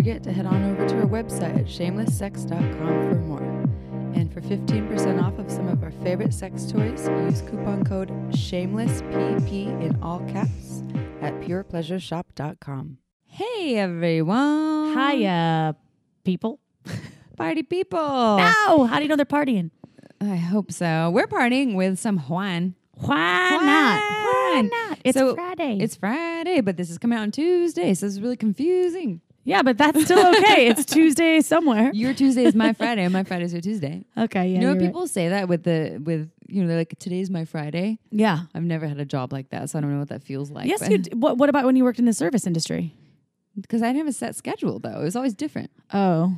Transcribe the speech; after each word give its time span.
Forget 0.00 0.22
to 0.22 0.32
head 0.32 0.46
on 0.46 0.62
over 0.72 0.88
to 0.88 0.96
our 0.98 1.06
website 1.06 1.54
at 1.58 1.66
shamelesssex.com 1.66 3.10
for 3.10 3.16
more. 3.16 3.42
And 4.14 4.32
for 4.32 4.40
15% 4.40 5.22
off 5.22 5.38
of 5.38 5.50
some 5.50 5.68
of 5.68 5.82
our 5.82 5.90
favorite 5.90 6.32
sex 6.32 6.64
toys, 6.64 7.06
use 7.26 7.42
coupon 7.42 7.84
code 7.84 8.08
SHAMELESSPP 8.30 9.52
in 9.82 9.98
all 10.02 10.20
caps 10.20 10.82
at 11.20 11.34
purepleasureshop.com. 11.42 12.96
Hey 13.26 13.76
everyone! 13.76 14.96
Hiya, 14.98 15.76
people. 16.24 16.60
party 17.36 17.62
people! 17.62 17.98
Ow! 18.00 18.86
How 18.88 18.96
do 18.96 19.02
you 19.02 19.08
know 19.10 19.16
they're 19.16 19.26
partying? 19.26 19.70
I 20.18 20.36
hope 20.36 20.72
so. 20.72 21.10
We're 21.10 21.26
partying 21.26 21.74
with 21.74 21.98
some 21.98 22.20
Juan. 22.20 22.74
Why 22.94 23.50
not? 23.50 24.00
Why 24.00 24.52
Juan. 24.54 24.70
not? 24.70 24.98
It's 25.04 25.18
So, 25.18 25.34
Friday. 25.34 25.76
It's 25.78 25.96
Friday, 25.96 26.62
but 26.62 26.78
this 26.78 26.88
is 26.88 26.96
coming 26.96 27.18
out 27.18 27.22
on 27.22 27.32
Tuesday, 27.32 27.92
so 27.92 28.06
it's 28.06 28.18
really 28.18 28.38
confusing. 28.38 29.20
Yeah, 29.44 29.62
but 29.62 29.78
that's 29.78 30.04
still 30.04 30.26
okay. 30.36 30.66
it's 30.68 30.84
Tuesday 30.94 31.40
somewhere. 31.40 31.90
Your 31.94 32.14
Tuesday 32.14 32.44
is 32.44 32.54
my 32.54 32.72
Friday, 32.72 33.04
and 33.04 33.12
my 33.12 33.24
Friday 33.24 33.44
is 33.44 33.52
your 33.52 33.62
Tuesday. 33.62 34.04
Okay, 34.18 34.48
yeah. 34.48 34.54
you 34.54 34.58
know, 34.60 34.66
you're 34.72 34.74
right. 34.80 34.86
people 34.86 35.06
say 35.06 35.28
that 35.30 35.48
with 35.48 35.62
the 35.64 36.00
with 36.04 36.30
you 36.48 36.62
know, 36.62 36.68
they're 36.68 36.76
like 36.78 36.94
today's 36.98 37.30
my 37.30 37.44
Friday. 37.44 37.98
Yeah. 38.10 38.40
I've 38.54 38.64
never 38.64 38.86
had 38.86 38.98
a 38.98 39.04
job 39.04 39.32
like 39.32 39.50
that, 39.50 39.70
so 39.70 39.78
I 39.78 39.80
don't 39.82 39.92
know 39.92 39.98
what 40.00 40.08
that 40.08 40.22
feels 40.24 40.50
like. 40.50 40.66
yes, 40.68 40.86
you. 40.88 40.98
d- 40.98 41.10
What, 41.14 41.38
what 41.38 41.48
about 41.48 41.64
when 41.64 41.76
you 41.76 41.84
worked 41.84 41.98
in 42.00 42.04
the 42.06 42.12
service 42.12 42.46
industry? 42.46 42.94
because 43.60 43.82
I 43.82 43.86
didn't 43.86 43.98
have 43.98 44.06
a 44.08 44.12
set 44.12 44.36
schedule 44.36 44.78
though. 44.78 45.00
It 45.00 45.04
was 45.04 45.16
always 45.16 45.34
different. 45.34 45.70
Oh. 45.92 46.36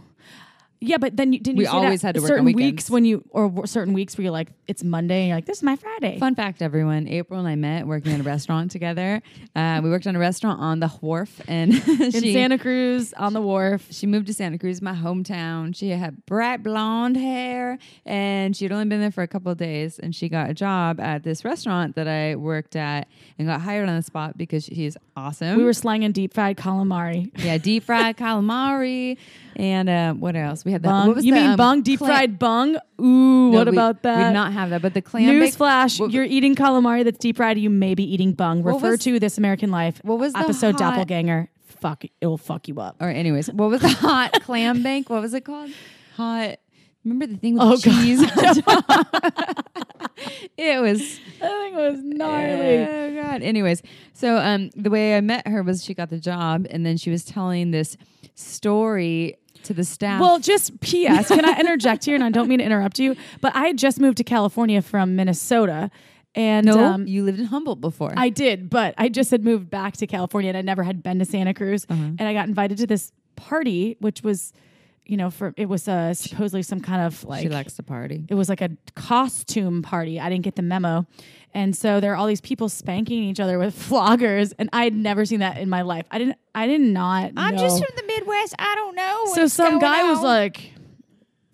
Yeah, 0.83 0.99
but 0.99 1.17
then 1.17 1.33
you 1.33 1.39
didn't. 1.39 1.59
We 1.59 1.65
you 1.65 1.71
always 1.71 2.03
had 2.03 2.15
to 2.15 2.21
work 2.21 2.31
on 2.31 2.35
certain 2.37 2.45
weekends. 2.45 2.73
weeks 2.73 2.91
when 2.91 3.05
you 3.05 3.25
or 3.31 3.67
certain 3.67 3.95
weeks 3.95 4.17
where 4.19 4.25
you're 4.25 4.33
like 4.33 4.49
it's 4.67 4.83
Monday 4.83 5.21
and 5.23 5.29
you're 5.29 5.37
like 5.37 5.47
this 5.47 5.59
is 5.59 5.63
my 5.63 5.77
Friday. 5.77 6.19
Fun 6.19 6.35
fact, 6.35 6.63
everyone: 6.63 7.07
April 7.09 7.39
and 7.39 7.49
I 7.49 7.55
met 7.55 7.87
working 7.87 8.13
at 8.13 8.21
a 8.21 8.25
restaurant 8.25 8.71
together. 8.71 9.23
Uh, 9.55 9.81
we 9.83 9.91
worked 9.91 10.07
on 10.07 10.17
a 10.17 10.19
restaurant 10.19 10.61
on 10.61 10.81
the 10.81 10.89
wharf, 10.89 11.41
and 11.47 11.73
in 12.01 12.11
she 12.11 12.33
Santa 12.33 12.59
Cruz 12.59 13.13
on 13.15 13.33
the 13.33 13.41
wharf. 13.41 13.87
she 13.91 14.07
moved 14.07 14.27
to 14.27 14.35
Santa 14.35 14.59
Cruz, 14.59 14.83
my 14.83 14.95
hometown. 14.95 15.75
She 15.75 15.91
had 15.91 16.25
bright 16.27 16.63
blonde 16.63 17.17
hair, 17.17 17.79
and 18.05 18.57
she 18.57 18.65
had 18.65 18.73
only 18.73 18.87
been 18.87 19.01
there 19.01 19.11
for 19.13 19.23
a 19.23 19.29
couple 19.29 19.53
of 19.53 19.59
days. 19.59 19.99
And 19.99 20.15
she 20.15 20.29
got 20.29 20.51
a 20.51 20.55
job 20.55 21.01
at 21.01 21.23
this 21.23 21.45
restaurant 21.45 21.95
that 21.97 22.09
I 22.09 22.37
worked 22.37 22.77
at, 22.77 23.09
and 23.39 23.47
got 23.47 23.61
hired 23.61 23.89
on 23.89 23.97
the 23.97 24.03
spot 24.03 24.37
because 24.37 24.65
she's 24.65 24.97
awesome. 25.17 25.57
We 25.57 25.65
were 25.65 25.73
slanging 25.73 26.13
deep 26.13 26.35
fried 26.35 26.57
calamari. 26.57 27.31
yeah, 27.37 27.59
deep 27.59 27.85
fried 27.85 28.17
calamari, 28.23 29.17
and 29.57 29.89
uh, 29.89 30.15
what 30.15 30.37
else? 30.37 30.65
We 30.65 30.72
had 30.73 30.83
that. 30.83 30.89
Bung. 30.89 31.07
What 31.07 31.17
was 31.17 31.25
you 31.25 31.33
the, 31.35 31.41
mean 31.41 31.51
um, 31.51 31.57
bung? 31.57 31.83
Deep 31.83 31.99
clam- 31.99 32.09
fried 32.11 32.39
bung? 32.39 32.77
Ooh, 33.01 33.51
No, 33.53 33.59
what 33.59 33.69
we- 33.69 33.73
about 33.77 33.97
We 33.97 34.01
that? 34.03 34.29
did 34.29 34.33
not 34.35 34.53
have 34.53 34.71
that, 34.71 34.83
but 34.83 34.95
the 34.95 35.03
clam 35.03 35.39
bake- 35.39 35.55
Newsflash: 35.55 36.01
what- 36.01 36.11
You're 36.11 36.25
eating 36.25 36.55
calamari 36.57 37.05
that's 37.05 37.19
deep 37.19 37.37
fried. 37.37 37.59
You 37.59 37.71
may 37.71 37.95
be 37.95 38.03
eating 38.03 38.33
bung. 38.33 38.63
Refer 38.63 38.93
was- 38.93 39.01
to 39.05 39.21
This 39.21 39.39
American 39.39 39.71
Life. 39.71 40.01
what 40.03 40.19
was 40.19 40.33
the 40.33 40.41
episode 40.41 40.81
hot- 40.81 40.97
Doppelganger? 40.97 41.49
Fuck, 41.81 42.05
it 42.05 42.27
will 42.27 42.39
fuck 42.39 42.69
you 42.69 42.81
up. 42.81 42.97
Or 43.01 43.09
anyways, 43.09 43.51
what 43.53 43.71
was 43.71 43.81
the 43.81 43.89
hot 43.89 44.33
clam 44.43 44.83
bank? 44.83 45.09
What 45.11 45.23
was 45.23 45.35
it 45.35 45.45
called? 45.45 45.71
Hot. 46.17 46.57
Remember 47.05 47.27
the 47.27 47.37
thing 47.37 47.55
with 47.55 47.63
Oh, 47.65 47.77
the 47.77 47.91
cheese? 47.91 48.23
it 50.57 50.81
was 50.81 51.01
That 51.41 51.51
thing 51.51 51.75
was 51.75 51.99
gnarly. 52.03 52.87
Oh 52.87 53.23
god. 53.23 53.43
Anyways, 53.43 53.83
so 54.13 54.37
um, 54.37 54.71
the 54.77 54.89
way 54.91 55.17
I 55.17 55.21
met 55.21 55.49
her 55.49 55.63
was 55.65 55.83
she 55.85 55.95
got 55.95 56.11
the 56.11 56.21
job, 56.21 56.67
and 56.71 56.87
then 56.87 56.97
she 56.97 57.11
was 57.11 57.25
telling 57.25 57.73
this 57.73 57.97
story 58.37 59.35
to 59.65 59.75
the 59.75 59.85
staff. 59.85 60.21
Well, 60.21 60.39
just 60.39 60.81
P.S. 60.81 61.29
Can 61.29 61.45
I 61.45 61.59
interject 61.59 62.05
here? 62.05 62.15
And 62.15 62.25
I 62.25 62.31
don't 62.31 62.49
mean 62.49 62.59
to 62.59 62.65
interrupt 62.65 62.99
you, 62.99 63.17
but 63.41 63.55
I 63.55 63.67
had 63.67 63.79
just 63.79 64.01
moved 64.01 64.19
to 64.19 64.25
California 64.25 64.83
from 64.83 65.17
Minnesota, 65.17 65.91
and 66.35 66.67
no, 66.67 66.83
um, 66.83 67.07
you 67.07 67.25
lived 67.25 67.39
in 67.41 67.47
Humboldt 67.47 67.81
before. 67.81 68.13
I 68.17 68.29
did, 68.29 68.71
but 68.71 68.95
I 68.99 69.09
just 69.09 69.31
had 69.31 69.45
moved 69.45 69.69
back 69.71 69.97
to 69.99 70.07
California, 70.07 70.49
and 70.49 70.57
I 70.57 70.63
never 70.63 70.83
had 70.83 71.03
been 71.03 71.19
to 71.19 71.25
Santa 71.25 71.53
Cruz, 71.55 71.87
and 71.89 72.21
I 72.21 72.33
got 72.33 72.49
invited 72.49 72.79
to 72.79 72.87
this 72.87 73.13
party, 73.37 73.97
which 74.01 74.23
was, 74.23 74.53
you 75.13 75.19
know, 75.19 75.29
for 75.29 75.53
it 75.59 75.69
was 75.69 75.87
uh, 75.89 76.15
supposedly 76.15 76.63
some 76.63 76.81
kind 76.81 77.03
of 77.03 77.23
like 77.25 77.43
she 77.43 77.51
likes 77.51 77.75
to 77.75 77.83
party. 77.83 78.25
it 78.31 78.35
was 78.35 78.49
like 78.49 78.63
a 78.63 78.71
costume 78.97 79.83
party. 79.83 80.19
I 80.19 80.31
didn't 80.31 80.43
get 80.43 80.57
the 80.57 80.63
memo. 80.63 81.07
And 81.53 81.77
so 81.77 82.01
there 82.01 82.13
are 82.13 82.17
all 82.17 82.27
these 82.27 82.41
people 82.41 82.71
spanking 82.71 83.23
each 83.25 83.39
other 83.39 83.59
with 83.59 83.79
floggers, 83.91 84.55
and 84.59 84.71
I 84.73 84.85
had 84.85 84.95
never 84.95 85.27
seen 85.27 85.41
that 85.41 85.59
in 85.59 85.69
my 85.69 85.83
life. 85.83 86.07
I 86.11 86.17
didn't. 86.17 86.39
I 86.55 86.67
did 86.67 86.81
not. 86.81 87.33
I'm 87.37 87.57
know. 87.57 87.61
Just 87.61 87.85
from 87.85 87.95
the 87.95 88.05
Midwest. 88.07 88.55
I 88.59 88.75
don't 88.75 88.95
know. 88.95 89.25
So 89.35 89.47
some 89.49 89.79
guy 89.79 90.05
was 90.05 90.23
like, 90.23 90.73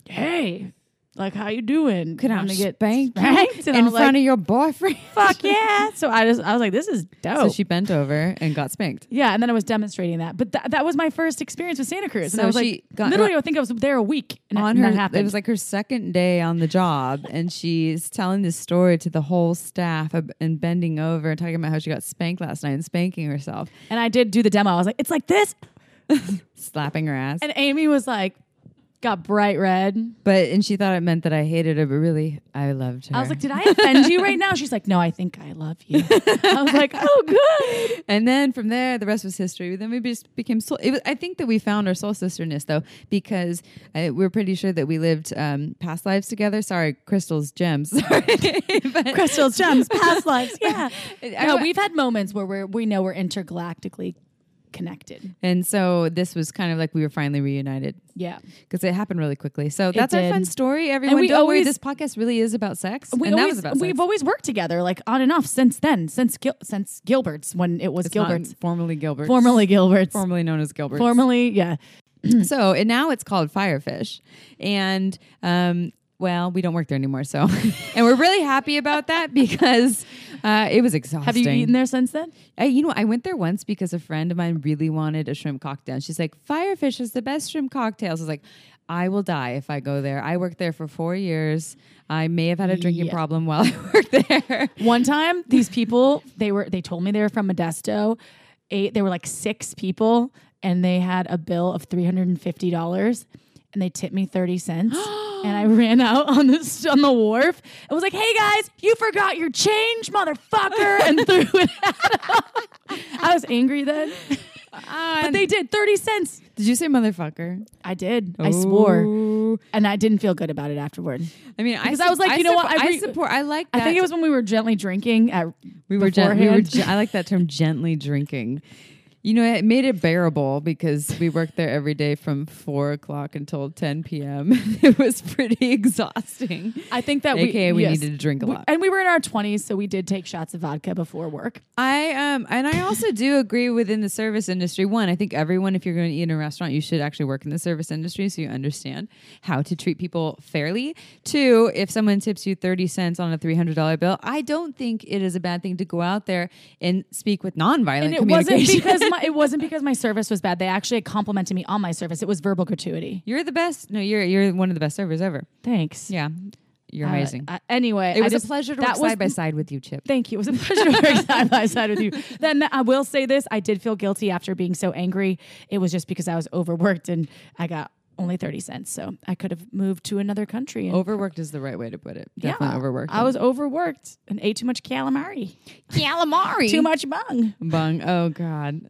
"Hey, 0.05 0.71
like 1.15 1.33
how 1.33 1.49
you 1.49 1.61
doing? 1.61 2.17
"Can 2.17 2.31
I 2.31 2.45
get 2.45 2.75
spanked?" 2.75 3.17
spanked 3.17 3.67
in 3.67 3.73
front 3.73 3.93
like, 3.93 4.15
of 4.15 4.21
your 4.21 4.37
boyfriend?" 4.37 4.97
"Fuck 5.13 5.43
yeah!" 5.43 5.89
So 5.95 6.09
I 6.09 6.25
just 6.25 6.41
I 6.41 6.53
was 6.53 6.59
like, 6.59 6.71
"This 6.71 6.87
is 6.87 7.05
dope." 7.21 7.37
So 7.37 7.49
she 7.49 7.63
bent 7.63 7.91
over 7.91 8.35
and 8.39 8.53
got 8.55 8.71
spanked. 8.71 9.07
yeah, 9.09 9.33
and 9.33 9.41
then 9.41 9.49
I 9.49 9.53
was 9.53 9.63
demonstrating 9.63 10.19
that. 10.19 10.37
But 10.37 10.51
that 10.53 10.71
that 10.71 10.85
was 10.85 10.95
my 10.95 11.09
first 11.09 11.41
experience 11.41 11.79
with 11.79 11.87
Santa 11.87 12.09
Cruz. 12.09 12.33
and 12.33 12.41
I 12.41 12.45
was 12.45 12.55
she 12.55 12.71
like, 12.71 12.83
got- 12.95 13.09
literally, 13.09 13.35
I 13.35 13.41
think 13.41 13.57
I 13.57 13.59
was 13.59 13.69
there 13.69 13.95
a 13.95 14.03
week 14.03 14.39
and 14.49 14.59
on 14.59 14.77
her 14.77 14.89
that 14.89 14.95
happened. 14.95 15.21
it 15.21 15.23
was 15.23 15.33
like 15.33 15.47
her 15.47 15.57
second 15.57 16.13
day 16.13 16.41
on 16.41 16.59
the 16.59 16.67
job 16.67 17.25
and 17.29 17.51
she's 17.51 18.09
telling 18.09 18.41
this 18.41 18.55
story 18.55 18.97
to 18.99 19.09
the 19.09 19.21
whole 19.21 19.55
staff 19.55 20.13
and 20.39 20.61
bending 20.61 20.99
over 20.99 21.31
and 21.31 21.39
talking 21.39 21.55
about 21.55 21.71
how 21.71 21.79
she 21.79 21.89
got 21.89 22.03
spanked 22.03 22.41
last 22.41 22.63
night 22.63 22.71
and 22.71 22.85
spanking 22.85 23.29
herself 23.29 23.69
and 23.89 23.99
I 23.99 24.09
did 24.09 24.31
do 24.31 24.43
the 24.43 24.49
demo. 24.49 24.71
I 24.71 24.75
was 24.75 24.85
like, 24.85 24.95
"It's 24.99 25.09
like 25.11 25.27
this," 25.27 25.55
slapping 26.55 27.07
her 27.07 27.15
ass 27.15 27.39
and 27.41 27.51
Amy 27.55 27.87
was 27.87 28.07
like, 28.07 28.35
got 29.01 29.23
bright 29.23 29.57
red. 29.57 30.13
but 30.23 30.49
and 30.49 30.63
she 30.65 30.75
thought 30.75 30.93
it 30.93 30.99
meant 31.01 31.23
that 31.23 31.31
i 31.31 31.43
hated 31.45 31.77
her 31.77 31.85
but 31.85 31.95
really 31.95 32.41
i 32.53 32.71
loved 32.73 33.07
her 33.07 33.15
I 33.15 33.19
was 33.21 33.29
like, 33.29 33.39
"Did 33.39 33.51
I 33.51 33.61
offend 33.61 34.07
you 34.07 34.21
right 34.21 34.37
now?" 34.37 34.53
She's 34.53 34.71
like, 34.71 34.87
"No, 34.87 34.99
I 34.99 35.09
think 35.11 35.39
I 35.39 35.53
love 35.53 35.77
you." 35.87 36.03
I 36.09 36.61
was 36.63 36.73
like, 36.73 36.91
"Oh, 36.93 37.23
good." 37.25 38.03
and 38.07 38.27
then 38.27 38.51
from 38.51 38.67
there 38.67 38.97
the 38.97 39.05
rest 39.05 39.23
was 39.23 39.37
history 39.37 39.75
then 39.75 39.89
we 39.91 39.99
just 40.01 40.33
became 40.35 40.59
soul 40.59 40.77
it 40.81 40.91
was, 40.91 40.99
i 41.05 41.15
think 41.15 41.37
that 41.37 41.47
we 41.47 41.59
found 41.59 41.87
our 41.87 41.93
soul 41.93 42.13
sisterness 42.13 42.65
though 42.65 42.83
because 43.09 43.61
uh, 43.95 44.09
we're 44.11 44.29
pretty 44.29 44.55
sure 44.55 44.71
that 44.73 44.87
we 44.87 44.99
lived 44.99 45.31
um, 45.37 45.75
past 45.79 46.05
lives 46.05 46.27
together 46.27 46.61
sorry 46.61 46.93
crystals 47.05 47.51
gems 47.51 47.89
sorry 48.07 48.21
Crystals, 49.13 49.57
gems, 49.57 49.87
past 49.87 50.25
lives. 50.25 50.57
Yeah. 50.61 50.89
No, 51.23 51.57
we've 51.57 51.75
had 51.75 51.95
moments 51.95 52.33
where 52.33 52.45
we're, 52.45 52.65
we 52.65 52.85
know 52.85 53.01
we're 53.01 53.13
intergalactically 53.15 54.15
connected. 54.71 55.33
and 55.41 55.65
so 55.65 56.09
this 56.09 56.35
was 56.35 56.51
kind 56.51 56.71
of 56.71 56.77
like 56.77 56.93
we 56.93 57.01
were 57.01 57.09
finally 57.09 57.41
reunited 57.41 57.95
Yeah. 58.15 58.39
because 58.61 58.83
it 58.83 58.93
happened 58.93 59.19
really 59.19 59.35
quickly. 59.35 59.69
So 59.69 59.91
that's 59.91 60.13
our 60.13 60.29
fun 60.29 60.45
story. 60.45 60.89
Everyone, 60.91 61.19
we 61.19 61.27
don't 61.27 61.47
worry, 61.47 61.63
this 61.63 61.77
podcast 61.77 62.17
really 62.17 62.39
is 62.39 62.53
about 62.53 62.77
sex, 62.77 63.09
We 63.17 63.27
and 63.27 63.37
that 63.37 63.41
always, 63.41 63.53
was 63.55 63.59
about 63.59 63.73
sex. 63.73 63.81
we've 63.81 63.99
always 63.99 64.23
worked 64.23 64.43
together, 64.45 64.81
like 64.83 65.01
on 65.07 65.21
and 65.21 65.31
off 65.31 65.45
since 65.45 65.79
then, 65.79 66.07
since 66.07 66.37
Gil- 66.37 66.57
since 66.63 67.01
Gilbert's 67.05 67.55
when 67.55 67.79
it 67.81 67.91
was 67.93 68.05
It's 68.05 68.13
Gilbert's, 68.13 68.53
formerly 68.61 68.95
Gilbert, 68.95 69.27
formerly 69.27 69.65
Gilbert's, 69.65 70.13
formerly 70.13 70.43
known 70.43 70.59
as 70.59 70.71
Gilbert. 70.73 70.97
formerly 70.99 71.49
yeah. 71.49 71.75
so 72.43 72.73
and 72.73 72.87
now 72.87 73.11
it's 73.11 73.23
called 73.23 73.49
Firefish, 73.51 74.19
and 74.59 75.17
um, 75.41 75.91
well, 76.19 76.51
we 76.51 76.61
don't 76.61 76.73
work 76.73 76.87
there 76.89 76.97
anymore. 76.97 77.23
So, 77.23 77.47
and 77.95 78.05
we're 78.05 78.15
really 78.15 78.43
happy 78.43 78.75
about 78.77 79.07
that 79.07 79.33
because 79.33 80.05
uh, 80.43 80.67
it 80.71 80.81
was 80.81 80.93
exhausting. 80.93 81.23
Have 81.23 81.37
you 81.37 81.49
eaten 81.49 81.73
there 81.73 81.85
since 81.85 82.11
then? 82.11 82.31
I, 82.57 82.65
you 82.65 82.81
know, 82.81 82.93
I 82.95 83.03
went 83.05 83.23
there 83.23 83.35
once 83.35 83.63
because 83.63 83.93
a 83.93 83.99
friend 83.99 84.31
of 84.31 84.37
mine 84.37 84.61
really 84.63 84.89
wanted 84.89 85.27
a 85.29 85.33
shrimp 85.33 85.61
cocktail. 85.61 85.95
And 85.95 86.03
she's 86.03 86.19
like, 86.19 86.35
Firefish 86.45 86.99
is 86.99 87.11
the 87.13 87.21
best 87.21 87.51
shrimp 87.51 87.71
cocktails. 87.71 88.19
I 88.19 88.23
was 88.23 88.29
like, 88.29 88.41
I 88.87 89.09
will 89.09 89.21
die 89.23 89.51
if 89.51 89.69
I 89.69 89.79
go 89.81 90.01
there. 90.01 90.21
I 90.23 90.37
worked 90.37 90.57
there 90.57 90.73
for 90.73 90.87
four 90.87 91.15
years. 91.15 91.77
I 92.09 92.27
may 92.27 92.47
have 92.47 92.57
had 92.59 92.71
a 92.71 92.75
drinking 92.77 93.05
Yeah. 93.05 93.11
problem 93.13 93.45
while 93.45 93.63
I 93.65 93.73
worked 93.93 94.11
there. 94.47 94.69
One 94.79 95.03
time, 95.03 95.43
these 95.47 95.69
people 95.69 96.23
they 96.37 96.51
were 96.51 96.67
they 96.69 96.81
told 96.81 97.03
me 97.03 97.11
they 97.11 97.21
were 97.21 97.29
from 97.29 97.47
Modesto. 97.49 98.17
Eight, 98.71 98.93
they 98.95 99.01
were 99.03 99.09
like 99.09 99.25
six 99.27 99.73
people, 99.75 100.31
and 100.63 100.83
they 100.83 100.99
had 100.99 101.27
a 101.29 101.37
bill 101.37 101.71
of 101.73 101.83
three 101.83 102.05
hundred 102.05 102.27
and 102.29 102.41
fifty 102.41 102.71
dollars, 102.71 103.27
and 103.73 103.81
they 103.81 103.89
tipped 103.89 104.13
me 104.13 104.25
thirty 104.25 104.57
cents. 104.57 104.95
and 105.43 105.55
I 105.55 105.65
ran 105.65 106.01
out 106.01 106.27
on 106.27 106.47
the 106.47 106.87
on 106.91 107.01
the 107.01 107.11
wharf 107.11 107.61
and 107.89 107.95
was 107.95 108.03
like, 108.03 108.13
"Hey 108.13 108.33
guys, 108.35 108.69
you 108.81 108.95
forgot 108.95 109.37
your 109.37 109.49
change, 109.49 110.11
motherfucker!" 110.11 110.99
and 111.01 111.19
threw 111.25 111.61
it 111.61 111.69
at 111.83 112.21
them. 112.27 112.99
I 113.21 113.33
was 113.33 113.45
angry 113.49 113.83
then, 113.83 114.11
uh, 114.73 115.21
but 115.23 115.33
they 115.33 115.45
did 115.45 115.71
thirty 115.71 115.95
cents. 115.95 116.41
Did 116.55 116.67
you 116.67 116.75
say 116.75 116.87
motherfucker? 116.87 117.65
I 117.85 117.93
did. 117.93 118.35
I 118.37 118.51
swore, 118.51 119.57
and 119.71 119.87
I 119.87 119.95
didn't 119.95 120.17
feel 120.17 120.33
good 120.33 120.49
about 120.49 120.71
it 120.71 120.77
afterward. 120.77 121.21
I 121.57 121.63
mean, 121.63 121.79
Because 121.81 122.01
I 122.01 122.09
was 122.09 122.19
like, 122.19 122.37
you 122.37 122.43
know 122.43 122.53
what, 122.53 122.65
I 122.65 122.87
I, 122.87 122.97
support. 122.97 123.31
I 123.31 123.41
like. 123.43 123.71
That. 123.71 123.81
I 123.81 123.85
think 123.85 123.97
it 123.97 124.01
was 124.01 124.11
when 124.11 124.21
we 124.21 124.29
were 124.29 124.41
gently 124.41 124.75
drinking 124.75 125.31
at 125.31 125.47
we 125.87 125.97
were. 125.97 126.09
Gen- 126.09 126.37
we 126.37 126.49
were. 126.49 126.61
Gen- 126.61 126.89
I 126.89 126.95
like 126.95 127.11
that 127.11 127.27
term, 127.27 127.47
gently 127.47 127.95
drinking. 127.95 128.61
You 129.21 129.33
know, 129.33 129.43
it 129.43 129.65
made 129.65 129.83
it 129.83 129.99
bearable 130.01 130.61
because 130.61 131.13
we 131.19 131.27
worked 131.27 131.57
there 131.57 131.69
every 131.69 131.93
day 131.93 132.15
from 132.15 132.45
four 132.45 132.93
o'clock 132.93 133.35
until 133.35 133.69
10 133.69 134.03
p.m. 134.03 134.51
it 134.81 134.97
was 134.97 135.21
pretty 135.21 135.71
exhausting. 135.73 136.73
I 136.89 137.01
think 137.01 137.23
that 137.23 137.37
AKA, 137.37 137.73
we 137.73 137.81
yes. 137.81 137.99
needed 137.99 138.11
to 138.13 138.17
drink 138.17 138.43
a 138.43 138.45
We- 138.45 138.55
lot. 138.55 138.63
and 138.69 138.79
we 138.81 138.87
were 138.89 139.01
in 139.01 139.07
our 139.07 139.19
20s, 139.19 139.61
so 139.61 139.75
we 139.75 139.87
did 139.87 140.07
take 140.07 140.25
shots 140.25 140.53
of 140.53 140.61
vodka 140.61 140.95
before 140.95 141.27
work. 141.27 141.61
I 141.77 142.11
um 142.11 142.47
and 142.49 142.65
I 142.65 142.79
also 142.81 143.11
do 143.11 143.39
agree 143.39 143.69
within 143.69 143.99
the 143.99 144.07
service 144.09 144.47
industry. 144.47 144.85
One, 144.85 145.09
I 145.09 145.15
think 145.15 145.33
everyone, 145.33 145.75
if 145.75 145.85
you're 145.85 145.95
going 145.95 146.09
to 146.09 146.13
eat 146.15 146.23
in 146.23 146.31
a 146.31 146.37
restaurant, 146.37 146.71
you 146.71 146.79
should 146.81 147.01
actually 147.01 147.25
work 147.25 147.43
in 147.43 147.51
the 147.51 147.59
service 147.59 147.91
industry 147.91 148.29
so 148.29 148.41
you 148.41 148.47
understand 148.47 149.09
how 149.41 149.61
to 149.63 149.75
treat 149.75 149.97
people 149.97 150.39
fairly. 150.41 150.95
Two, 151.25 151.71
if 151.75 151.89
someone 151.91 152.21
tips 152.21 152.47
you 152.47 152.55
thirty 152.55 152.87
cents 152.87 153.19
on 153.19 153.33
a 153.33 153.37
three 153.37 153.55
hundred 153.55 153.75
dollar 153.75 153.97
bill, 153.97 154.17
I 154.23 154.41
don't 154.41 154.77
think 154.77 155.03
it 155.05 155.21
is 155.21 155.35
a 155.35 155.39
bad 155.41 155.61
thing 155.61 155.75
to 155.77 155.85
go 155.85 156.01
out 156.01 156.25
there 156.25 156.49
and 156.79 157.03
speak 157.11 157.43
with 157.43 157.55
nonviolent 157.57 158.05
And 158.05 158.13
it 158.13 158.25
wasn't 158.25 158.59
communication. 158.61 158.79
because 158.79 159.08
my, 159.09 159.21
it 159.23 159.33
wasn't 159.33 159.61
because 159.61 159.81
my 159.83 159.93
service 159.93 160.29
was 160.29 160.41
bad. 160.41 160.59
They 160.59 160.67
actually 160.67 161.01
complimented 161.01 161.55
me 161.55 161.65
on 161.65 161.81
my 161.81 161.91
service. 161.91 162.21
It 162.21 162.27
was 162.27 162.39
verbal 162.39 162.65
gratuity. 162.65 163.23
you're 163.25 163.43
the 163.43 163.51
best. 163.51 163.89
No, 163.91 163.99
you're 163.99 164.23
you're 164.23 164.53
one 164.53 164.69
of 164.69 164.75
the 164.75 164.79
best 164.79 164.95
servers 164.95 165.21
ever. 165.21 165.43
Thanks. 165.63 166.09
Yeah, 166.09 166.29
you're 166.91 167.07
Uh, 167.07 167.11
amazing. 167.11 167.45
uh, 167.47 167.59
anyway, 167.69 168.13
it 168.15 168.19
I 168.19 168.23
was 168.23 168.31
just- 168.33 168.45
a 168.45 168.47
pleasure 168.47 168.75
to 168.75 168.81
that 168.81 168.95
work 168.95 169.01
was 169.01 169.11
side 169.11 169.19
by 169.19 169.27
side 169.27 169.53
with 169.55 169.71
you, 169.71 169.79
Chip. 169.79 170.03
Thank 170.07 170.31
you. 170.31 170.37
It 170.37 170.45
was 170.45 170.47
a 170.47 170.53
pleasure 170.53 170.85
to 170.85 170.91
work 170.91 171.25
side 171.27 171.49
by 171.49 171.65
side 171.65 171.89
with 171.89 171.99
you. 172.01 172.11
Then 172.39 172.63
I 172.71 172.81
will 172.81 173.03
say 173.03 173.25
this: 173.25 173.47
I 173.51 173.59
did 173.59 173.81
feel 173.81 173.95
guilty 173.95 174.31
after 174.31 174.55
being 174.55 174.73
so 174.75 174.91
angry. 174.91 175.39
It 175.69 175.77
was 175.79 175.91
just 175.91 176.07
because 176.07 176.27
I 176.27 176.35
was 176.35 176.47
overworked 176.53 177.09
and 177.09 177.27
I 177.57 177.67
got 177.67 177.91
only 178.17 178.35
thirty 178.35 178.59
cents, 178.59 178.91
so 178.91 179.15
I 179.27 179.35
could 179.35 179.51
have 179.51 179.71
moved 179.71 180.03
to 180.05 180.19
another 180.19 180.45
country. 180.45 180.87
And 180.87 180.95
Overworked 180.95 181.39
is 181.39 181.51
the 181.51 181.61
right 181.61 181.79
way 181.79 181.89
to 181.89 181.97
put 181.97 182.17
it. 182.17 182.29
Definitely 182.37 182.75
overworked. 182.75 183.13
I 183.13 183.23
was 183.23 183.37
overworked 183.37 184.17
and 184.27 184.39
ate 184.41 184.57
too 184.57 184.65
much 184.65 184.83
calamari, 184.83 185.55
calamari. 185.93 186.69
too 186.75 186.81
much 186.81 187.09
bung. 187.09 187.53
Bung. 187.61 188.01
Oh 188.01 188.27
God. 188.29 188.89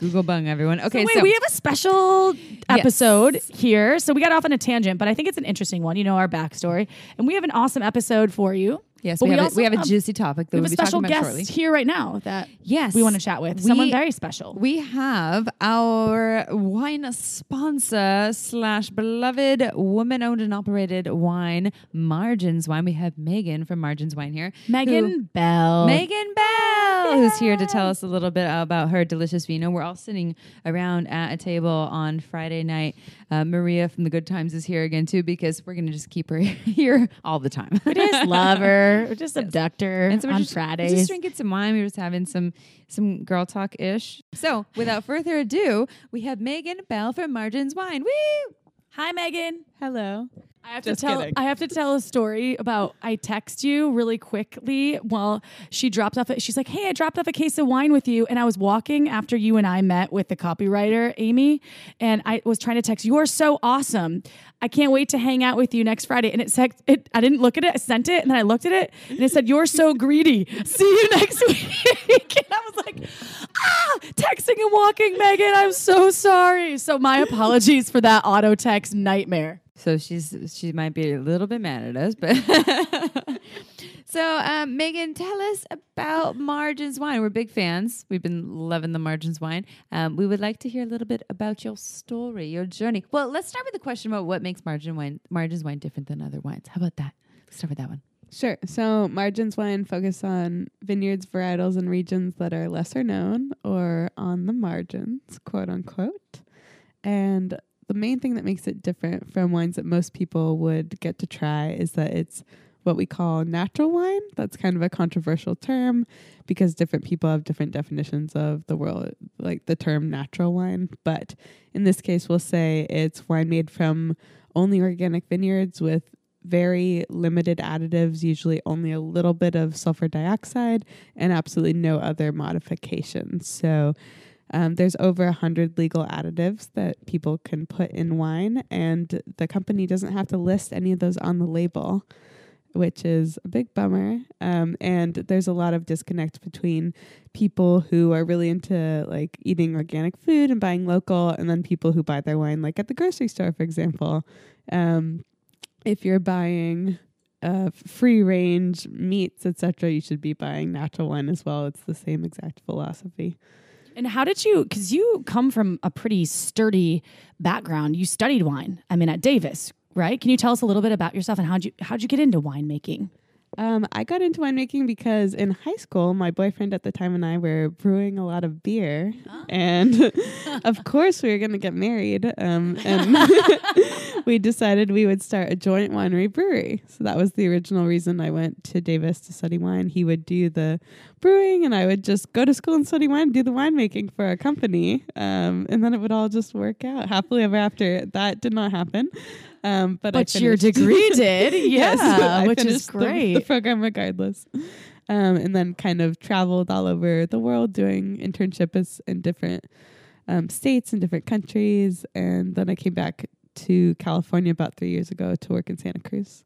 Google 0.00 0.22
bung, 0.22 0.48
everyone. 0.48 0.80
Okay, 0.80 1.02
so 1.02 1.06
wait, 1.06 1.14
so 1.14 1.22
we 1.22 1.32
have 1.34 1.42
a 1.46 1.50
special 1.50 2.32
episode 2.70 3.38
here. 3.52 3.98
So 3.98 4.14
we 4.14 4.22
got 4.22 4.32
off 4.32 4.46
on 4.46 4.52
a 4.52 4.56
tangent, 4.56 4.98
but 4.98 5.08
I 5.08 5.14
think 5.14 5.28
it's 5.28 5.36
an 5.36 5.44
interesting 5.44 5.82
one. 5.82 5.96
You 5.96 6.04
know 6.04 6.16
our 6.16 6.26
backstory, 6.26 6.88
and 7.18 7.26
we 7.26 7.34
have 7.34 7.44
an 7.44 7.50
awesome 7.50 7.82
episode 7.82 8.32
for 8.32 8.54
you. 8.54 8.82
Yes, 9.02 9.20
we, 9.20 9.30
we 9.30 9.36
have, 9.36 9.52
a, 9.52 9.54
we 9.54 9.64
have 9.64 9.72
a 9.72 9.82
juicy 9.84 10.12
topic 10.12 10.48
that 10.50 10.56
We 10.56 10.60
we'll 10.60 10.64
have 10.70 10.72
a 10.72 10.76
be 10.76 10.76
special 10.76 11.00
talking 11.02 11.16
about 11.16 11.24
guest 11.24 11.36
shortly. 11.48 11.62
here 11.62 11.72
right 11.72 11.86
now 11.86 12.20
that 12.24 12.48
Yes, 12.62 12.94
we 12.94 13.02
want 13.02 13.16
to 13.16 13.20
chat 13.20 13.40
with. 13.42 13.56
We- 13.56 13.62
Someone 13.62 13.90
very 13.90 14.10
special. 14.12 14.54
We 14.54 14.78
have 14.78 15.48
our 15.60 16.46
wine 16.50 17.10
sponsor 17.12 18.30
slash 18.32 18.90
beloved 18.90 19.72
woman 19.74 20.22
owned 20.22 20.40
and 20.40 20.54
operated 20.54 21.06
wine, 21.08 21.72
Margins 21.92 22.68
Wine. 22.68 22.84
We 22.84 22.92
have 22.92 23.16
Megan 23.18 23.64
from 23.64 23.80
Margins 23.80 24.14
Wine 24.14 24.32
here. 24.32 24.52
Megan 24.68 25.28
Bell. 25.34 25.86
Megan 25.86 26.34
Bell, 26.34 27.12
who's 27.14 27.38
here 27.38 27.56
to 27.56 27.66
tell 27.66 27.88
us 27.88 28.02
a 28.02 28.06
little 28.06 28.30
bit 28.30 28.46
about 28.48 28.90
her 28.90 29.04
delicious 29.04 29.46
vino. 29.46 29.70
We're 29.70 29.82
all 29.82 29.96
sitting 29.96 30.36
around 30.64 31.06
at 31.08 31.32
a 31.32 31.36
table 31.36 31.68
on 31.70 32.20
Friday 32.20 32.62
night. 32.62 32.94
Uh, 33.30 33.44
Maria 33.44 33.88
from 33.88 34.02
the 34.04 34.10
Good 34.10 34.26
Times 34.26 34.54
is 34.54 34.64
here 34.64 34.82
again 34.82 35.06
too 35.06 35.22
because 35.22 35.64
we're 35.64 35.74
going 35.74 35.86
to 35.86 35.92
just 35.92 36.10
keep 36.10 36.30
her 36.30 36.38
here 36.38 37.08
all 37.24 37.38
the 37.38 37.50
time. 37.50 37.80
We 37.84 37.94
just 37.94 38.26
love 38.26 38.58
her. 38.58 39.06
We 39.08 39.14
just 39.14 39.36
abduct 39.36 39.80
her 39.82 40.08
And 40.08 40.20
so 40.20 40.28
we're 40.28 40.34
on 40.34 40.40
just, 40.40 40.56
we're 40.56 40.76
just 40.76 41.08
drinking 41.08 41.34
some 41.34 41.50
wine. 41.50 41.74
We 41.74 41.80
were 41.80 41.86
just 41.86 41.96
having 41.96 42.26
some 42.26 42.52
some 42.88 43.22
girl 43.22 43.46
talk 43.46 43.76
ish. 43.78 44.22
So 44.34 44.66
without 44.74 45.04
further 45.04 45.38
ado, 45.38 45.86
we 46.10 46.22
have 46.22 46.40
Megan 46.40 46.78
Bell 46.88 47.12
from 47.12 47.32
Margins 47.32 47.74
Wine. 47.74 48.02
Woo! 48.02 48.54
Hi, 48.94 49.12
Megan. 49.12 49.64
Hello. 49.78 50.28
I 50.62 50.74
have 50.74 50.84
Just 50.84 51.00
to 51.00 51.06
tell. 51.06 51.18
kidding. 51.18 51.34
I 51.36 51.44
have 51.44 51.58
to 51.60 51.68
tell 51.68 51.94
a 51.94 52.00
story 52.00 52.54
about. 52.56 52.94
I 53.02 53.16
text 53.16 53.64
you 53.64 53.90
really 53.90 54.18
quickly 54.18 54.96
while 54.96 55.42
she 55.70 55.90
dropped 55.90 56.16
off. 56.18 56.30
She's 56.38 56.56
like, 56.56 56.68
"Hey, 56.68 56.88
I 56.88 56.92
dropped 56.92 57.18
off 57.18 57.26
a 57.26 57.32
case 57.32 57.58
of 57.58 57.66
wine 57.66 57.92
with 57.92 58.06
you," 58.06 58.26
and 58.26 58.38
I 58.38 58.44
was 58.44 58.56
walking 58.56 59.08
after 59.08 59.36
you 59.36 59.56
and 59.56 59.66
I 59.66 59.80
met 59.82 60.12
with 60.12 60.28
the 60.28 60.36
copywriter 60.36 61.12
Amy, 61.16 61.60
and 61.98 62.22
I 62.24 62.42
was 62.44 62.58
trying 62.58 62.76
to 62.76 62.82
text. 62.82 63.04
You 63.04 63.16
are 63.16 63.26
so 63.26 63.58
awesome. 63.62 64.22
I 64.62 64.68
can't 64.68 64.92
wait 64.92 65.08
to 65.08 65.18
hang 65.18 65.42
out 65.42 65.56
with 65.56 65.72
you 65.72 65.82
next 65.82 66.04
Friday. 66.04 66.30
And 66.30 66.42
it 66.42 66.50
said, 66.52 66.74
it, 66.86 67.08
I 67.14 67.22
didn't 67.22 67.40
look 67.40 67.56
at 67.56 67.64
it. 67.64 67.72
I 67.74 67.78
sent 67.78 68.10
it, 68.10 68.20
and 68.20 68.30
then 68.30 68.36
I 68.36 68.42
looked 68.42 68.66
at 68.66 68.72
it, 68.72 68.92
and 69.08 69.18
it 69.20 69.32
said, 69.32 69.48
"You're 69.48 69.66
so 69.66 69.94
greedy. 70.04 70.46
See 70.64 70.84
you 70.84 71.08
next 71.16 71.42
week." 71.48 72.36
and 72.36 72.46
I 72.52 72.70
was 72.72 72.84
like, 72.84 73.08
"Ah, 73.58 73.98
texting 74.14 74.60
and 74.60 74.72
walking, 74.72 75.16
Megan. 75.18 75.52
I'm 75.54 75.72
so 75.72 76.10
sorry." 76.10 76.76
So 76.78 76.98
my 76.98 77.18
apologies 77.18 77.90
for 77.90 78.00
that 78.02 78.22
auto 78.24 78.54
text 78.54 78.94
nightmare. 78.94 79.62
So 79.80 79.96
she's 79.96 80.36
she 80.54 80.72
might 80.72 80.92
be 80.92 81.12
a 81.12 81.18
little 81.18 81.46
bit 81.46 81.62
mad 81.62 81.96
at 81.96 81.96
us, 81.96 82.14
but 82.14 82.36
so 84.04 84.38
um, 84.44 84.76
Megan, 84.76 85.14
tell 85.14 85.40
us 85.40 85.64
about 85.70 86.36
Margins 86.36 87.00
Wine. 87.00 87.22
We're 87.22 87.30
big 87.30 87.50
fans. 87.50 88.04
We've 88.10 88.20
been 88.20 88.68
loving 88.68 88.92
the 88.92 88.98
Margins 88.98 89.40
Wine. 89.40 89.64
Um, 89.90 90.16
we 90.16 90.26
would 90.26 90.38
like 90.38 90.58
to 90.58 90.68
hear 90.68 90.82
a 90.82 90.86
little 90.86 91.06
bit 91.06 91.22
about 91.30 91.64
your 91.64 91.78
story, 91.78 92.46
your 92.48 92.66
journey. 92.66 93.04
Well, 93.10 93.30
let's 93.30 93.48
start 93.48 93.64
with 93.64 93.72
the 93.72 93.80
question 93.80 94.12
about 94.12 94.26
what 94.26 94.42
makes 94.42 94.66
Margin 94.66 94.96
Wine 94.96 95.18
Margins 95.30 95.64
Wine 95.64 95.78
different 95.78 96.08
than 96.08 96.20
other 96.20 96.40
wines. 96.40 96.68
How 96.68 96.78
about 96.78 96.96
that? 96.96 97.14
Let's 97.46 97.56
start 97.56 97.70
with 97.70 97.78
that 97.78 97.88
one. 97.88 98.02
Sure. 98.30 98.58
So 98.66 99.08
Margins 99.08 99.56
Wine 99.56 99.86
focus 99.86 100.22
on 100.22 100.68
vineyards, 100.82 101.24
varietals, 101.24 101.78
and 101.78 101.88
regions 101.88 102.34
that 102.36 102.52
are 102.52 102.68
lesser 102.68 103.02
known 103.02 103.52
or 103.64 104.10
on 104.18 104.44
the 104.44 104.52
margins, 104.52 105.38
quote 105.46 105.70
unquote. 105.70 106.42
And 107.02 107.58
the 107.90 107.98
main 107.98 108.20
thing 108.20 108.34
that 108.36 108.44
makes 108.44 108.68
it 108.68 108.82
different 108.82 109.32
from 109.32 109.50
wines 109.50 109.74
that 109.74 109.84
most 109.84 110.12
people 110.12 110.58
would 110.58 111.00
get 111.00 111.18
to 111.18 111.26
try 111.26 111.70
is 111.70 111.90
that 111.92 112.12
it's 112.12 112.44
what 112.84 112.94
we 112.94 113.04
call 113.04 113.44
natural 113.44 113.90
wine. 113.90 114.20
That's 114.36 114.56
kind 114.56 114.76
of 114.76 114.82
a 114.82 114.88
controversial 114.88 115.56
term 115.56 116.06
because 116.46 116.76
different 116.76 117.04
people 117.04 117.28
have 117.28 117.42
different 117.42 117.72
definitions 117.72 118.36
of 118.36 118.64
the 118.68 118.76
world, 118.76 119.10
like 119.40 119.66
the 119.66 119.74
term 119.74 120.08
natural 120.08 120.54
wine. 120.54 120.88
But 121.02 121.34
in 121.74 121.82
this 121.82 122.00
case, 122.00 122.28
we'll 122.28 122.38
say 122.38 122.86
it's 122.88 123.28
wine 123.28 123.48
made 123.48 123.72
from 123.72 124.16
only 124.54 124.80
organic 124.80 125.26
vineyards 125.26 125.80
with 125.80 126.04
very 126.44 127.04
limited 127.08 127.58
additives, 127.58 128.22
usually 128.22 128.62
only 128.66 128.92
a 128.92 129.00
little 129.00 129.34
bit 129.34 129.56
of 129.56 129.76
sulfur 129.76 130.06
dioxide 130.06 130.84
and 131.16 131.32
absolutely 131.32 131.72
no 131.72 131.98
other 131.98 132.30
modifications. 132.30 133.48
So 133.48 133.94
um, 134.52 134.74
there's 134.74 134.96
over 134.98 135.24
a 135.24 135.32
hundred 135.32 135.78
legal 135.78 136.06
additives 136.06 136.68
that 136.74 137.06
people 137.06 137.38
can 137.38 137.66
put 137.66 137.90
in 137.90 138.18
wine, 138.18 138.64
and 138.70 139.22
the 139.36 139.46
company 139.46 139.86
doesn't 139.86 140.12
have 140.12 140.26
to 140.28 140.36
list 140.36 140.72
any 140.72 140.92
of 140.92 140.98
those 140.98 141.16
on 141.18 141.38
the 141.38 141.46
label, 141.46 142.04
which 142.72 143.04
is 143.04 143.38
a 143.44 143.48
big 143.48 143.72
bummer. 143.74 144.18
Um, 144.40 144.76
and 144.80 145.14
there's 145.14 145.46
a 145.46 145.52
lot 145.52 145.74
of 145.74 145.86
disconnect 145.86 146.40
between 146.40 146.94
people 147.32 147.80
who 147.80 148.12
are 148.12 148.24
really 148.24 148.48
into 148.48 149.04
like 149.08 149.38
eating 149.42 149.76
organic 149.76 150.16
food 150.16 150.50
and 150.50 150.60
buying 150.60 150.84
local, 150.84 151.30
and 151.30 151.48
then 151.48 151.62
people 151.62 151.92
who 151.92 152.02
buy 152.02 152.20
their 152.20 152.38
wine 152.38 152.60
like 152.60 152.78
at 152.78 152.88
the 152.88 152.94
grocery 152.94 153.28
store, 153.28 153.52
for 153.52 153.62
example. 153.62 154.26
Um, 154.72 155.24
if 155.84 156.04
you're 156.04 156.18
buying 156.18 156.98
uh, 157.42 157.70
free 157.72 158.22
range 158.22 158.86
meats, 158.88 159.46
etc., 159.46 159.90
you 159.90 160.00
should 160.00 160.20
be 160.20 160.32
buying 160.32 160.72
natural 160.72 161.08
wine 161.08 161.28
as 161.28 161.44
well. 161.44 161.66
It's 161.66 161.82
the 161.82 161.94
same 161.94 162.24
exact 162.24 162.60
philosophy. 162.66 163.38
And 163.96 164.06
how 164.06 164.24
did 164.24 164.44
you? 164.44 164.64
Because 164.64 164.92
you 164.92 165.22
come 165.26 165.50
from 165.50 165.78
a 165.82 165.90
pretty 165.90 166.24
sturdy 166.24 167.02
background. 167.38 167.96
You 167.96 168.04
studied 168.04 168.42
wine. 168.42 168.82
I 168.88 168.96
mean, 168.96 169.08
at 169.08 169.20
Davis, 169.20 169.72
right? 169.94 170.20
Can 170.20 170.30
you 170.30 170.36
tell 170.36 170.52
us 170.52 170.62
a 170.62 170.66
little 170.66 170.82
bit 170.82 170.92
about 170.92 171.14
yourself 171.14 171.38
and 171.38 171.48
how'd 171.48 171.64
you 171.64 171.72
how'd 171.80 172.02
you 172.02 172.08
get 172.08 172.20
into 172.20 172.40
winemaking? 172.40 173.10
Um, 173.58 173.86
I 173.92 174.04
got 174.04 174.22
into 174.22 174.40
winemaking 174.40 174.86
because 174.86 175.34
in 175.34 175.50
high 175.50 175.76
school, 175.76 176.14
my 176.14 176.30
boyfriend 176.30 176.72
at 176.72 176.84
the 176.84 176.92
time 176.92 177.14
and 177.14 177.26
I 177.26 177.36
were 177.36 177.70
brewing 177.70 178.16
a 178.16 178.24
lot 178.24 178.44
of 178.44 178.62
beer, 178.62 179.12
and 179.48 180.12
of 180.64 180.84
course 180.84 181.22
we 181.22 181.30
were 181.30 181.38
going 181.38 181.52
to 181.52 181.58
get 181.58 181.74
married. 181.74 182.32
Um, 182.38 182.78
and 182.84 183.16
we 184.24 184.38
decided 184.38 184.90
we 184.90 185.06
would 185.06 185.22
start 185.22 185.52
a 185.52 185.56
joint 185.56 185.92
winery 185.92 186.32
brewery. 186.32 186.82
So 186.86 187.04
that 187.04 187.16
was 187.16 187.32
the 187.32 187.48
original 187.48 187.86
reason 187.86 188.20
I 188.20 188.30
went 188.30 188.62
to 188.64 188.80
Davis 188.80 189.20
to 189.22 189.32
study 189.32 189.58
wine. 189.58 189.88
He 189.88 190.04
would 190.04 190.24
do 190.24 190.48
the 190.48 190.80
brewing, 191.20 191.64
and 191.64 191.74
I 191.74 191.86
would 191.86 192.02
just 192.04 192.32
go 192.32 192.44
to 192.44 192.52
school 192.54 192.74
and 192.74 192.86
study 192.86 193.06
wine, 193.08 193.32
do 193.32 193.42
the 193.42 193.50
winemaking 193.52 194.12
for 194.14 194.28
a 194.30 194.36
company, 194.36 195.04
um, 195.16 195.66
and 195.68 195.82
then 195.84 195.94
it 195.94 195.98
would 195.98 196.12
all 196.12 196.28
just 196.28 196.54
work 196.54 196.84
out 196.84 197.08
happily 197.08 197.42
ever 197.42 197.56
after. 197.56 198.06
That 198.06 198.40
did 198.40 198.52
not 198.54 198.70
happen. 198.70 199.08
Um, 199.62 199.98
but 200.02 200.14
But 200.14 200.34
your 200.40 200.56
degree 200.56 201.10
did, 201.14 201.52
Yes, 201.70 202.00
I 202.00 202.46
which 202.46 202.60
is 202.60 202.64
finished 202.64 202.86
the- 202.92 202.98
great. 202.98 203.34
The, 203.34 203.40
program 203.42 203.80
regardless. 203.82 204.46
Um, 205.08 205.36
and 205.36 205.54
then 205.56 205.74
kind 205.74 206.00
of 206.00 206.18
traveled 206.20 206.70
all 206.70 206.86
over 206.86 207.26
the 207.26 207.38
world 207.38 207.72
doing 207.72 208.18
internships 208.18 209.00
in 209.08 209.20
different 209.20 209.64
um, 210.28 210.48
states 210.48 210.92
and 210.92 211.00
different 211.00 211.26
countries. 211.26 212.06
And 212.14 212.54
then 212.54 212.70
I 212.70 212.76
came 212.76 212.94
back 212.94 213.26
to 213.56 213.96
California 213.96 214.52
about 214.52 214.76
three 214.76 214.90
years 214.90 215.10
ago 215.10 215.34
to 215.34 215.52
work 215.52 215.68
in 215.68 215.76
Santa 215.76 215.98
Cruz. 215.98 216.44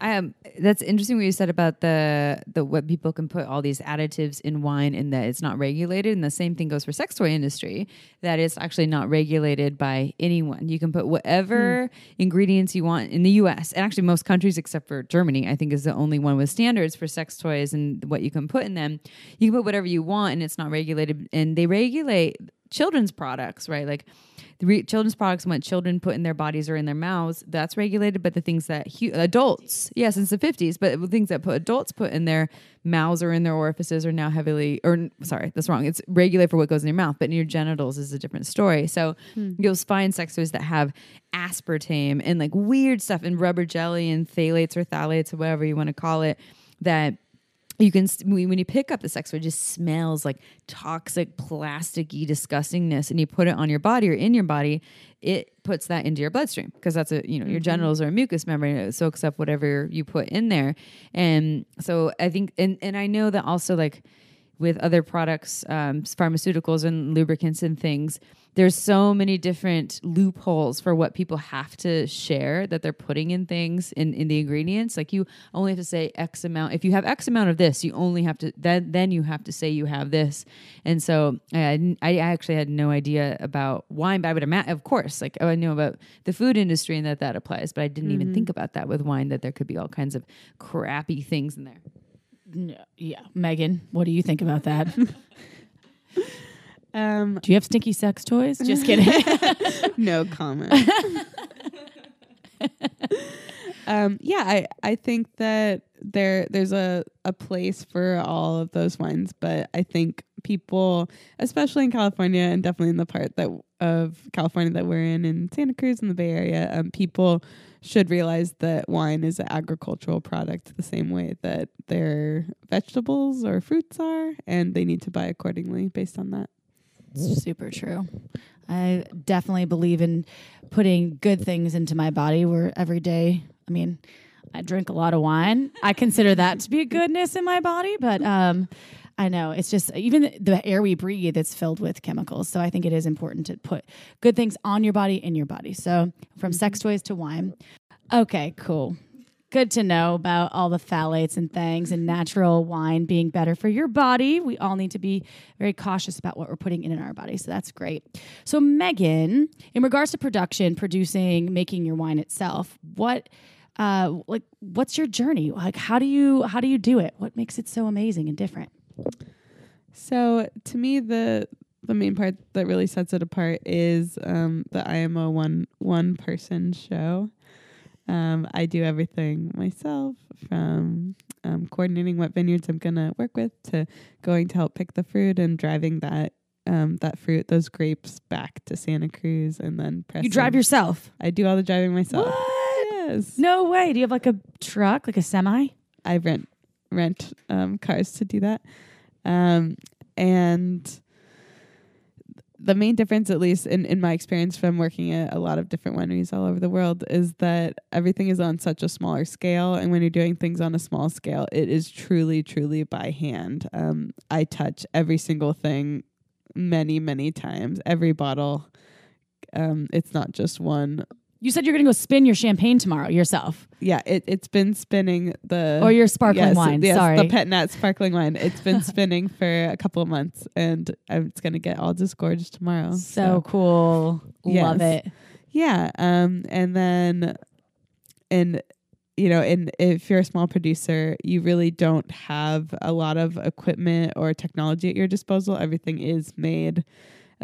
Um, 0.00 0.34
that's 0.58 0.82
interesting 0.82 1.16
what 1.16 1.24
you 1.24 1.32
said 1.32 1.48
about 1.48 1.80
the 1.80 2.42
the 2.46 2.64
what 2.64 2.86
people 2.86 3.12
can 3.12 3.28
put 3.28 3.46
all 3.46 3.62
these 3.62 3.80
additives 3.80 4.40
in 4.40 4.62
wine 4.62 4.94
and 4.94 5.12
that 5.12 5.24
it's 5.24 5.42
not 5.42 5.58
regulated. 5.58 6.14
And 6.14 6.24
the 6.24 6.30
same 6.30 6.54
thing 6.54 6.68
goes 6.68 6.84
for 6.84 6.92
sex 6.92 7.14
toy 7.14 7.30
industry 7.30 7.88
that 8.22 8.38
it's 8.38 8.56
actually 8.58 8.86
not 8.86 9.08
regulated 9.08 9.76
by 9.78 10.12
anyone. 10.18 10.68
You 10.68 10.78
can 10.78 10.92
put 10.92 11.06
whatever 11.06 11.90
ingredients 12.18 12.74
you 12.74 12.84
want 12.84 13.10
in 13.10 13.22
the 13.22 13.30
U.S. 13.30 13.72
and 13.72 13.84
actually 13.84 14.04
most 14.04 14.24
countries 14.24 14.58
except 14.58 14.88
for 14.88 15.02
Germany, 15.02 15.48
I 15.48 15.56
think, 15.56 15.72
is 15.72 15.84
the 15.84 15.94
only 15.94 16.18
one 16.18 16.36
with 16.36 16.50
standards 16.50 16.94
for 16.96 17.06
sex 17.06 17.36
toys 17.36 17.72
and 17.72 18.04
what 18.06 18.22
you 18.22 18.30
can 18.30 18.48
put 18.48 18.64
in 18.64 18.74
them. 18.74 19.00
You 19.38 19.50
can 19.50 19.58
put 19.58 19.64
whatever 19.64 19.86
you 19.86 20.02
want 20.02 20.34
and 20.34 20.42
it's 20.42 20.58
not 20.58 20.70
regulated. 20.70 21.28
And 21.32 21.56
they 21.56 21.66
regulate 21.66 22.36
children's 22.74 23.12
products, 23.12 23.68
right? 23.68 23.86
Like 23.86 24.04
the 24.58 24.66
re- 24.66 24.82
children's 24.82 25.14
products, 25.14 25.46
what 25.46 25.62
children 25.62 26.00
put 26.00 26.14
in 26.14 26.22
their 26.22 26.34
bodies 26.34 26.68
or 26.68 26.76
in 26.76 26.84
their 26.84 26.94
mouths, 26.94 27.44
that's 27.46 27.76
regulated. 27.76 28.22
But 28.22 28.34
the 28.34 28.40
things 28.40 28.66
that 28.66 28.88
hu- 28.98 29.12
adults, 29.14 29.90
yeah, 29.94 30.10
since 30.10 30.30
the 30.30 30.38
50s, 30.38 30.76
but 30.78 31.00
the 31.00 31.06
things 31.06 31.28
that 31.28 31.42
put 31.42 31.54
adults 31.54 31.92
put 31.92 32.12
in 32.12 32.24
their 32.24 32.48
mouths 32.82 33.22
or 33.22 33.32
in 33.32 33.44
their 33.44 33.54
orifices 33.54 34.04
are 34.04 34.12
now 34.12 34.28
heavily, 34.28 34.80
or 34.84 35.08
sorry, 35.22 35.52
that's 35.54 35.68
wrong. 35.68 35.86
It's 35.86 36.02
regulated 36.08 36.50
for 36.50 36.56
what 36.56 36.68
goes 36.68 36.82
in 36.82 36.88
your 36.88 36.96
mouth, 36.96 37.16
but 37.18 37.26
in 37.26 37.32
your 37.32 37.44
genitals 37.44 37.96
is 37.96 38.12
a 38.12 38.18
different 38.18 38.46
story. 38.46 38.86
So 38.86 39.14
hmm. 39.34 39.52
you'll 39.58 39.76
find 39.76 40.14
sex 40.14 40.34
toys 40.34 40.50
that 40.50 40.62
have 40.62 40.92
aspartame 41.32 42.20
and 42.24 42.38
like 42.38 42.54
weird 42.54 43.00
stuff 43.00 43.22
and 43.22 43.40
rubber 43.40 43.64
jelly 43.64 44.10
and 44.10 44.28
phthalates 44.28 44.76
or 44.76 44.84
phthalates 44.84 45.32
or 45.32 45.36
whatever 45.36 45.64
you 45.64 45.76
want 45.76 45.88
to 45.88 45.94
call 45.94 46.22
it 46.22 46.38
that 46.80 47.16
you 47.78 47.90
can 47.90 48.06
when 48.24 48.58
you 48.58 48.64
pick 48.64 48.90
up 48.90 49.00
the 49.00 49.08
sex 49.08 49.30
toy, 49.30 49.38
it 49.38 49.40
just 49.40 49.64
smells 49.70 50.24
like 50.24 50.38
toxic, 50.66 51.36
plasticky 51.36 52.26
disgustingness, 52.26 53.10
and 53.10 53.18
you 53.18 53.26
put 53.26 53.48
it 53.48 53.56
on 53.56 53.68
your 53.68 53.80
body 53.80 54.08
or 54.08 54.12
in 54.12 54.32
your 54.32 54.44
body, 54.44 54.80
it 55.20 55.50
puts 55.64 55.88
that 55.88 56.06
into 56.06 56.20
your 56.22 56.30
bloodstream 56.30 56.70
because 56.74 56.94
that's 56.94 57.10
a 57.10 57.28
you 57.28 57.40
know 57.40 57.46
your 57.46 57.60
genitals 57.60 58.00
are 58.00 58.08
a 58.08 58.12
mucous 58.12 58.46
membrane, 58.46 58.76
it 58.76 58.92
soaks 58.92 59.24
up 59.24 59.38
whatever 59.38 59.88
you 59.90 60.04
put 60.04 60.28
in 60.28 60.48
there, 60.48 60.74
and 61.12 61.66
so 61.80 62.12
I 62.20 62.28
think 62.28 62.52
and 62.58 62.78
and 62.80 62.96
I 62.96 63.06
know 63.06 63.30
that 63.30 63.44
also 63.44 63.74
like 63.74 64.04
with 64.58 64.78
other 64.78 65.02
products, 65.02 65.64
um, 65.68 66.02
pharmaceuticals 66.02 66.84
and 66.84 67.14
lubricants 67.14 67.62
and 67.62 67.78
things. 67.78 68.20
There's 68.54 68.74
so 68.74 69.12
many 69.12 69.36
different 69.38 70.00
loopholes 70.02 70.80
for 70.80 70.94
what 70.94 71.14
people 71.14 71.36
have 71.36 71.76
to 71.78 72.06
share 72.06 72.66
that 72.68 72.82
they're 72.82 72.92
putting 72.92 73.30
in 73.30 73.46
things 73.46 73.92
in, 73.92 74.14
in 74.14 74.28
the 74.28 74.38
ingredients. 74.38 74.96
Like 74.96 75.12
you 75.12 75.26
only 75.52 75.72
have 75.72 75.78
to 75.78 75.84
say 75.84 76.12
X 76.14 76.44
amount. 76.44 76.72
If 76.72 76.84
you 76.84 76.92
have 76.92 77.04
X 77.04 77.26
amount 77.26 77.50
of 77.50 77.56
this, 77.56 77.84
you 77.84 77.92
only 77.92 78.22
have 78.22 78.38
to 78.38 78.52
then 78.56 78.92
then 78.92 79.10
you 79.10 79.22
have 79.22 79.44
to 79.44 79.52
say 79.52 79.68
you 79.68 79.86
have 79.86 80.10
this. 80.10 80.44
And 80.84 81.02
so 81.02 81.38
I 81.52 81.96
I 82.00 82.18
actually 82.18 82.56
had 82.56 82.68
no 82.68 82.90
idea 82.90 83.36
about 83.40 83.84
wine, 83.90 84.20
but 84.20 84.28
I 84.28 84.32
would 84.32 84.42
imagine, 84.42 84.70
of 84.70 84.84
course, 84.84 85.20
like 85.20 85.36
oh, 85.40 85.48
I 85.48 85.54
know 85.56 85.72
about 85.72 85.96
the 86.24 86.32
food 86.32 86.56
industry 86.56 86.96
and 86.96 87.06
that 87.06 87.20
that 87.20 87.36
applies, 87.36 87.72
but 87.72 87.82
I 87.82 87.88
didn't 87.88 88.12
even 88.12 88.28
mm-hmm. 88.28 88.34
think 88.34 88.48
about 88.48 88.74
that 88.74 88.88
with 88.88 89.02
wine 89.02 89.28
that 89.28 89.42
there 89.42 89.52
could 89.52 89.66
be 89.66 89.76
all 89.76 89.88
kinds 89.88 90.14
of 90.14 90.24
crappy 90.58 91.22
things 91.22 91.56
in 91.56 91.64
there. 91.64 91.80
No, 92.54 92.76
yeah, 92.96 93.20
Megan, 93.34 93.88
what 93.90 94.04
do 94.04 94.12
you 94.12 94.22
think 94.22 94.40
about 94.42 94.62
that? 94.64 94.96
Um, 96.94 97.40
do 97.42 97.50
you 97.50 97.56
have 97.56 97.64
stinky 97.64 97.92
sex 97.92 98.24
toys? 98.24 98.58
Just 98.58 98.86
kidding. 98.86 99.12
no 99.96 100.24
comment. 100.24 100.72
um, 103.86 104.18
yeah, 104.20 104.44
I, 104.46 104.66
I 104.82 104.94
think 104.94 105.26
that 105.36 105.82
there 106.00 106.46
there's 106.50 106.72
a, 106.72 107.04
a 107.24 107.32
place 107.32 107.84
for 107.84 108.22
all 108.24 108.58
of 108.58 108.70
those 108.70 108.98
wines, 108.98 109.32
but 109.38 109.68
I 109.74 109.82
think 109.82 110.22
people, 110.44 111.10
especially 111.40 111.84
in 111.84 111.90
California 111.90 112.42
and 112.42 112.62
definitely 112.62 112.90
in 112.90 112.96
the 112.96 113.06
part 113.06 113.34
that 113.36 113.48
of 113.80 114.28
California 114.32 114.72
that 114.72 114.86
we're 114.86 115.02
in 115.02 115.24
in 115.24 115.50
Santa 115.52 115.74
Cruz 115.74 115.98
in 116.00 116.08
the 116.08 116.14
Bay 116.14 116.30
Area, 116.30 116.70
um, 116.78 116.90
people 116.92 117.42
should 117.82 118.08
realize 118.08 118.54
that 118.60 118.88
wine 118.88 119.24
is 119.24 119.40
an 119.40 119.46
agricultural 119.50 120.20
product 120.20 120.76
the 120.76 120.82
same 120.82 121.10
way 121.10 121.34
that 121.42 121.68
their 121.88 122.46
vegetables 122.70 123.44
or 123.44 123.60
fruits 123.60 123.98
are, 123.98 124.32
and 124.46 124.74
they 124.74 124.84
need 124.84 125.02
to 125.02 125.10
buy 125.10 125.24
accordingly 125.24 125.88
based 125.88 126.18
on 126.18 126.30
that. 126.30 126.48
Super 127.14 127.70
true. 127.70 128.06
I 128.68 129.04
definitely 129.24 129.66
believe 129.66 130.00
in 130.00 130.24
putting 130.70 131.18
good 131.20 131.44
things 131.44 131.74
into 131.74 131.94
my 131.94 132.10
body 132.10 132.44
where 132.44 132.72
every 132.76 133.00
day, 133.00 133.44
I 133.68 133.70
mean, 133.70 133.98
I 134.52 134.62
drink 134.62 134.88
a 134.88 134.92
lot 134.92 135.14
of 135.14 135.20
wine. 135.20 135.70
I 135.82 135.92
consider 135.92 136.34
that 136.34 136.60
to 136.60 136.70
be 136.70 136.80
a 136.80 136.84
goodness 136.84 137.36
in 137.36 137.44
my 137.44 137.60
body, 137.60 137.96
but 138.00 138.22
um 138.22 138.68
I 139.16 139.28
know 139.28 139.52
it's 139.52 139.70
just 139.70 139.94
even 139.94 140.34
the 140.40 140.64
air 140.66 140.82
we 140.82 140.96
breathe 140.96 141.36
it's 141.36 141.54
filled 141.54 141.78
with 141.78 142.02
chemicals. 142.02 142.48
So 142.48 142.60
I 142.60 142.68
think 142.70 142.84
it 142.84 142.92
is 142.92 143.06
important 143.06 143.46
to 143.46 143.56
put 143.58 143.84
good 144.20 144.34
things 144.34 144.56
on 144.64 144.82
your 144.82 144.92
body 144.92 145.16
in 145.16 145.36
your 145.36 145.46
body. 145.46 145.72
So 145.72 146.12
from 146.36 146.52
sex 146.52 146.80
toys 146.80 147.02
to 147.02 147.14
wine. 147.14 147.54
Okay, 148.12 148.54
cool. 148.56 148.96
Good 149.54 149.70
to 149.70 149.84
know 149.84 150.16
about 150.16 150.52
all 150.52 150.68
the 150.68 150.80
phthalates 150.80 151.36
and 151.36 151.52
things 151.52 151.92
and 151.92 152.04
natural 152.04 152.64
wine 152.64 153.04
being 153.04 153.30
better 153.30 153.54
for 153.54 153.68
your 153.68 153.86
body. 153.86 154.40
We 154.40 154.58
all 154.58 154.74
need 154.74 154.90
to 154.90 154.98
be 154.98 155.24
very 155.60 155.72
cautious 155.72 156.18
about 156.18 156.36
what 156.36 156.48
we're 156.48 156.56
putting 156.56 156.82
in, 156.82 156.90
in 156.90 156.98
our 157.00 157.14
body. 157.14 157.36
So 157.36 157.52
that's 157.52 157.70
great. 157.70 158.02
So, 158.44 158.58
Megan, 158.58 159.48
in 159.72 159.82
regards 159.84 160.10
to 160.10 160.18
production, 160.18 160.74
producing, 160.74 161.52
making 161.54 161.84
your 161.84 161.94
wine 161.94 162.18
itself, 162.18 162.78
what 162.96 163.28
uh 163.78 164.14
like 164.26 164.42
what's 164.60 164.98
your 164.98 165.06
journey 165.08 165.50
like 165.50 165.76
how 165.76 165.98
do 165.98 166.06
you 166.06 166.44
how 166.44 166.60
do 166.60 166.68
you 166.68 166.78
do 166.78 167.00
it 167.00 167.12
what 167.18 167.36
makes 167.36 167.58
it 167.58 167.68
so 167.68 167.86
amazing 167.86 168.28
and 168.28 168.36
different 168.36 168.70
So 169.94 170.48
to 170.64 170.76
me, 170.78 171.00
the 171.00 171.48
the 171.82 171.94
main 171.94 172.14
part 172.14 172.36
that 172.54 172.66
really 172.66 172.86
sets 172.86 173.12
it 173.12 173.22
apart 173.22 173.60
is 173.66 174.18
um, 174.24 174.64
the 174.72 174.88
IMO 174.88 175.30
one 175.30 175.66
one 175.78 176.16
person 176.16 176.72
show. 176.72 177.30
Um, 178.06 178.46
I 178.52 178.66
do 178.66 178.84
everything 178.84 179.50
myself, 179.54 180.16
from 180.48 181.14
um, 181.42 181.66
coordinating 181.68 182.18
what 182.18 182.34
vineyards 182.34 182.68
I'm 182.68 182.78
gonna 182.78 183.14
work 183.16 183.36
with 183.36 183.52
to 183.70 183.86
going 184.22 184.48
to 184.48 184.54
help 184.56 184.74
pick 184.74 184.92
the 184.94 185.02
fruit 185.02 185.38
and 185.38 185.56
driving 185.58 186.00
that 186.00 186.32
um, 186.66 186.96
that 186.98 187.18
fruit, 187.18 187.48
those 187.48 187.68
grapes, 187.68 188.20
back 188.20 188.64
to 188.66 188.76
Santa 188.76 189.08
Cruz, 189.08 189.60
and 189.60 189.78
then 189.78 190.04
pressing. 190.08 190.24
you 190.24 190.30
drive 190.30 190.54
yourself 190.54 191.12
I 191.20 191.30
do 191.30 191.46
all 191.46 191.56
the 191.56 191.62
driving 191.62 191.94
myself. 191.94 192.26
what 192.26 192.50
Yes, 193.06 193.38
no 193.38 193.64
way 193.64 193.92
do 193.92 193.98
you 193.98 194.04
have 194.04 194.10
like 194.10 194.26
a 194.26 194.36
truck 194.60 195.06
like 195.06 195.16
a 195.16 195.22
semi 195.22 195.68
I 196.04 196.16
rent 196.18 196.48
rent 196.90 197.32
um, 197.48 197.78
cars 197.78 198.12
to 198.12 198.24
do 198.24 198.40
that. 198.40 198.62
Um, 199.24 199.76
and 200.16 201.00
the 202.64 202.74
main 202.74 202.94
difference, 202.94 203.28
at 203.30 203.38
least 203.38 203.66
in, 203.66 203.84
in 203.84 204.00
my 204.00 204.12
experience 204.12 204.56
from 204.56 204.78
working 204.78 205.12
at 205.12 205.34
a 205.34 205.38
lot 205.38 205.58
of 205.58 205.68
different 205.68 205.98
wineries 205.98 206.32
all 206.32 206.46
over 206.46 206.58
the 206.58 206.70
world, 206.70 207.04
is 207.10 207.34
that 207.34 207.74
everything 207.92 208.28
is 208.28 208.40
on 208.40 208.58
such 208.58 208.82
a 208.82 208.88
smaller 208.88 209.24
scale. 209.24 209.74
And 209.74 209.92
when 209.92 210.00
you're 210.00 210.10
doing 210.10 210.34
things 210.34 210.60
on 210.60 210.74
a 210.74 210.78
small 210.78 211.10
scale, 211.10 211.46
it 211.52 211.68
is 211.68 211.90
truly, 211.90 212.42
truly 212.42 212.82
by 212.82 213.10
hand. 213.10 213.68
Um, 213.72 214.12
I 214.30 214.44
touch 214.44 214.86
every 214.94 215.18
single 215.18 215.52
thing 215.52 216.04
many, 216.54 216.98
many 217.00 217.30
times, 217.32 217.80
every 217.84 218.12
bottle. 218.12 218.66
Um, 219.52 219.86
it's 219.92 220.14
not 220.14 220.32
just 220.32 220.58
one. 220.58 221.04
You 221.44 221.50
said 221.50 221.64
you're 221.64 221.74
gonna 221.74 221.84
go 221.84 221.92
spin 221.92 222.24
your 222.26 222.34
champagne 222.34 222.78
tomorrow 222.78 223.08
yourself 223.08 223.68
Yeah, 223.80 224.00
it, 224.06 224.24
it's 224.26 224.48
been 224.48 224.74
spinning 224.74 225.34
the 225.44 225.80
or 225.82 225.92
your 225.92 226.06
sparkling 226.06 226.46
yes, 226.48 226.56
wine 226.56 226.82
yes, 226.82 226.96
sorry 226.96 227.16
the 227.16 227.28
Pet 227.28 227.48
Nat 227.48 227.70
sparkling 227.70 228.12
wine. 228.12 228.36
It's 228.36 228.60
been 228.60 228.82
spinning 228.92 229.28
for 229.28 229.66
a 229.66 229.76
couple 229.76 230.02
of 230.02 230.08
months, 230.08 230.48
and 230.56 230.94
it's 231.08 231.40
gonna 231.40 231.58
get 231.58 231.78
all 231.78 231.94
disgorged 231.94 232.54
tomorrow. 232.54 232.92
so 232.92 233.42
cool 233.46 234.22
love 234.44 234.80
it 234.80 235.06
yeah, 235.54 235.92
um, 235.98 236.42
and 236.48 236.74
then, 236.74 237.36
and 238.28 238.60
you 239.16 239.28
know, 239.28 239.40
and 239.40 239.70
if 239.78 240.10
you're 240.10 240.18
a 240.18 240.24
small 240.24 240.48
producer, 240.48 241.16
you 241.22 241.40
really 241.42 241.70
don't 241.70 242.10
have 242.10 242.74
a 242.82 242.92
lot 242.92 243.16
of 243.16 243.36
equipment 243.36 244.14
or 244.16 244.34
technology 244.34 244.90
at 244.90 244.96
your 244.96 245.06
disposal. 245.06 245.56
Everything 245.56 246.00
is 246.00 246.32
made 246.36 246.84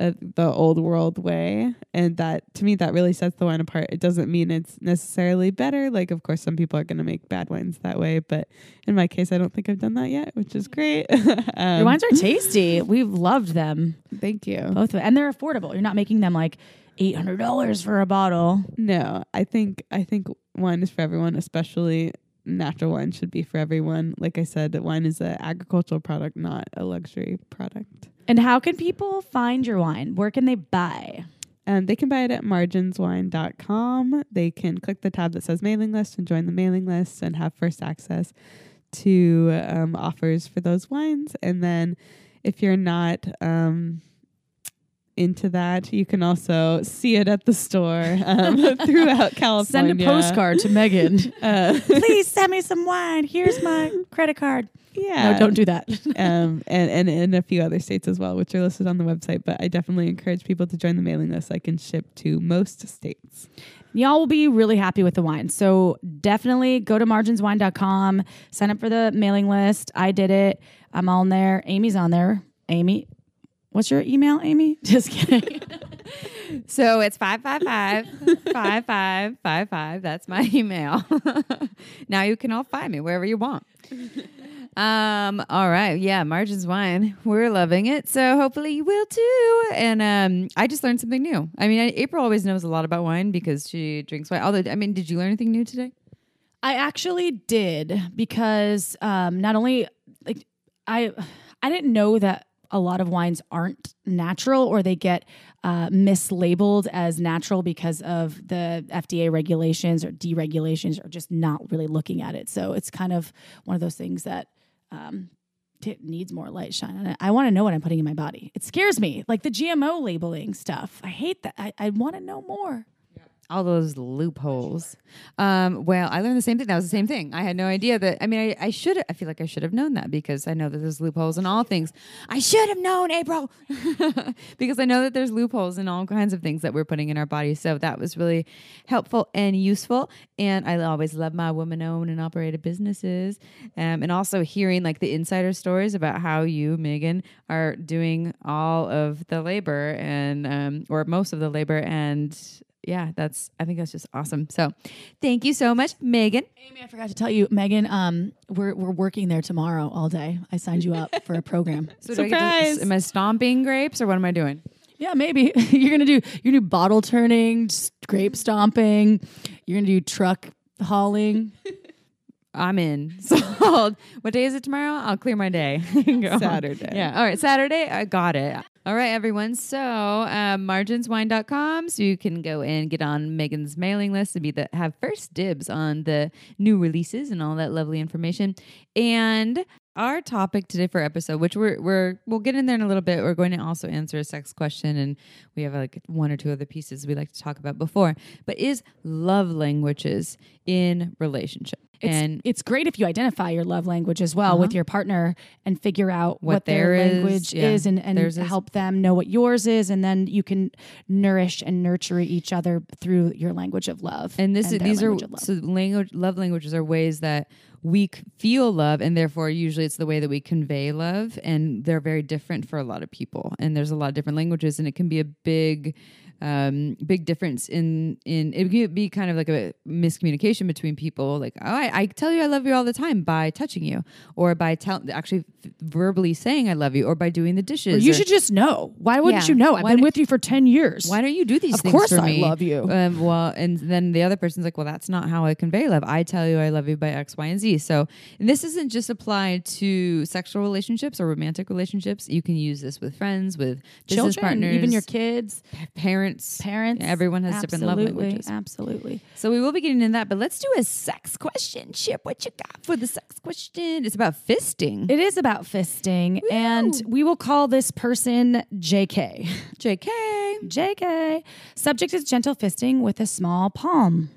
uh, 0.00 0.12
the 0.34 0.50
old 0.50 0.78
world 0.80 1.18
way, 1.18 1.74
and 1.94 2.16
that 2.16 2.42
to 2.54 2.64
me 2.64 2.74
that 2.76 2.92
really 2.92 3.12
sets 3.12 3.36
the 3.36 3.44
wine 3.44 3.60
apart. 3.60 3.86
It 3.90 4.00
doesn't 4.00 4.30
mean 4.30 4.50
it's 4.50 4.78
necessarily 4.80 5.50
better. 5.50 5.90
Like, 5.90 6.10
of 6.10 6.22
course, 6.22 6.40
some 6.40 6.56
people 6.56 6.78
are 6.78 6.84
going 6.84 6.98
to 6.98 7.04
make 7.04 7.28
bad 7.28 7.50
wines 7.50 7.78
that 7.82 8.00
way, 8.00 8.18
but 8.20 8.48
in 8.86 8.94
my 8.94 9.06
case, 9.06 9.30
I 9.30 9.38
don't 9.38 9.52
think 9.52 9.68
I've 9.68 9.78
done 9.78 9.94
that 9.94 10.08
yet, 10.08 10.34
which 10.34 10.54
is 10.54 10.66
great. 10.66 11.06
um, 11.10 11.76
your 11.76 11.84
wines 11.84 12.02
are 12.02 12.10
tasty 12.16 12.80
we've 12.94 13.12
loved 13.12 13.48
them 13.48 13.94
Thank 14.20 14.46
you. 14.46 14.62
both 14.72 14.94
and 14.94 15.16
they're 15.16 15.32
affordable 15.32 15.72
you're 15.72 15.82
not 15.82 15.94
making 15.96 16.20
them 16.20 16.32
like 16.32 16.56
$800 16.98 17.82
for 17.84 18.00
a 18.00 18.06
bottle 18.06 18.62
No, 18.76 19.24
I 19.32 19.44
think 19.44 19.84
I 19.90 20.04
think 20.04 20.28
wine 20.56 20.82
is 20.82 20.90
for 20.90 21.00
everyone, 21.00 21.34
especially 21.36 22.12
natural 22.44 22.92
wine 22.92 23.12
should 23.12 23.30
be 23.30 23.42
for 23.42 23.58
everyone. 23.58 24.14
Like 24.18 24.36
I 24.38 24.44
said, 24.44 24.74
wine 24.80 25.06
is 25.06 25.20
an 25.20 25.36
agricultural 25.40 26.00
product, 26.00 26.36
not 26.36 26.68
a 26.76 26.84
luxury 26.84 27.38
product. 27.50 28.09
And 28.28 28.38
how 28.38 28.60
can 28.60 28.76
people 28.76 29.22
find 29.22 29.66
your 29.66 29.78
wine? 29.78 30.14
Where 30.14 30.30
can 30.30 30.44
they 30.44 30.54
buy? 30.54 31.24
Um, 31.66 31.86
they 31.86 31.96
can 31.96 32.08
buy 32.08 32.24
it 32.24 32.30
at 32.30 32.42
marginswine.com. 32.42 34.24
They 34.30 34.50
can 34.50 34.78
click 34.78 35.02
the 35.02 35.10
tab 35.10 35.32
that 35.32 35.44
says 35.44 35.62
mailing 35.62 35.92
list 35.92 36.18
and 36.18 36.26
join 36.26 36.46
the 36.46 36.52
mailing 36.52 36.86
list 36.86 37.22
and 37.22 37.36
have 37.36 37.54
first 37.54 37.82
access 37.82 38.32
to 38.92 39.60
um, 39.68 39.94
offers 39.94 40.46
for 40.46 40.60
those 40.60 40.90
wines. 40.90 41.36
And 41.42 41.62
then 41.62 41.96
if 42.42 42.62
you're 42.62 42.76
not 42.76 43.26
um, 43.40 44.02
into 45.20 45.50
that. 45.50 45.92
You 45.92 46.06
can 46.06 46.22
also 46.22 46.82
see 46.82 47.16
it 47.16 47.28
at 47.28 47.44
the 47.44 47.52
store 47.52 48.18
um, 48.24 48.56
throughout 48.86 49.36
California. 49.36 49.94
Send 49.94 50.00
a 50.00 50.04
postcard 50.04 50.58
to 50.60 50.68
Megan. 50.68 51.32
Uh, 51.42 51.78
Please 51.84 52.28
send 52.28 52.50
me 52.50 52.60
some 52.60 52.84
wine. 52.84 53.24
Here's 53.24 53.62
my 53.62 53.92
credit 54.10 54.36
card. 54.36 54.68
Yeah. 54.92 55.32
No, 55.32 55.38
don't 55.38 55.54
do 55.54 55.64
that. 55.64 55.88
um, 56.16 56.62
and, 56.66 56.90
and 56.90 57.08
in 57.08 57.34
a 57.34 57.42
few 57.42 57.62
other 57.62 57.78
states 57.78 58.08
as 58.08 58.18
well, 58.18 58.36
which 58.36 58.54
are 58.54 58.60
listed 58.60 58.86
on 58.86 58.98
the 58.98 59.04
website. 59.04 59.44
But 59.44 59.56
I 59.60 59.68
definitely 59.68 60.08
encourage 60.08 60.44
people 60.44 60.66
to 60.66 60.76
join 60.76 60.96
the 60.96 61.02
mailing 61.02 61.30
list. 61.30 61.52
I 61.52 61.58
can 61.58 61.78
ship 61.78 62.14
to 62.16 62.40
most 62.40 62.86
states. 62.88 63.48
Y'all 63.92 64.18
will 64.20 64.26
be 64.26 64.46
really 64.46 64.76
happy 64.76 65.02
with 65.02 65.14
the 65.14 65.22
wine. 65.22 65.48
So 65.48 65.98
definitely 66.20 66.80
go 66.80 66.98
to 66.98 67.06
marginswine.com, 67.06 68.22
sign 68.50 68.70
up 68.70 68.78
for 68.78 68.88
the 68.88 69.10
mailing 69.12 69.48
list. 69.48 69.90
I 69.94 70.12
did 70.12 70.30
it. 70.30 70.60
I'm 70.92 71.08
on 71.08 71.28
there. 71.28 71.62
Amy's 71.66 71.96
on 71.96 72.10
there. 72.10 72.42
Amy, 72.68 73.08
what's 73.70 73.90
your 73.90 74.02
email, 74.02 74.40
Amy? 74.42 74.78
Just 74.84 75.10
kidding. 75.10 75.60
So 76.66 76.98
it's 76.98 77.16
555 77.16 78.06
5555. 78.52 80.02
That's 80.02 80.26
my 80.26 80.50
email. 80.52 81.04
now 82.08 82.22
you 82.22 82.36
can 82.36 82.50
all 82.50 82.64
find 82.64 82.92
me 82.92 82.98
wherever 82.98 83.24
you 83.24 83.36
want. 83.36 83.64
Um, 84.80 85.44
all 85.50 85.68
right. 85.68 86.00
Yeah, 86.00 86.24
Margins 86.24 86.66
Wine. 86.66 87.14
We're 87.22 87.50
loving 87.50 87.84
it. 87.84 88.08
So 88.08 88.38
hopefully 88.38 88.70
you 88.70 88.82
will 88.82 89.04
too. 89.04 89.64
And 89.74 90.00
um, 90.00 90.48
I 90.56 90.66
just 90.66 90.82
learned 90.82 91.02
something 91.02 91.20
new. 91.20 91.50
I 91.58 91.68
mean, 91.68 91.92
April 91.96 92.24
always 92.24 92.46
knows 92.46 92.64
a 92.64 92.68
lot 92.68 92.86
about 92.86 93.04
wine 93.04 93.30
because 93.30 93.68
she 93.68 94.00
drinks 94.00 94.30
wine. 94.30 94.40
Although, 94.40 94.70
I 94.70 94.76
mean, 94.76 94.94
did 94.94 95.10
you 95.10 95.18
learn 95.18 95.26
anything 95.26 95.50
new 95.50 95.66
today? 95.66 95.92
I 96.62 96.76
actually 96.76 97.30
did 97.30 98.00
because 98.16 98.96
um, 99.02 99.42
not 99.42 99.54
only 99.54 99.86
like 100.24 100.46
I 100.86 101.12
I 101.62 101.68
didn't 101.68 101.92
know 101.92 102.18
that 102.18 102.46
a 102.70 102.80
lot 102.80 103.02
of 103.02 103.08
wines 103.10 103.42
aren't 103.50 103.94
natural 104.06 104.66
or 104.66 104.82
they 104.82 104.96
get 104.96 105.26
uh, 105.62 105.88
mislabeled 105.88 106.86
as 106.90 107.20
natural 107.20 107.62
because 107.62 108.00
of 108.00 108.48
the 108.48 108.82
FDA 108.90 109.30
regulations 109.30 110.06
or 110.06 110.10
deregulations 110.10 111.04
or 111.04 111.08
just 111.08 111.30
not 111.30 111.70
really 111.70 111.86
looking 111.86 112.22
at 112.22 112.34
it. 112.34 112.48
So 112.48 112.72
it's 112.72 112.90
kind 112.90 113.12
of 113.12 113.30
one 113.64 113.74
of 113.74 113.80
those 113.82 113.96
things 113.96 114.22
that 114.22 114.48
um, 114.90 115.30
t- 115.80 115.98
needs 116.02 116.32
more 116.32 116.50
light 116.50 116.74
shine 116.74 116.96
on 116.96 117.06
it. 117.06 117.16
I 117.20 117.30
want 117.30 117.46
to 117.46 117.50
know 117.50 117.64
what 117.64 117.74
I'm 117.74 117.80
putting 117.80 117.98
in 117.98 118.04
my 118.04 118.14
body. 118.14 118.50
It 118.54 118.64
scares 118.64 119.00
me, 119.00 119.24
like 119.28 119.42
the 119.42 119.50
GMO 119.50 120.02
labeling 120.02 120.54
stuff. 120.54 121.00
I 121.02 121.08
hate 121.08 121.42
that. 121.42 121.54
I, 121.58 121.72
I 121.78 121.90
want 121.90 122.14
to 122.14 122.20
know 122.20 122.42
more. 122.42 122.86
All 123.50 123.64
those 123.64 123.96
loopholes. 123.96 124.96
Um, 125.36 125.84
well, 125.84 126.08
I 126.10 126.20
learned 126.20 126.36
the 126.36 126.42
same 126.42 126.56
thing. 126.56 126.68
That 126.68 126.76
was 126.76 126.84
the 126.84 126.90
same 126.90 127.06
thing. 127.06 127.34
I 127.34 127.42
had 127.42 127.56
no 127.56 127.66
idea 127.66 127.98
that. 127.98 128.18
I 128.20 128.26
mean, 128.26 128.56
I, 128.58 128.66
I 128.66 128.70
should. 128.70 129.02
I 129.08 129.12
feel 129.12 129.26
like 129.26 129.40
I 129.40 129.46
should 129.46 129.62
have 129.62 129.72
known 129.72 129.94
that 129.94 130.10
because 130.10 130.46
I 130.46 130.54
know 130.54 130.68
that 130.68 130.78
there's 130.78 131.00
loopholes 131.00 131.36
in 131.36 131.46
all 131.46 131.64
things. 131.64 131.92
I 132.28 132.38
should 132.38 132.68
have 132.68 132.78
known, 132.78 133.10
April, 133.10 133.50
because 134.58 134.78
I 134.78 134.84
know 134.84 135.02
that 135.02 135.14
there's 135.14 135.32
loopholes 135.32 135.78
in 135.78 135.88
all 135.88 136.06
kinds 136.06 136.32
of 136.32 136.42
things 136.42 136.62
that 136.62 136.72
we're 136.72 136.84
putting 136.84 137.08
in 137.08 137.18
our 137.18 137.26
bodies. 137.26 137.60
So 137.60 137.76
that 137.78 137.98
was 137.98 138.16
really 138.16 138.46
helpful 138.86 139.28
and 139.34 139.60
useful. 139.60 140.10
And 140.38 140.68
I 140.68 140.80
always 140.82 141.14
love 141.14 141.34
my 141.34 141.50
woman-owned 141.50 142.08
and 142.08 142.20
operated 142.20 142.62
businesses, 142.62 143.40
um, 143.76 144.02
and 144.02 144.12
also 144.12 144.42
hearing 144.42 144.82
like 144.82 145.00
the 145.00 145.12
insider 145.12 145.52
stories 145.52 145.94
about 145.94 146.20
how 146.20 146.42
you, 146.42 146.76
Megan, 146.76 147.24
are 147.48 147.74
doing 147.74 148.32
all 148.44 148.88
of 148.88 149.26
the 149.26 149.42
labor 149.42 149.96
and 149.98 150.46
um, 150.46 150.84
or 150.88 151.04
most 151.04 151.32
of 151.32 151.40
the 151.40 151.50
labor 151.50 151.78
and 151.78 152.62
yeah, 152.82 153.12
that's 153.14 153.50
I 153.60 153.64
think 153.64 153.78
that's 153.78 153.92
just 153.92 154.06
awesome. 154.14 154.48
So 154.50 154.72
thank 155.20 155.44
you 155.44 155.52
so 155.54 155.74
much, 155.74 155.94
Megan. 156.00 156.44
Amy, 156.68 156.82
I 156.82 156.86
forgot 156.86 157.08
to 157.08 157.14
tell 157.14 157.30
you, 157.30 157.46
Megan. 157.50 157.86
Um, 157.86 158.32
we're 158.48 158.74
we're 158.74 158.90
working 158.90 159.28
there 159.28 159.42
tomorrow 159.42 159.88
all 159.92 160.08
day. 160.08 160.38
I 160.50 160.56
signed 160.56 160.84
you 160.84 160.94
up 160.94 161.14
for 161.24 161.34
a 161.34 161.42
program. 161.42 161.90
So 162.00 162.14
do 162.14 162.22
I 162.22 162.24
to- 162.24 162.30
Surprise! 162.30 162.82
am 162.82 162.92
I 162.92 162.98
stomping 162.98 163.62
grapes 163.62 164.00
or 164.00 164.06
what 164.06 164.14
am 164.16 164.24
I 164.24 164.30
doing? 164.30 164.62
yeah, 164.98 165.14
maybe 165.14 165.52
you're 165.70 165.90
gonna 165.90 166.04
do 166.04 166.20
you're 166.42 166.52
gonna 166.52 166.60
do 166.60 166.66
bottle 166.66 167.00
turning, 167.02 167.68
grape 168.06 168.36
stomping. 168.36 169.20
You're 169.66 169.76
gonna 169.80 169.86
do 169.86 170.00
truck 170.00 170.48
hauling. 170.82 171.52
I'm 172.54 172.78
in. 172.80 173.20
Sold. 173.20 173.96
what 174.22 174.32
day 174.32 174.44
is 174.44 174.54
it 174.54 174.64
tomorrow? 174.64 174.94
I'll 175.04 175.16
clear 175.16 175.36
my 175.36 175.50
day. 175.50 175.82
Go. 175.94 176.36
Saturday. 176.38 176.90
Yeah. 176.92 177.16
All 177.16 177.22
right. 177.22 177.38
Saturday. 177.38 177.88
I 177.88 178.04
got 178.04 178.34
it. 178.34 178.56
All 178.86 178.94
right, 178.94 179.08
everyone. 179.08 179.56
So, 179.56 179.78
um, 179.78 180.66
marginswine.com. 180.66 181.90
So 181.90 182.02
you 182.02 182.16
can 182.16 182.40
go 182.40 182.62
and 182.62 182.88
get 182.88 183.02
on 183.02 183.36
Megan's 183.36 183.76
mailing 183.76 184.10
list 184.10 184.34
and 184.34 184.42
be 184.42 184.52
the 184.52 184.70
have 184.72 184.94
first 185.02 185.34
dibs 185.34 185.68
on 185.68 186.04
the 186.04 186.30
new 186.58 186.78
releases 186.78 187.30
and 187.30 187.42
all 187.42 187.56
that 187.56 187.72
lovely 187.72 188.00
information. 188.00 188.54
And 188.96 189.66
our 189.96 190.20
topic 190.20 190.68
today 190.68 190.86
for 190.86 191.00
episode, 191.00 191.40
which 191.40 191.56
we're 191.56 191.80
we're 191.80 192.20
we'll 192.26 192.40
get 192.40 192.54
in 192.54 192.66
there 192.66 192.74
in 192.74 192.82
a 192.82 192.86
little 192.86 193.02
bit. 193.02 193.22
We're 193.22 193.34
going 193.34 193.52
to 193.52 193.60
also 193.60 193.88
answer 193.88 194.18
a 194.18 194.24
sex 194.24 194.52
question, 194.52 194.96
and 194.96 195.16
we 195.56 195.62
have 195.64 195.74
like 195.74 196.00
one 196.06 196.30
or 196.30 196.36
two 196.36 196.50
other 196.52 196.66
pieces 196.66 197.06
we 197.06 197.14
like 197.14 197.32
to 197.32 197.40
talk 197.40 197.58
about 197.58 197.78
before. 197.78 198.14
But 198.46 198.58
is 198.58 198.82
love 199.02 199.50
languages 199.50 200.38
in 200.66 201.16
relationship? 201.18 201.80
It's, 202.00 202.14
and 202.14 202.40
it's 202.44 202.62
great 202.62 202.86
if 202.86 202.98
you 202.98 203.04
identify 203.04 203.50
your 203.50 203.64
love 203.64 203.86
language 203.86 204.22
as 204.22 204.34
well 204.34 204.58
with 204.58 204.70
uh-huh. 204.70 204.76
your 204.76 204.84
partner 204.84 205.34
and 205.66 205.80
figure 205.80 206.10
out 206.10 206.42
what, 206.42 206.54
What 206.54 206.64
their 206.64 206.94
is, 206.94 207.12
language 207.12 207.52
yeah. 207.52 207.68
is 207.68 207.84
and, 207.84 208.02
and 208.02 208.18
help 208.38 208.70
them 208.70 209.02
know 209.02 209.12
what 209.12 209.26
yours 209.26 209.66
is. 209.66 209.90
And 209.90 210.02
then 210.02 210.26
you 210.26 210.42
can 210.42 210.70
nourish 211.08 211.62
and 211.64 211.82
nurture 211.82 212.18
each 212.18 212.54
other 212.54 212.82
through 213.00 213.34
your 213.36 213.52
language 213.52 213.88
of 213.88 214.02
love. 214.02 214.34
and 214.38 214.56
this 214.56 214.72
is 214.72 214.78
these 214.78 215.02
are 215.02 215.14
so 215.36 215.52
language 215.52 216.10
love 216.12 216.38
languages 216.38 216.72
are 216.72 216.82
ways 216.82 217.20
that 217.20 217.50
we 217.82 218.10
feel 218.38 218.72
love 218.72 219.00
and 219.00 219.16
therefore 219.16 219.48
usually 219.48 219.86
it's 219.86 219.96
the 219.96 220.06
way 220.06 220.20
that 220.20 220.28
we 220.28 220.40
convey 220.40 220.92
love 220.92 221.38
and 221.42 221.84
they're 221.84 222.00
very 222.00 222.22
different 222.22 222.68
for 222.68 222.78
a 222.78 222.84
lot 222.84 223.02
of 223.02 223.10
people 223.10 223.54
and 223.58 223.76
there's 223.76 223.90
a 223.90 223.96
lot 223.96 224.08
of 224.08 224.14
different 224.14 224.36
languages 224.36 224.78
and 224.78 224.86
it 224.86 224.94
can 224.94 225.08
be 225.08 225.20
a 225.20 225.24
big 225.24 225.94
um, 226.40 226.96
big 227.04 227.24
difference 227.24 227.68
in 227.68 228.16
in 228.24 228.52
it 228.54 228.70
could 228.70 228.94
be 228.94 229.08
kind 229.08 229.30
of 229.30 229.36
like 229.36 229.48
a 229.48 229.72
miscommunication 229.86 230.66
between 230.66 230.96
people 230.96 231.38
like 231.38 231.54
oh 231.60 231.66
I, 231.70 231.90
I 232.00 232.06
tell 232.06 232.32
you 232.32 232.42
I 232.42 232.46
love 232.46 232.66
you 232.66 232.74
all 232.74 232.84
the 232.84 232.92
time 232.92 233.22
by 233.22 233.50
touching 233.50 233.84
you 233.84 234.04
or 234.36 234.54
by 234.54 234.74
tell 234.74 235.02
actually 235.12 235.44
verbally 235.80 236.34
saying 236.34 236.68
I 236.68 236.72
love 236.74 236.94
you 236.96 237.06
or 237.06 237.14
by 237.14 237.30
doing 237.30 237.54
the 237.56 237.62
dishes 237.62 238.04
you 238.04 238.12
or- 238.12 238.14
should 238.14 238.26
just 238.26 238.50
know. 238.50 238.94
Why 238.98 239.20
wouldn't 239.20 239.44
Yeah. 239.44 239.48
you 239.48 239.54
know? 239.54 239.74
I've 239.76 239.84
been 239.86 240.00
with 240.00 240.16
you 240.16 240.26
for 240.26 240.38
10 240.38 240.66
years. 240.66 241.06
why 241.06 241.20
don't 241.20 241.34
you 241.34 241.44
do 241.44 241.58
these 241.58 241.74
Of 241.74 241.80
things 241.80 241.92
course 241.92 242.12
I 242.12 242.26
me? 242.26 242.40
love 242.42 242.62
you. 242.62 242.88
Um, 242.90 243.20
well, 243.20 243.52
and 243.56 243.78
then 243.78 244.12
the 244.12 244.22
other 244.22 244.36
person's 244.36 244.64
like, 244.64 244.76
well, 244.78 244.86
that's 244.86 245.08
not 245.08 245.28
how 245.28 245.44
I 245.44 245.54
convey 245.54 245.88
love. 245.88 246.04
I 246.06 246.22
tell 246.22 246.46
you 246.48 246.58
I 246.58 246.70
love 246.70 246.88
you 246.88 246.96
by 246.96 247.08
X, 247.10 247.36
Y, 247.36 247.46
and 247.46 247.60
Z. 247.60 247.78
So 247.78 248.06
and 248.38 248.48
this 248.48 248.64
isn't 248.64 248.90
just 248.90 249.10
applied 249.10 249.64
to 249.80 250.24
sexual 250.24 250.62
relationships 250.62 251.20
or 251.20 251.26
romantic 251.26 251.68
relationships. 251.70 252.28
You 252.28 252.42
can 252.42 252.56
use 252.56 252.80
this 252.80 253.00
with 253.00 253.16
friends, 253.16 253.58
with 253.58 253.82
business 254.06 254.34
Children, 254.34 254.42
partners, 254.42 254.74
even 254.76 254.92
your 254.92 255.02
kids, 255.02 255.62
parents, 255.94 256.29
parents. 256.60 257.04
Everyone 257.04 257.44
has 257.44 257.60
different 257.60 257.84
love 257.84 257.98
Absolutely, 257.98 258.22
languages. 258.22 258.50
Absolutely. 258.50 259.20
So 259.34 259.50
we 259.50 259.60
will 259.60 259.72
be 259.72 259.80
getting 259.80 260.00
into 260.00 260.12
that, 260.12 260.28
but 260.28 260.38
let's 260.38 260.58
do 260.58 260.68
a 260.76 260.84
sex 260.84 261.36
question. 261.36 261.92
Chip, 261.92 262.20
what 262.24 262.44
you 262.44 262.50
got 262.56 262.84
for 262.84 262.96
the 262.96 263.06
sex 263.06 263.38
question? 263.42 264.04
It's 264.04 264.14
about 264.14 264.34
fisting. 264.34 265.10
It 265.10 265.18
is 265.18 265.36
about 265.36 265.64
fisting, 265.64 266.40
and 266.50 267.00
we 267.06 267.22
will 267.22 267.36
call 267.36 267.68
this 267.68 267.90
person 267.90 268.62
JK. 268.74 269.46
JK. 269.78 270.08
JK. 270.64 271.42
Subject 271.74 272.12
is 272.14 272.24
gentle 272.24 272.54
fisting 272.54 273.00
with 273.00 273.20
a 273.20 273.26
small 273.26 273.70
palm. 273.70 274.30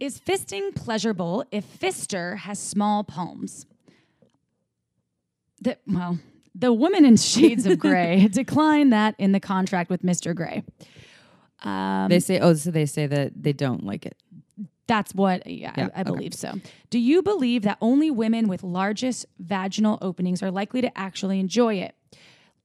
Is 0.00 0.20
fisting 0.20 0.74
pleasurable 0.74 1.44
if 1.50 1.64
fister 1.78 2.38
has 2.38 2.58
small 2.58 3.04
palms? 3.04 3.66
The, 5.60 5.78
well, 5.86 6.18
the 6.54 6.72
woman 6.72 7.04
in 7.04 7.16
shades 7.16 7.66
of 7.66 7.78
gray 7.86 8.28
declined 8.28 8.92
that 8.92 9.14
in 9.18 9.32
the 9.32 9.40
contract 9.40 9.90
with 9.90 10.02
Mr. 10.02 10.34
Grey. 10.34 10.62
Um, 11.64 12.08
They 12.08 12.20
say, 12.20 12.40
oh, 12.40 12.54
so 12.54 12.70
they 12.70 12.86
say 12.86 13.06
that 13.06 13.32
they 13.40 13.52
don't 13.52 13.84
like 13.84 14.04
it. 14.06 14.16
That's 14.88 15.14
what, 15.14 15.46
yeah, 15.46 15.72
Yeah, 15.76 15.88
I, 15.94 15.98
I 15.98 16.00
okay. 16.00 16.10
believe 16.10 16.34
so. 16.34 16.54
Do 16.90 16.98
you 16.98 17.22
believe 17.22 17.62
that 17.62 17.78
only 17.80 18.10
women 18.10 18.48
with 18.48 18.62
largest 18.62 19.26
vaginal 19.38 19.98
openings 20.02 20.42
are 20.42 20.50
likely 20.50 20.80
to 20.82 20.98
actually 20.98 21.38
enjoy 21.40 21.76
it? 21.76 21.94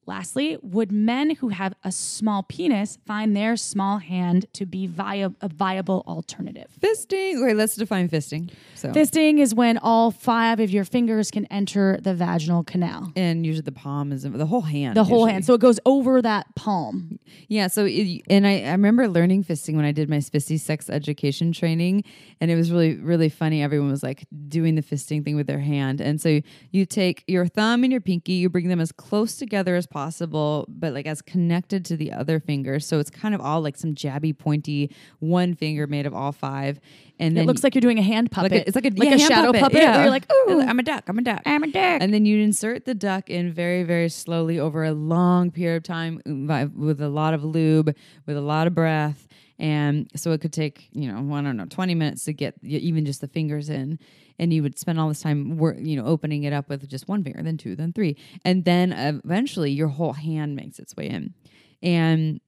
Lastly, 0.08 0.58
would 0.62 0.92
men 0.92 1.32
who 1.36 1.50
have 1.50 1.74
a 1.84 1.92
small 1.92 2.42
penis 2.44 2.98
find 3.06 3.36
their 3.36 3.58
small 3.58 3.98
hand 3.98 4.46
to 4.54 4.66
be 4.66 4.88
via- 4.88 5.32
a 5.42 5.50
viable 5.50 6.04
alternative? 6.08 6.68
Fisting. 6.80 7.44
Wait, 7.46 7.56
let's 7.58 7.76
define 7.76 8.08
fisting. 8.08 8.50
So, 8.76 8.90
Fisting 8.94 9.40
is 9.40 9.54
when 9.54 9.78
all 9.78 10.12
five 10.12 10.62
of 10.62 10.70
your 10.72 10.86
fingers 10.86 11.30
can 11.30 11.46
enter 11.48 12.00
the 12.02 12.14
vaginal 12.16 12.64
canal. 12.64 13.12
and 13.18 13.46
usually 13.46 13.64
the 13.64 13.72
palm 13.74 14.14
is 14.14 14.24
the 14.24 14.46
whole 14.46 14.62
hand. 14.62 14.96
The 14.96 15.04
whole 15.04 15.20
usually. 15.20 15.32
hand. 15.34 15.46
So 15.46 15.54
it 15.56 15.62
goes 15.62 15.80
over 15.86 16.22
that 16.22 16.56
palm. 16.56 17.20
Yeah. 17.50 17.68
So, 17.68 17.86
it, 17.86 18.22
and 18.30 18.48
I, 18.48 18.62
I 18.62 18.72
remember 18.72 19.10
learning 19.10 19.44
fisting 19.44 19.76
when 19.76 19.84
I 19.86 19.92
did 19.92 20.10
my 20.10 20.18
fisty 20.20 20.58
sex 20.58 20.90
education 20.90 21.52
training, 21.52 22.04
and 22.40 22.50
it 22.50 22.56
was 22.56 22.72
really, 22.72 22.96
really 22.96 23.30
funny. 23.30 23.62
Everyone 23.62 23.92
was 23.92 24.04
like 24.04 24.26
doing 24.48 24.76
the 24.76 24.82
fisting 24.82 25.24
thing 25.26 25.36
with 25.36 25.48
their 25.48 25.60
hand. 25.60 26.00
And 26.00 26.22
so 26.22 26.40
you 26.72 26.86
take 26.86 27.26
your 27.28 27.46
thumb 27.48 27.84
and 27.84 27.92
your 27.92 28.00
pinky, 28.02 28.34
you 28.34 28.50
bring 28.50 28.70
them 28.70 28.80
as 28.80 28.94
close 28.94 29.36
together 29.36 29.76
as 29.76 29.86
possible, 29.86 29.97
but 29.98 30.94
like 30.94 31.06
as 31.06 31.22
connected 31.22 31.84
to 31.86 31.98
the 31.98 32.12
other 32.14 32.40
finger. 32.40 32.80
So 32.80 33.00
it's 33.00 33.10
kind 33.10 33.34
of 33.36 33.42
all 33.42 33.62
like 33.62 33.78
some 33.78 33.96
jabby, 33.96 34.38
pointy, 34.38 34.92
one 35.20 35.54
finger 35.56 35.88
made 35.88 36.06
of 36.06 36.14
all 36.14 36.32
five. 36.32 36.80
and 37.20 37.34
It 37.34 37.36
then 37.36 37.46
looks 37.48 37.64
like 37.64 37.76
you're 37.76 37.82
doing 37.82 38.00
a 38.00 38.04
hand 38.04 38.28
like 38.28 38.32
puppet. 38.32 38.52
a, 38.54 38.68
it's 38.68 38.76
like 38.76 38.86
a, 38.86 38.90
like 38.90 39.10
yeah, 39.10 39.16
a 39.16 39.20
shadow 39.20 39.54
puppet. 39.54 39.82
Yeah. 39.82 39.92
where 39.92 40.02
you're 40.04 40.12
like, 40.12 40.32
ooh, 40.32 40.62
I'm 40.62 40.80
a 40.80 40.84
duck. 40.84 41.04
I'm 41.08 41.18
a 41.18 41.22
duck. 41.22 41.42
I'm 41.46 41.64
a 41.64 41.68
duck. 41.68 42.02
And 42.02 42.14
then 42.14 42.26
you'd 42.26 42.44
insert 42.44 42.86
the 42.86 42.96
duck 42.96 43.30
in 43.30 43.52
very, 43.52 43.84
very 43.84 44.10
slowly 44.10 44.60
over 44.60 44.84
a 44.84 44.94
long 44.94 45.52
period 45.52 45.78
of 45.78 45.84
time 45.84 46.22
mm, 46.26 46.48
by- 46.48 46.66
with 46.66 47.02
a 47.02 47.10
lot 47.10 47.34
of 47.34 47.44
lube, 47.44 47.96
with 48.26 48.38
a 48.38 48.42
lot 48.42 48.68
of 48.68 48.74
breath. 48.76 49.28
And 49.60 50.08
so 50.16 50.32
it 50.34 50.42
could 50.42 50.54
take, 50.54 50.88
you 50.92 51.12
know, 51.12 51.34
I 51.36 51.42
don't 51.42 51.58
know, 51.58 51.66
20 51.66 51.96
minutes 51.96 52.26
to 52.26 52.34
get 52.34 52.56
even 52.64 53.06
just 53.06 53.22
the 53.22 53.28
fingers 53.28 53.70
in. 53.70 53.98
And 54.40 54.54
you 54.54 54.62
would 54.64 54.78
spend 54.78 55.00
all 55.00 55.08
this 55.08 55.22
time, 55.22 55.58
wor- 55.58 55.78
you 55.80 55.96
know, 55.96 56.06
opening 56.06 56.44
it 56.44 56.54
up 56.54 56.70
with 56.70 56.88
just 56.88 57.08
one 57.08 57.24
finger, 57.24 57.42
then 57.42 57.58
two, 57.58 57.76
then 57.76 57.94
three. 57.94 58.18
And 58.46 58.66
then 58.66 58.94
eventually 58.94 59.72
your 59.72 59.88
whole 59.88 60.14
hand 60.14 60.56
makes 60.56 60.80
its 60.80 60.96
way 60.96 61.08
in. 61.10 61.34
And 61.82 62.40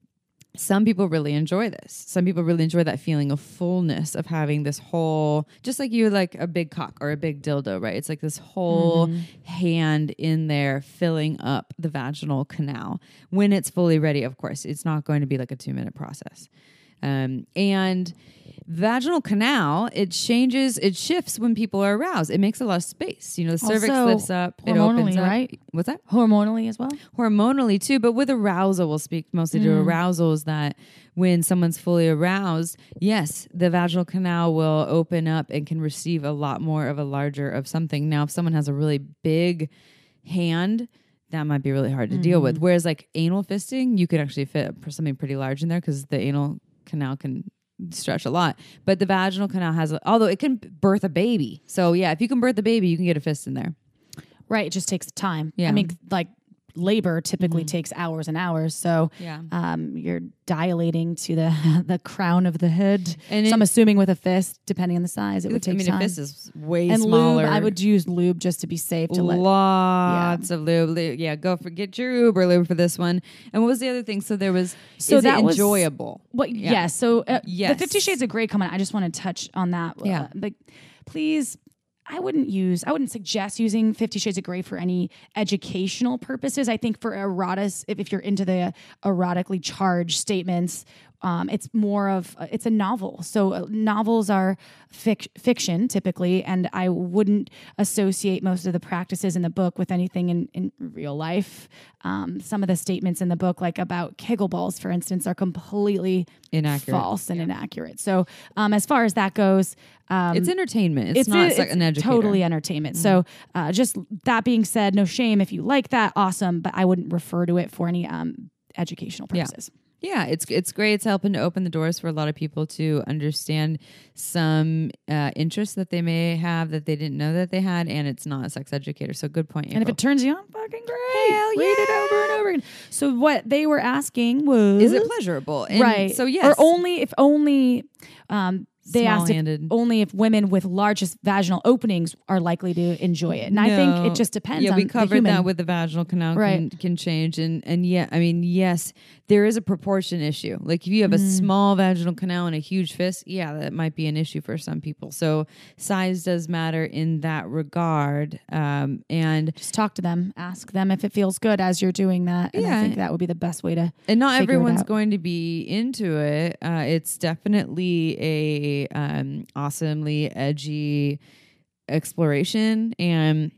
some 0.55 0.83
people 0.83 1.07
really 1.07 1.33
enjoy 1.33 1.69
this. 1.69 1.93
Some 2.07 2.25
people 2.25 2.43
really 2.43 2.63
enjoy 2.63 2.83
that 2.83 2.99
feeling 2.99 3.31
of 3.31 3.39
fullness 3.39 4.15
of 4.15 4.25
having 4.25 4.63
this 4.63 4.79
whole, 4.79 5.47
just 5.61 5.79
like 5.79 5.91
you 5.91 6.09
like 6.09 6.35
a 6.35 6.47
big 6.47 6.71
cock 6.71 6.97
or 7.01 7.11
a 7.11 7.17
big 7.17 7.41
dildo, 7.41 7.81
right? 7.81 7.95
It's 7.95 8.09
like 8.09 8.21
this 8.21 8.39
whole 8.39 9.07
mm-hmm. 9.07 9.43
hand 9.43 10.11
in 10.11 10.47
there 10.47 10.81
filling 10.81 11.39
up 11.39 11.73
the 11.77 11.89
vaginal 11.89 12.45
canal 12.45 12.99
when 13.29 13.53
it's 13.53 13.69
fully 13.69 13.99
ready. 13.99 14.23
Of 14.23 14.37
course, 14.37 14.65
it's 14.65 14.83
not 14.83 15.03
going 15.03 15.21
to 15.21 15.27
be 15.27 15.37
like 15.37 15.51
a 15.51 15.55
two 15.55 15.73
minute 15.73 15.93
process. 15.93 16.49
Um, 17.01 17.47
and 17.55 18.13
vaginal 18.67 19.19
canal, 19.19 19.89
it 19.93 20.11
changes, 20.11 20.77
it 20.77 20.95
shifts 20.95 21.39
when 21.39 21.55
people 21.55 21.79
are 21.81 21.95
aroused. 21.97 22.29
It 22.29 22.39
makes 22.39 22.61
a 22.61 22.65
lot 22.65 22.75
of 22.77 22.83
space. 22.83 23.39
You 23.39 23.45
know, 23.45 23.51
the 23.53 23.57
cervix 23.57 23.89
Also, 23.89 24.05
lifts 24.05 24.29
up, 24.29 24.61
it 24.65 24.77
opens 24.77 25.15
hormonally, 25.15 25.17
up. 25.17 25.27
right? 25.27 25.59
What's 25.71 25.87
that? 25.87 26.05
Hormonally 26.11 26.69
as 26.69 26.77
well. 26.77 26.91
hormonally 27.17 27.81
too, 27.81 27.99
but 27.99 28.11
with 28.11 28.29
arousal, 28.29 28.87
we'll 28.87 28.99
speak 28.99 29.25
mostly 29.33 29.59
to 29.61 29.69
arousals 29.69 30.43
that 30.43 30.77
when 31.15 31.41
someone's 31.41 31.79
fully 31.79 32.07
aroused, 32.07 32.77
yes, 32.99 33.47
the 33.53 33.69
vaginal 33.71 34.05
canal 34.05 34.53
will 34.53 34.85
open 34.87 35.27
up 35.27 35.49
and 35.49 35.65
can 35.65 35.81
receive 35.81 36.23
a 36.23 36.31
lot 36.31 36.61
more 36.61 36.87
of 36.87 36.99
a 36.99 37.03
larger 37.03 37.49
of 37.49 37.67
something. 37.67 38.07
Now, 38.07 38.23
if 38.23 38.29
someone 38.29 38.53
has 38.53 38.67
a 38.67 38.73
really 38.73 38.99
big 39.23 39.69
hand, 40.25 40.87
that 41.31 41.43
might 41.43 41.63
be 41.63 41.71
really 41.71 41.91
hard 41.91 42.09
to 42.11 42.17
deal 42.17 42.39
with. 42.39 42.59
Whereas 42.59 42.85
like 42.85 43.07
anal 43.15 43.43
fisting, 43.43 43.97
you 43.97 44.07
could 44.07 44.19
actually 44.19 44.45
fit 44.45 44.75
something 44.89 45.15
pretty 45.15 45.35
large 45.35 45.63
in 45.63 45.69
there 45.69 45.79
because 45.81 46.05
the 46.05 46.19
anal 46.19 46.59
canal 46.89 47.15
can 47.15 47.49
stretch 47.91 48.25
a 48.25 48.29
lot. 48.29 48.59
But 48.85 48.99
the 48.99 49.05
vaginal 49.05 49.47
canal 49.47 49.73
has, 49.73 49.93
although 50.05 50.25
it 50.25 50.39
can 50.39 50.57
birth 50.81 51.03
a 51.03 51.09
baby. 51.09 51.61
So 51.65 51.93
yeah, 51.93 52.11
if 52.11 52.21
you 52.21 52.27
can 52.27 52.39
birth 52.39 52.57
a 52.57 52.63
baby, 52.63 52.87
you 52.87 52.97
can 52.97 53.05
get 53.05 53.17
a 53.17 53.21
fist 53.21 53.47
in 53.47 53.53
there. 53.53 53.75
Right. 54.49 54.65
It 54.65 54.71
just 54.71 54.89
takes 54.89 55.11
time. 55.11 55.53
Yeah. 55.55 55.69
I 55.69 55.71
mean, 55.71 55.89
like 56.09 56.27
labor 56.79 57.21
typically 57.21 57.63
takes 57.65 57.91
hours 57.95 58.27
and 58.27 58.35
hours. 58.37 58.73
So 58.75 59.11
Yeah. 59.19 59.41
um, 59.51 59.95
you're 59.97 60.21
dilating 60.45 61.15
to 61.15 61.35
the 61.35 61.83
the 61.85 61.99
crown 61.99 62.45
of 62.45 62.57
the 62.57 62.69
head. 62.69 63.15
And 63.29 63.45
so 63.45 63.49
it- 63.49 63.53
I'm 63.53 63.61
assuming 63.61 63.97
with 63.97 64.09
a 64.09 64.15
fist, 64.15 64.59
depending 64.65 64.95
on 64.95 65.01
the 65.03 65.07
size, 65.09 65.45
it 65.45 65.51
would 65.51 65.61
take 65.61 65.75
I 65.75 65.77
mean, 65.77 65.87
time. 65.87 65.97
a 65.97 65.99
fist 66.03 66.17
is 66.17 66.51
way 66.55 66.89
and 66.89 67.01
smaller. 67.03 67.43
lube, 67.43 67.51
I 67.51 67.59
would 67.59 67.79
use 67.79 68.07
lube 68.07 68.39
just 68.39 68.61
to 68.61 68.67
be 68.67 68.77
safe 68.77 69.09
to 69.11 69.21
let. 69.23 69.37
lots 69.37 70.49
of 70.49 70.61
lube. 70.61 70.89
Lu- 70.89 71.15
Yeah, 71.17 71.35
go 71.35 71.55
for 71.57 71.69
get 71.69 71.97
your 71.97 72.11
Uber 72.15 72.47
lube 72.47 72.67
for 72.67 72.73
this 72.75 72.97
one. 72.97 73.21
And 73.53 73.61
what 73.61 73.67
was 73.67 73.79
the 73.79 73.89
other 73.89 74.03
thing? 74.03 74.21
So 74.21 74.35
there 74.35 74.53
was 74.53 74.75
So 74.97 75.17
is 75.17 75.23
that 75.23 75.43
was- 75.43 75.55
enjoyable. 75.55 76.21
What? 76.31 76.49
Yeah. 76.51 76.71
Yeah. 76.71 76.87
So 76.87 77.23
uh, 77.27 77.39
Yes. 77.45 77.73
the 77.73 77.77
Fifty 77.79 77.99
Shades 77.99 78.21
of 78.21 78.29
Grey 78.29 78.47
comment. 78.47 78.73
I 78.73 78.77
just 78.77 78.93
want 78.93 79.13
to 79.13 79.21
touch 79.21 79.49
on 79.53 79.71
that. 79.71 79.95
Yeah. 80.03 80.23
Uh, 80.23 80.27
like, 80.35 80.53
please. 81.05 81.57
I 82.11 82.19
wouldn't 82.19 82.49
use. 82.49 82.83
I 82.85 82.91
wouldn't 82.91 83.11
suggest 83.11 83.59
using 83.59 83.93
Fifty 83.93 84.17
Shades 84.17 84.37
of 84.37 84.43
Grey 84.43 84.63
for 84.63 84.77
any 84.77 85.11
educational 85.35 86.17
purposes. 86.17 86.67
I 86.67 86.75
think 86.75 86.99
for 86.99 87.11
erotis, 87.11 87.85
if, 87.87 87.99
if 87.99 88.11
you're 88.11 88.21
into 88.21 88.45
the 88.45 88.73
erotically 89.05 89.61
charged 89.61 90.17
statements, 90.17 90.85
um, 91.21 91.49
it's 91.49 91.69
more 91.73 92.09
of 92.09 92.35
it's 92.51 92.65
a 92.65 92.69
novel. 92.69 93.21
So 93.23 93.53
uh, 93.53 93.65
novels 93.69 94.29
are 94.29 94.57
fic- 94.93 95.27
fiction 95.37 95.87
typically, 95.87 96.43
and 96.43 96.69
I 96.73 96.89
wouldn't 96.89 97.49
associate 97.77 98.41
most 98.43 98.65
of 98.65 98.73
the 98.73 98.79
practices 98.79 99.35
in 99.35 99.41
the 99.41 99.49
book 99.49 99.77
with 99.77 99.91
anything 99.91 100.29
in, 100.29 100.47
in 100.53 100.71
real 100.79 101.15
life. 101.17 101.67
Um, 102.03 102.39
some 102.39 102.63
of 102.63 102.67
the 102.67 102.75
statements 102.75 103.21
in 103.21 103.27
the 103.27 103.35
book, 103.35 103.59
like 103.61 103.77
about 103.77 104.17
Kegel 104.17 104.47
balls, 104.47 104.79
for 104.79 104.89
instance, 104.91 105.27
are 105.27 105.35
completely 105.35 106.25
Inaccurate. 106.51 106.93
false 106.97 107.29
and 107.29 107.41
inaccurate. 107.41 107.99
So 107.99 108.25
um, 108.55 108.73
as 108.73 108.85
far 108.85 109.03
as 109.03 109.13
that 109.15 109.33
goes, 109.33 109.75
um, 110.09 110.37
It's 110.37 110.47
entertainment. 110.49 111.17
It's, 111.17 111.27
not 111.29 111.51
a- 111.51 111.57
like 111.57 111.71
an 111.71 111.81
educator. 111.81 112.07
Mm-hmm. 112.09 112.15
totally 112.21 112.43
entertainment. 112.43 112.95
So 112.97 113.25
uh, 113.53 113.71
just 113.73 113.97
that 114.23 114.43
being 114.45 114.63
said, 114.63 114.95
no 114.95 115.05
shame 115.05 115.41
if 115.41 115.51
you 115.51 115.61
like 115.61 115.89
that, 115.89 116.13
awesome. 116.15 116.61
But 116.61 116.73
I 116.75 116.85
wouldn't 116.85 117.11
refer 117.11 117.45
to 117.45 117.57
it 117.57 117.69
for 117.71 117.87
any 117.87 118.07
um, 118.07 118.49
educational 118.77 119.27
purposes. 119.27 119.69
Yeah, 119.73 119.79
it's 120.01 120.45
it's 120.49 120.71
great. 120.71 120.93
It's 120.93 121.05
helping 121.05 121.33
to 121.33 121.39
open 121.39 121.63
the 121.63 121.69
doors 121.69 121.99
for 121.99 122.07
a 122.07 122.11
lot 122.11 122.27
of 122.27 122.35
people 122.35 122.65
to 122.67 123.03
understand 123.07 123.79
some 124.13 124.91
uh, 125.09 125.31
interests 125.35 125.75
that 125.75 125.89
they 125.89 126.01
may 126.01 126.35
have 126.37 126.71
that 126.71 126.85
they 126.85 126.95
didn't 126.95 127.17
know 127.17 127.33
that 127.33 127.51
they 127.51 127.61
had, 127.61 127.87
and 127.87 128.07
it's 128.07 128.25
not 128.25 128.45
a 128.45 128.49
sex 128.49 128.71
educator. 128.73 129.13
So 129.13 129.27
good 129.27 129.49
point. 129.49 129.67
And 129.71 129.81
if 129.81 129.89
it 129.89 129.97
turns 129.97 130.23
you 130.23 130.35
on, 130.35 130.47
fucking 130.47 130.83
great. 130.85 131.31
Hell 131.31 131.49
Read 131.57 131.65
it 131.65 131.89
yeah. 131.89 131.95
over 132.03 132.23
and 132.23 132.31
over 132.31 132.49
again. 132.49 132.63
So 132.89 133.13
what 133.13 133.47
they 133.47 133.65
were 133.65 133.79
asking 133.79 134.45
was 134.45 134.81
is 134.81 134.93
it 134.93 135.05
pleasurable? 135.05 135.65
And 135.65 135.81
right. 135.81 136.15
So 136.15 136.25
yes, 136.25 136.45
Or 136.45 136.55
only 136.63 137.01
if 137.01 137.13
only 137.17 137.83
um, 138.29 138.67
they 138.93 139.05
asked 139.05 139.29
if 139.29 139.61
only 139.71 140.01
if 140.01 140.13
women 140.13 140.49
with 140.49 140.65
largest 140.65 141.17
vaginal 141.23 141.61
openings 141.65 142.15
are 142.27 142.39
likely 142.39 142.73
to 142.73 143.03
enjoy 143.03 143.35
it. 143.37 143.47
And 143.47 143.59
I 143.59 143.69
think 143.69 143.97
it 144.05 144.15
just 144.15 144.33
depends 144.33 144.63
Yeah, 144.63 144.71
on 144.71 144.77
we 144.77 144.83
the 144.83 144.89
covered 144.89 145.23
that 145.25 145.43
with 145.43 145.57
the 145.57 145.63
vaginal 145.63 146.05
canal 146.05 146.35
Right. 146.35 146.71
can 146.79 146.95
change, 146.95 147.37
and 147.39 147.63
and 147.65 147.85
yeah, 147.85 148.07
I 148.11 148.19
mean, 148.19 148.43
yes, 148.43 148.93
there 149.27 149.45
is 149.45 149.57
a 149.57 149.61
proportion 149.61 150.21
issue. 150.21 150.57
Like 150.61 150.85
if 150.87 150.93
you 150.93 151.01
have 151.03 151.13
a 151.13 151.17
Mm. 151.17 151.37
small 151.37 151.75
vaginal 151.75 152.13
canal 152.15 152.47
and 152.47 152.55
a 152.55 152.59
huge 152.59 152.93
fist, 152.93 153.23
yeah, 153.27 153.53
that 153.53 153.73
might 153.73 153.95
be 153.95 154.07
an 154.07 154.17
issue 154.17 154.41
for 154.41 154.57
some 154.57 154.81
people. 154.81 155.11
So 155.11 155.45
size 155.77 156.23
does 156.23 156.49
matter 156.49 156.83
in 156.83 157.21
that 157.21 157.47
regard, 157.47 158.39
um, 158.51 159.03
and 159.09 159.55
just 159.55 159.73
talk 159.73 159.93
to 159.95 160.01
them, 160.01 160.33
ask 160.37 160.71
them 160.71 160.91
if 160.91 161.03
it 161.03 161.11
feels 161.13 161.37
good 161.39 161.61
as 161.61 161.81
you're 161.81 161.91
doing 161.91 162.25
that. 162.25 162.51
And 162.53 162.63
Yeah. 162.63 162.77
I 162.79 162.81
think 162.83 162.95
that 162.95 163.11
would 163.11 163.19
be 163.19 163.25
the 163.25 163.35
best 163.35 163.63
way 163.63 163.75
to 163.75 163.91
and 164.07 164.19
not 164.19 164.41
everyone's 164.41 164.83
going 164.83 165.11
to 165.11 165.17
be 165.17 165.61
into 165.61 166.17
it. 166.17 166.57
Uh, 166.61 166.83
it's 166.87 167.17
definitely 167.17 168.17
a 168.19 168.78
um, 168.91 169.45
awesomely 169.55 170.33
edgy 170.35 171.19
exploration, 171.87 172.93
and 172.99 173.51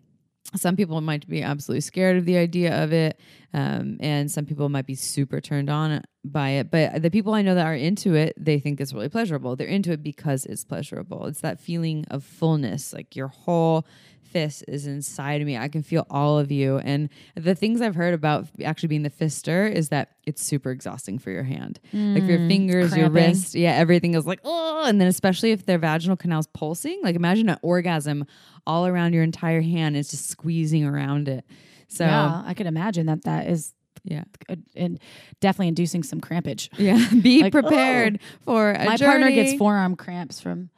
some 0.56 0.76
people 0.76 1.00
might 1.02 1.28
be 1.28 1.42
absolutely 1.42 1.82
scared 1.82 2.18
of 2.18 2.26
the 2.26 2.38
idea 2.38 2.84
of 2.84 2.92
it, 2.92 3.20
um, 3.54 3.98
and 4.00 4.30
some 4.30 4.46
people 4.46 4.68
might 4.70 4.86
be 4.86 4.96
super 4.96 5.40
turned 5.40 5.70
on 5.70 6.04
by 6.26 6.50
it. 6.52 6.72
But 6.72 7.02
the 7.02 7.12
people 7.12 7.34
I 7.34 7.42
know 7.42 7.56
that 7.56 7.66
are 7.66 7.76
into 7.76 8.16
it, 8.16 8.34
they 8.38 8.60
think 8.60 8.82
it's 8.82 8.94
really 8.94 9.10
pleasurable. 9.10 9.56
They're 9.56 9.68
into 9.68 9.92
it 9.92 10.04
because 10.04 10.46
it's 10.46 10.64
pleasurable. 10.66 11.26
It's 11.28 11.42
that 11.42 11.60
feeling 11.60 12.06
of 12.10 12.24
fullness, 12.24 12.94
like 12.94 13.16
your 13.16 13.30
whole 13.30 13.86
fist 14.32 14.64
is 14.68 14.88
inside 14.88 15.42
of 15.42 15.48
me. 15.48 15.58
I 15.58 15.68
can 15.68 15.84
feel 15.84 16.06
all 16.10 16.40
of 16.40 16.52
you. 16.52 16.78
And 16.80 17.10
the 17.36 17.56
things 17.56 17.82
I've 17.82 17.96
heard 17.96 18.14
about 18.14 18.48
actually 18.64 18.88
being 18.88 19.04
the 19.04 19.10
fister 19.10 19.72
is 19.72 19.90
that 19.90 20.12
it's 20.26 20.44
super 20.44 20.72
exhausting 20.72 21.20
for 21.20 21.32
your 21.32 21.44
hand. 21.44 21.80
like 21.94 22.24
your 22.24 22.40
fingers, 22.48 22.96
your 22.96 23.10
Mm, 23.10 23.16
wrist, 23.16 23.56
yeah, 23.56 23.74
everything 23.74 24.14
is 24.14 24.26
like, 24.26 24.40
oh, 24.44 24.86
and 24.86 25.00
then 25.02 25.08
especially 25.08 25.52
if 25.52 25.66
their 25.66 25.78
vaginal 25.80 26.16
canal's 26.18 26.48
pulsing, 26.48 27.00
like 27.04 27.16
imagine 27.16 27.50
an 27.50 27.58
orgasm 27.62 28.26
all 28.66 28.88
around 28.88 29.14
your 29.14 29.24
entire 29.24 29.62
hand. 29.62 29.98
It's 29.98 30.12
just 30.12 30.28
squeezing 30.30 30.86
around 30.86 31.28
it. 31.28 31.46
So 31.88 32.06
yeah, 32.06 32.44
I 32.46 32.54
could 32.54 32.68
imagine 32.68 33.08
that 33.08 33.24
that 33.26 33.48
is 33.48 33.74
yeah. 34.04 34.24
and 34.76 35.00
definitely 35.42 35.68
inducing 35.68 36.04
some 36.04 36.22
crampage. 36.22 36.70
Yeah. 36.78 37.06
Be 37.22 37.42
Like, 37.44 37.52
prepared 37.52 38.20
for 38.44 38.72
a 38.72 38.86
My 38.86 38.98
partner 38.98 39.30
gets 39.30 39.54
forearm 39.58 39.96
cramps 39.96 40.40
from 40.40 40.70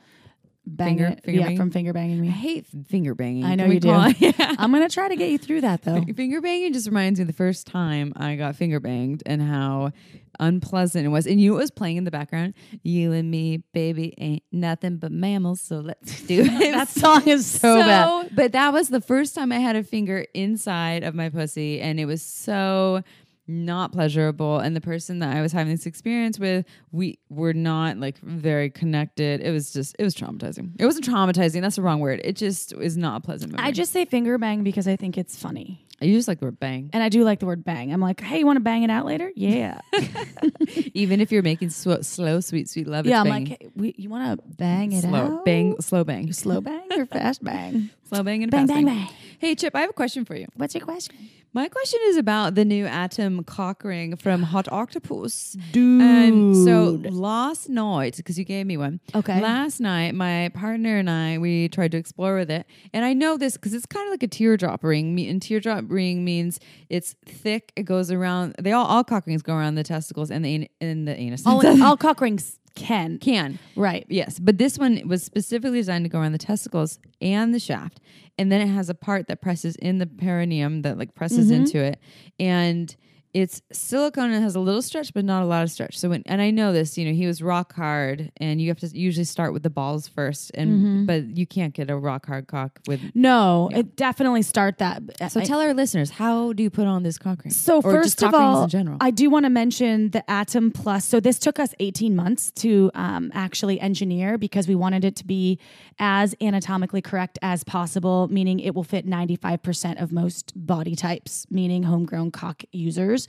banging 0.65 0.97
Finger- 0.97 1.11
it- 1.11 1.23
finger 1.23 1.39
yeah, 1.39 1.45
banging? 1.47 1.57
from 1.57 1.71
finger 1.71 1.93
banging 1.93 2.21
me. 2.21 2.27
I 2.29 2.31
hate 2.31 2.65
finger 2.87 3.13
banging. 3.15 3.43
I 3.45 3.55
know 3.55 3.65
you 3.65 3.79
do. 3.79 3.89
Yeah. 4.19 4.31
I'm 4.57 4.71
gonna 4.71 4.89
try 4.89 5.07
to 5.09 5.15
get 5.15 5.29
you 5.29 5.37
through 5.37 5.61
that 5.61 5.81
though. 5.83 6.01
Finger 6.15 6.39
banging 6.41 6.71
just 6.73 6.87
reminds 6.87 7.19
me 7.19 7.23
of 7.23 7.27
the 7.27 7.33
first 7.33 7.67
time 7.67 8.13
I 8.15 8.35
got 8.35 8.55
finger 8.55 8.79
banged 8.79 9.23
and 9.25 9.41
how 9.41 9.91
unpleasant 10.39 11.05
it 11.05 11.09
was. 11.09 11.27
And 11.27 11.39
you 11.39 11.49
know 11.49 11.55
what 11.55 11.61
was 11.61 11.71
playing 11.71 11.97
in 11.97 12.03
the 12.05 12.11
background? 12.11 12.53
You 12.81 13.11
and 13.11 13.29
me, 13.29 13.57
baby, 13.73 14.13
ain't 14.17 14.43
nothing 14.51 14.97
but 14.97 15.11
mammals, 15.11 15.61
so 15.61 15.79
let's 15.79 16.21
do 16.27 16.41
it. 16.41 16.71
that 16.71 16.87
song 16.89 17.27
is 17.27 17.45
so, 17.45 17.75
bad. 17.75 18.29
But 18.35 18.51
that 18.53 18.73
was 18.73 18.89
the 18.89 19.01
first 19.01 19.35
time 19.35 19.51
I 19.51 19.59
had 19.59 19.75
a 19.75 19.83
finger 19.83 20.25
inside 20.33 21.03
of 21.03 21.13
my 21.13 21.29
pussy, 21.29 21.79
and 21.81 21.99
it 21.99 22.05
was 22.05 22.21
so 22.21 23.03
not 23.47 23.91
pleasurable. 23.91 24.59
And 24.59 24.75
the 24.75 24.81
person 24.81 25.19
that 25.19 25.35
I 25.35 25.41
was 25.41 25.51
having 25.51 25.73
this 25.73 25.85
experience 25.85 26.39
with, 26.39 26.65
we 26.91 27.19
were 27.29 27.53
not 27.53 27.97
like 27.97 28.17
very 28.19 28.69
connected. 28.69 29.41
It 29.41 29.51
was 29.51 29.73
just, 29.73 29.95
it 29.99 30.03
was 30.03 30.15
traumatizing. 30.15 30.71
It 30.79 30.85
wasn't 30.85 31.05
traumatizing. 31.05 31.61
That's 31.61 31.75
the 31.75 31.81
wrong 31.81 31.99
word. 31.99 32.21
It 32.23 32.35
just 32.35 32.73
is 32.73 32.95
not 32.97 33.17
a 33.17 33.25
pleasant 33.25 33.51
memory. 33.51 33.67
I 33.67 33.71
just 33.71 33.91
say 33.91 34.05
finger 34.05 34.37
bang 34.37 34.63
because 34.63 34.87
I 34.87 34.95
think 34.95 35.17
it's 35.17 35.35
funny. 35.37 35.85
I 36.01 36.07
just 36.07 36.27
like 36.27 36.39
the 36.39 36.45
word 36.45 36.59
bang. 36.59 36.89
And 36.91 37.01
I 37.01 37.07
do 37.09 37.23
like 37.23 37.39
the 37.39 37.45
word 37.45 37.63
bang. 37.63 37.93
I'm 37.93 38.01
like, 38.01 38.19
hey, 38.19 38.39
you 38.39 38.45
want 38.45 38.57
to 38.57 38.61
bang 38.63 38.83
it 38.83 38.89
out 38.89 39.05
later? 39.05 39.31
Yeah. 39.35 39.79
Even 40.93 41.21
if 41.21 41.31
you're 41.31 41.43
making 41.43 41.69
sw- 41.69 42.01
slow, 42.01 42.39
sweet, 42.39 42.69
sweet 42.69 42.87
love, 42.87 43.05
yeah, 43.05 43.19
I'm 43.21 43.25
banging. 43.27 43.49
like, 43.49 43.61
hey, 43.61 43.69
we, 43.75 43.95
you 43.97 44.09
want 44.09 44.39
to 44.39 44.47
bang 44.55 44.91
it 44.91 45.01
slow 45.03 45.37
out? 45.37 45.45
bang, 45.45 45.79
slow 45.81 46.03
bang, 46.03 46.31
Slow 46.33 46.61
bang 46.61 46.87
or 46.97 47.05
fast 47.05 47.43
bang? 47.43 47.89
slow 48.09 48.23
bang, 48.23 48.43
and 48.43 48.51
bang, 48.51 48.67
fast 48.67 48.73
bang, 48.73 48.85
bang. 48.85 49.09
Hey, 49.43 49.55
Chip, 49.55 49.75
I 49.75 49.81
have 49.81 49.89
a 49.89 49.93
question 49.93 50.23
for 50.23 50.37
you. 50.37 50.47
What's 50.55 50.73
your 50.73 50.85
question? 50.85 51.29
My 51.51 51.67
question 51.67 51.99
is 52.05 52.15
about 52.15 52.55
the 52.55 52.63
new 52.63 52.85
Atom 52.85 53.43
cock 53.43 53.83
ring 53.83 54.15
from 54.15 54.41
Hot 54.41 54.67
Octopuss. 54.67 55.57
Dude. 55.73 56.01
Um, 56.01 56.55
so 56.63 57.01
last 57.11 57.67
night, 57.67 58.15
because 58.15 58.39
you 58.39 58.45
gave 58.45 58.65
me 58.65 58.77
one. 58.77 59.01
Okay. 59.13 59.41
Last 59.41 59.81
night, 59.81 60.15
my 60.15 60.49
partner 60.53 60.97
and 60.97 61.09
I 61.09 61.39
we 61.39 61.67
tried 61.67 61.91
to 61.91 61.97
explore 61.97 62.37
with 62.37 62.49
it, 62.49 62.65
and 62.93 63.03
I 63.03 63.11
know 63.11 63.35
this 63.35 63.55
because 63.55 63.73
it's 63.73 63.85
kind 63.85 64.07
of 64.07 64.11
like 64.11 64.23
a 64.23 64.29
teardrop 64.29 64.81
ring. 64.81 65.19
And 65.19 65.41
teardrop 65.41 65.83
ring 65.89 66.23
means 66.23 66.61
it's 66.87 67.17
thick. 67.25 67.73
It 67.75 67.83
goes 67.83 68.11
around. 68.11 68.55
They 68.61 68.71
all 68.71 68.85
all 68.85 69.03
cock 69.03 69.27
rings 69.27 69.41
go 69.41 69.55
around 69.55 69.75
the 69.75 69.83
testicles 69.83 70.31
and 70.31 70.45
the 70.45 70.55
an- 70.55 70.69
and 70.79 71.05
the 71.05 71.19
anus. 71.19 71.45
all, 71.45 71.61
all 71.83 71.97
cock 71.97 72.21
rings 72.21 72.61
can. 72.75 73.17
can 73.19 73.59
Right. 73.75 74.05
Yes, 74.09 74.39
but 74.39 74.57
this 74.57 74.77
one 74.79 75.01
was 75.07 75.23
specifically 75.23 75.79
designed 75.79 76.05
to 76.05 76.09
go 76.09 76.19
around 76.19 76.31
the 76.31 76.37
testicles 76.37 76.99
and 77.21 77.53
the 77.53 77.59
shaft, 77.59 77.99
and 78.37 78.51
then 78.51 78.61
it 78.61 78.67
has 78.67 78.89
a 78.89 78.95
part 78.95 79.27
that 79.27 79.41
presses 79.41 79.75
in 79.75 79.99
the 79.99 80.07
perineum 80.07 80.81
that 80.81 80.97
like 80.97 81.15
presses 81.15 81.51
Mm-hmm. 81.51 81.61
into 81.63 81.79
it, 81.79 81.99
and 82.39 82.95
it's 83.33 83.61
silicone 83.71 84.31
and 84.31 84.43
has 84.43 84.55
a 84.55 84.59
little 84.59 84.81
stretch, 84.81 85.13
but 85.13 85.25
not 85.25 85.41
a 85.41 85.45
lot 85.45 85.63
of 85.63 85.71
stretch. 85.71 85.97
So 85.97 86.09
when 86.09 86.21
and 86.27 86.41
I 86.41 86.51
know 86.51 86.71
this, 86.71 86.97
you 86.97 87.05
know, 87.05 87.13
he 87.13 87.25
was 87.25 87.41
rock 87.41 87.73
hard, 87.73 88.31
and 88.37 88.61
you 88.61 88.69
have 88.69 88.79
to 88.79 88.87
usually 88.97 89.23
start 89.23 89.53
with 89.53 89.63
the 89.63 89.69
balls 89.69 90.07
first, 90.07 90.51
and 90.53 90.71
Mm-hmm. 90.73 91.05
but 91.05 91.37
you 91.37 91.45
can't 91.47 91.73
get 91.73 91.89
a 91.89 91.97
rock 91.97 92.25
hard 92.27 92.47
cock 92.47 92.79
with. 92.87 93.01
No, 93.15 93.69
it 93.73 93.95
definitely 93.95 94.41
start 94.43 94.77
that. 94.77 95.01
So 95.31 95.39
I- 95.39 95.45
tell 95.45 95.59
our 95.61 95.73
listeners 95.73 96.11
how 96.11 96.53
do 96.53 96.63
you 96.63 96.69
put 96.69 96.85
on 96.87 97.03
this 97.03 97.17
cock 97.17 97.43
ring? 97.43 97.51
So 97.51 97.77
or 97.77 97.91
first 97.91 98.21
of 98.23 98.33
all, 98.33 98.63
in 98.63 98.69
general. 98.69 98.97
I 99.01 99.11
do 99.11 99.29
want 99.29 99.45
to 99.45 99.49
mention 99.49 100.11
the 100.11 100.29
Atom 100.29 100.71
Plus. 100.71 101.05
So 101.05 101.19
this 101.19 101.39
took 101.39 101.59
us 101.59 101.73
18 101.79 102.15
months 102.15 102.51
to 102.51 102.91
um, 102.93 103.31
actually 103.33 103.79
engineer 103.79 104.37
because 104.37 104.67
we 104.67 104.75
wanted 104.75 105.03
it 105.05 105.15
to 105.17 105.25
be 105.25 105.59
as 105.99 106.35
anatomically 106.41 107.01
correct 107.01 107.39
as 107.41 107.63
possible, 107.63 108.27
meaning 108.29 108.59
it 108.59 108.75
will 108.75 108.83
fit 108.83 109.07
95% 109.07 110.01
of 110.01 110.11
most 110.11 110.53
body 110.55 110.95
types, 110.95 111.45
meaning 111.49 111.83
homegrown 111.83 112.31
cock 112.31 112.63
users. 112.71 113.22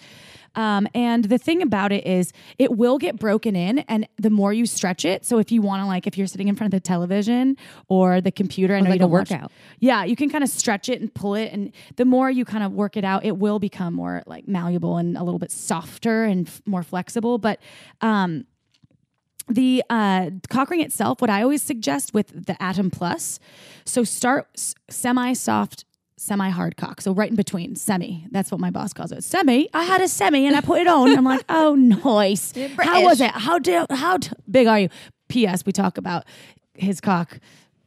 Um, 0.56 0.86
and 0.94 1.24
the 1.24 1.36
thing 1.38 1.62
about 1.62 1.90
it 1.90 2.06
is, 2.06 2.32
it 2.58 2.76
will 2.76 2.96
get 2.96 3.18
broken 3.18 3.56
in, 3.56 3.80
and 3.80 4.06
the 4.18 4.30
more 4.30 4.52
you 4.52 4.66
stretch 4.66 5.04
it. 5.04 5.24
So 5.26 5.38
if 5.38 5.50
you 5.50 5.60
want 5.60 5.82
to, 5.82 5.86
like, 5.86 6.06
if 6.06 6.16
you're 6.16 6.28
sitting 6.28 6.46
in 6.46 6.54
front 6.54 6.72
of 6.72 6.80
the 6.80 6.86
television 6.86 7.56
or 7.88 8.20
the 8.20 8.30
computer, 8.30 8.76
I 8.76 8.80
know 8.80 8.90
like 8.90 9.00
you 9.00 9.06
a 9.06 9.08
don't 9.08 9.10
watch- 9.10 9.30
workout. 9.30 9.50
yeah, 9.80 10.04
you 10.04 10.14
can 10.14 10.30
kind 10.30 10.44
of 10.44 10.50
stretch 10.50 10.88
it 10.88 11.00
and 11.00 11.12
pull 11.12 11.34
it, 11.34 11.52
and 11.52 11.72
the 11.96 12.04
more 12.04 12.30
you 12.30 12.44
kind 12.44 12.62
of 12.62 12.72
work 12.72 12.96
it 12.96 13.04
out, 13.04 13.24
it 13.24 13.36
will 13.36 13.58
become 13.58 13.94
more 13.94 14.22
like 14.26 14.46
malleable 14.46 14.96
and 14.96 15.16
a 15.16 15.24
little 15.24 15.40
bit 15.40 15.50
softer 15.50 16.22
and 16.22 16.46
f- 16.46 16.62
more 16.66 16.84
flexible. 16.84 17.38
But 17.38 17.58
um, 18.00 18.44
the 19.48 19.82
uh, 19.90 20.30
cock 20.50 20.70
ring 20.70 20.80
itself, 20.82 21.20
what 21.20 21.30
I 21.30 21.42
always 21.42 21.62
suggest 21.62 22.14
with 22.14 22.46
the 22.46 22.60
Atom 22.62 22.90
Plus, 22.92 23.40
so 23.84 24.04
start 24.04 24.46
s- 24.56 24.76
semi-soft, 26.16 26.44
semi-hard 26.44 26.76
cock. 26.76 27.00
So 27.00 27.12
right 27.12 27.30
in 27.30 27.36
between, 27.36 27.76
semi. 27.76 28.26
That's 28.30 28.50
what 28.50 28.60
my 28.60 28.70
boss 28.70 28.92
calls 28.92 29.12
it. 29.12 29.24
Semi. 29.24 29.68
I 29.72 29.84
had 29.84 30.00
a 30.00 30.08
semi 30.08 30.46
and 30.46 30.56
I 30.56 30.60
put 30.60 30.80
it 30.80 30.86
on. 30.86 31.16
I'm 31.16 31.24
like, 31.24 31.44
oh, 31.48 31.74
nice. 32.04 32.52
How 32.78 33.02
was 33.02 33.20
it? 33.20 33.30
How 33.30 33.58
do, 33.58 33.86
how 33.90 34.18
t- 34.18 34.32
big 34.50 34.66
are 34.66 34.80
you? 34.80 34.88
P.S. 35.28 35.64
We 35.64 35.72
talk 35.72 35.98
about 35.98 36.24
his 36.74 37.00
cock. 37.00 37.38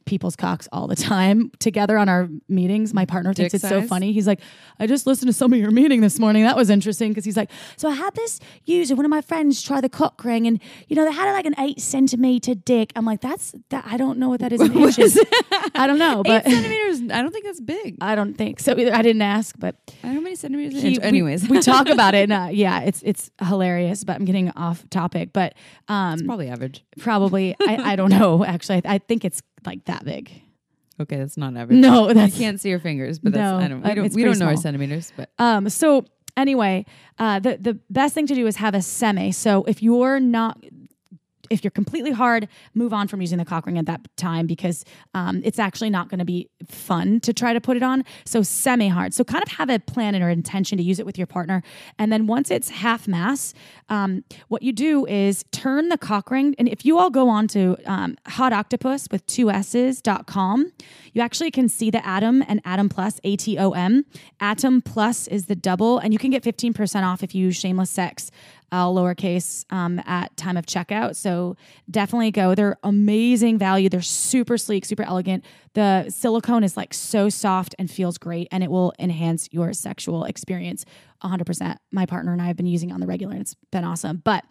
People's 0.08 0.36
cocks 0.36 0.68
all 0.72 0.88
the 0.88 0.96
time 0.96 1.52
together 1.60 1.98
on 1.98 2.10
our 2.10 2.28
meetings. 2.50 2.94
My 2.94 3.06
partner 3.06 3.34
thinks 3.34 3.52
Dick 3.52 3.62
it's 3.62 3.70
so 3.70 3.82
funny. 3.84 4.12
He's 4.14 4.26
like, 4.26 4.40
I 4.80 4.88
just 4.88 5.06
listened 5.06 5.28
to 5.30 5.34
some 5.34 5.54
of 5.54 5.60
your 5.60 5.70
meeting 5.70 6.02
this 6.02 6.18
morning. 6.18 6.44
That 6.44 6.56
was 6.56 6.72
interesting 6.72 7.12
because 7.12 7.26
he's 7.26 7.38
like, 7.38 7.52
so 7.76 7.90
I 7.90 7.94
had 7.94 8.16
this 8.16 8.40
user, 8.66 8.96
one 8.96 9.06
of 9.06 9.12
my 9.12 9.22
friends, 9.22 9.62
try 9.62 9.82
the 9.82 9.90
cock 9.90 10.24
ring, 10.24 10.48
and 10.48 10.60
you 10.88 10.96
know 10.96 11.06
they 11.06 11.12
had 11.12 11.32
like 11.34 11.46
an 11.46 11.54
eight 11.60 11.80
centimeter 11.80 12.56
dick. 12.56 12.92
I'm 12.96 13.06
like, 13.06 13.22
that's 13.22 13.54
that. 13.70 13.84
I 13.88 13.98
don't 13.98 14.18
know 14.18 14.30
what 14.30 14.40
that 14.40 14.52
is 14.52 14.62
in 14.62 14.74
inches. 14.78 15.20
I 15.76 15.86
don't 15.86 16.00
know, 16.00 16.24
but 16.24 16.48
Eight 16.48 16.52
centimeters. 16.54 17.02
I 17.12 17.22
don't 17.22 17.32
think 17.32 17.46
that's 17.46 17.62
big. 17.62 17.98
I 18.02 18.16
don't 18.16 18.34
think 18.36 18.60
so. 18.60 18.72
Either. 18.78 18.94
I 18.96 19.02
didn't 19.02 19.22
ask, 19.22 19.56
but 19.60 19.76
I 20.04 20.08
don't 20.08 20.14
know 20.16 20.20
how 20.22 20.24
many 20.24 20.36
centimeters. 20.36 20.82
he- 20.82 20.98
we- 20.98 21.02
Anyways, 21.04 21.48
we, 21.50 21.60
talk 21.62 21.88
about 21.98 22.16
it. 22.16 22.30
And, 22.30 22.34
uh, 22.34 22.48
yeah, 22.52 22.80
it's 22.82 23.04
it's 23.04 23.30
hilarious. 23.46 24.04
But 24.04 24.16
I'm 24.16 24.26
getting 24.26 24.50
off 24.52 24.90
topic. 24.90 25.34
But 25.34 25.54
um, 25.88 26.20
probably 26.26 26.48
average. 26.50 26.84
probably 27.00 27.56
I, 27.60 27.92
I 27.92 27.96
don't 27.96 28.10
know. 28.10 28.46
Actually, 28.46 28.82
I, 28.86 28.96
I 28.96 28.98
think 29.00 29.26
it's 29.26 29.42
like 29.68 29.86
that 29.86 30.06
big. 30.06 30.32
Okay, 31.00 31.18
that's 31.18 31.38
not 31.38 31.56
average. 31.56 31.78
No, 31.78 32.08
you 32.08 32.14
that's 32.16 32.38
can't 32.38 32.60
see 32.60 32.70
your 32.70 32.80
fingers, 32.80 33.20
but 33.20 33.34
that's 33.34 33.42
No, 33.42 33.58
I 33.58 33.68
don't. 33.68 33.82
We 33.84 33.92
uh, 33.92 33.94
don't, 33.94 34.14
we 34.16 34.24
don't 34.24 34.40
know 34.40 34.48
our 34.48 34.58
centimeters, 34.58 35.14
but 35.16 35.30
Um, 35.38 35.70
so 35.70 36.06
anyway, 36.36 36.86
uh, 37.20 37.40
the 37.40 37.58
the 37.58 37.80
best 37.90 38.16
thing 38.16 38.26
to 38.28 38.36
do 38.36 38.48
is 38.48 38.56
have 38.56 38.74
a 38.74 38.82
semi. 38.82 39.32
So 39.32 39.64
if 39.66 39.84
you're 39.84 40.20
not 40.20 40.58
if 41.50 41.64
you're 41.64 41.72
completely 41.72 42.12
hard, 42.12 42.48
move 42.74 42.94
on 42.94 43.08
from 43.08 43.22
using 43.22 43.38
the 43.38 43.46
cock 43.46 43.66
ring 43.66 43.78
at 43.78 43.86
that 43.86 44.02
time 44.18 44.48
because 44.48 44.86
um, 45.14 45.42
it's 45.44 45.60
actually 45.60 45.90
not 45.90 46.10
going 46.10 46.20
to 46.20 46.26
be 46.26 46.50
fun 46.68 47.20
to 47.22 47.34
try 47.34 47.54
to 47.54 47.62
put 47.62 47.78
it 47.78 47.84
on. 47.84 48.04
So 48.26 48.42
semi 48.42 48.88
hard. 48.88 49.14
So 49.14 49.24
kind 49.24 49.44
of 49.44 49.50
have 49.50 49.70
a 49.70 49.80
plan 49.80 50.16
and 50.16 50.24
or 50.24 50.30
intention 50.30 50.78
to 50.78 50.84
use 50.84 51.00
it 51.00 51.06
with 51.06 51.18
your 51.18 51.28
partner, 51.28 51.64
and 51.98 52.12
then 52.12 52.28
once 52.28 52.52
it's 52.52 52.70
half 52.70 53.08
mass, 53.08 53.54
um, 53.90 54.24
what 54.48 54.64
you 54.64 54.74
do 54.74 55.06
is 55.06 55.46
turn 55.52 55.90
the 55.90 55.98
cock 55.98 56.32
ring. 56.32 56.56
And 56.58 56.68
if 56.68 56.86
you 56.86 56.98
all 56.98 57.10
go 57.10 57.30
on 57.30 57.48
to 57.50 57.78
um, 57.86 58.18
Hot 58.28 58.52
Octopuss 58.52 59.12
with 59.12 59.26
two 59.26 59.48
you 61.14 61.22
actually 61.22 61.52
can 61.52 61.70
see 61.70 61.90
the 61.90 62.06
Atom 62.06 62.44
and 62.48 62.62
Atom 62.66 62.90
Plus 62.90 63.20
A 63.24 63.36
T 63.36 63.58
O 63.58 63.72
M. 63.72 64.06
Atom 64.40 64.82
Plus 64.82 65.28
is 65.28 65.46
the 65.46 65.56
double, 65.56 65.98
and 66.00 66.14
you 66.14 66.20
can 66.20 66.32
get 66.32 66.44
fifteen 66.44 66.74
percent 66.74 67.06
off 67.06 67.24
if 67.24 67.34
you 67.34 67.46
use 67.46 67.56
Shameless 67.56 67.90
Sex 67.90 68.32
all 68.72 68.96
lowercase 68.96 69.66
um, 69.72 70.02
at 70.06 70.36
time 70.38 70.58
of 70.58 70.66
checkout. 70.66 71.16
So 71.16 71.56
definitely 71.90 72.32
go. 72.32 72.56
They're 72.56 72.78
amazing 72.84 73.58
value. 73.58 73.90
They're 73.90 74.02
super 74.02 74.58
sleek, 74.58 74.86
super 74.86 75.04
elegant. 75.04 75.46
The 75.74 76.10
silicone 76.10 76.64
is 76.64 76.76
like 76.76 76.94
so 76.94 77.30
soft 77.30 77.76
and 77.78 77.90
feels 77.90 78.18
great, 78.18 78.48
and 78.52 78.64
it 78.64 78.72
will 78.72 78.94
enhance 79.00 79.48
your 79.52 79.74
sexual 79.74 80.24
experience 80.26 80.86
100%. 81.24 81.78
My 81.92 82.06
partner 82.06 82.34
and 82.34 82.42
I 82.42 82.48
have 82.48 82.58
been 82.58 82.66
using 82.66 82.90
it 82.90 82.94
on 82.94 83.00
the 83.00 83.08
regular, 83.08 83.34
and 83.34 83.42
it's 83.42 83.56
been 83.72 83.84
awesome. 83.84 84.22
But 84.24 84.44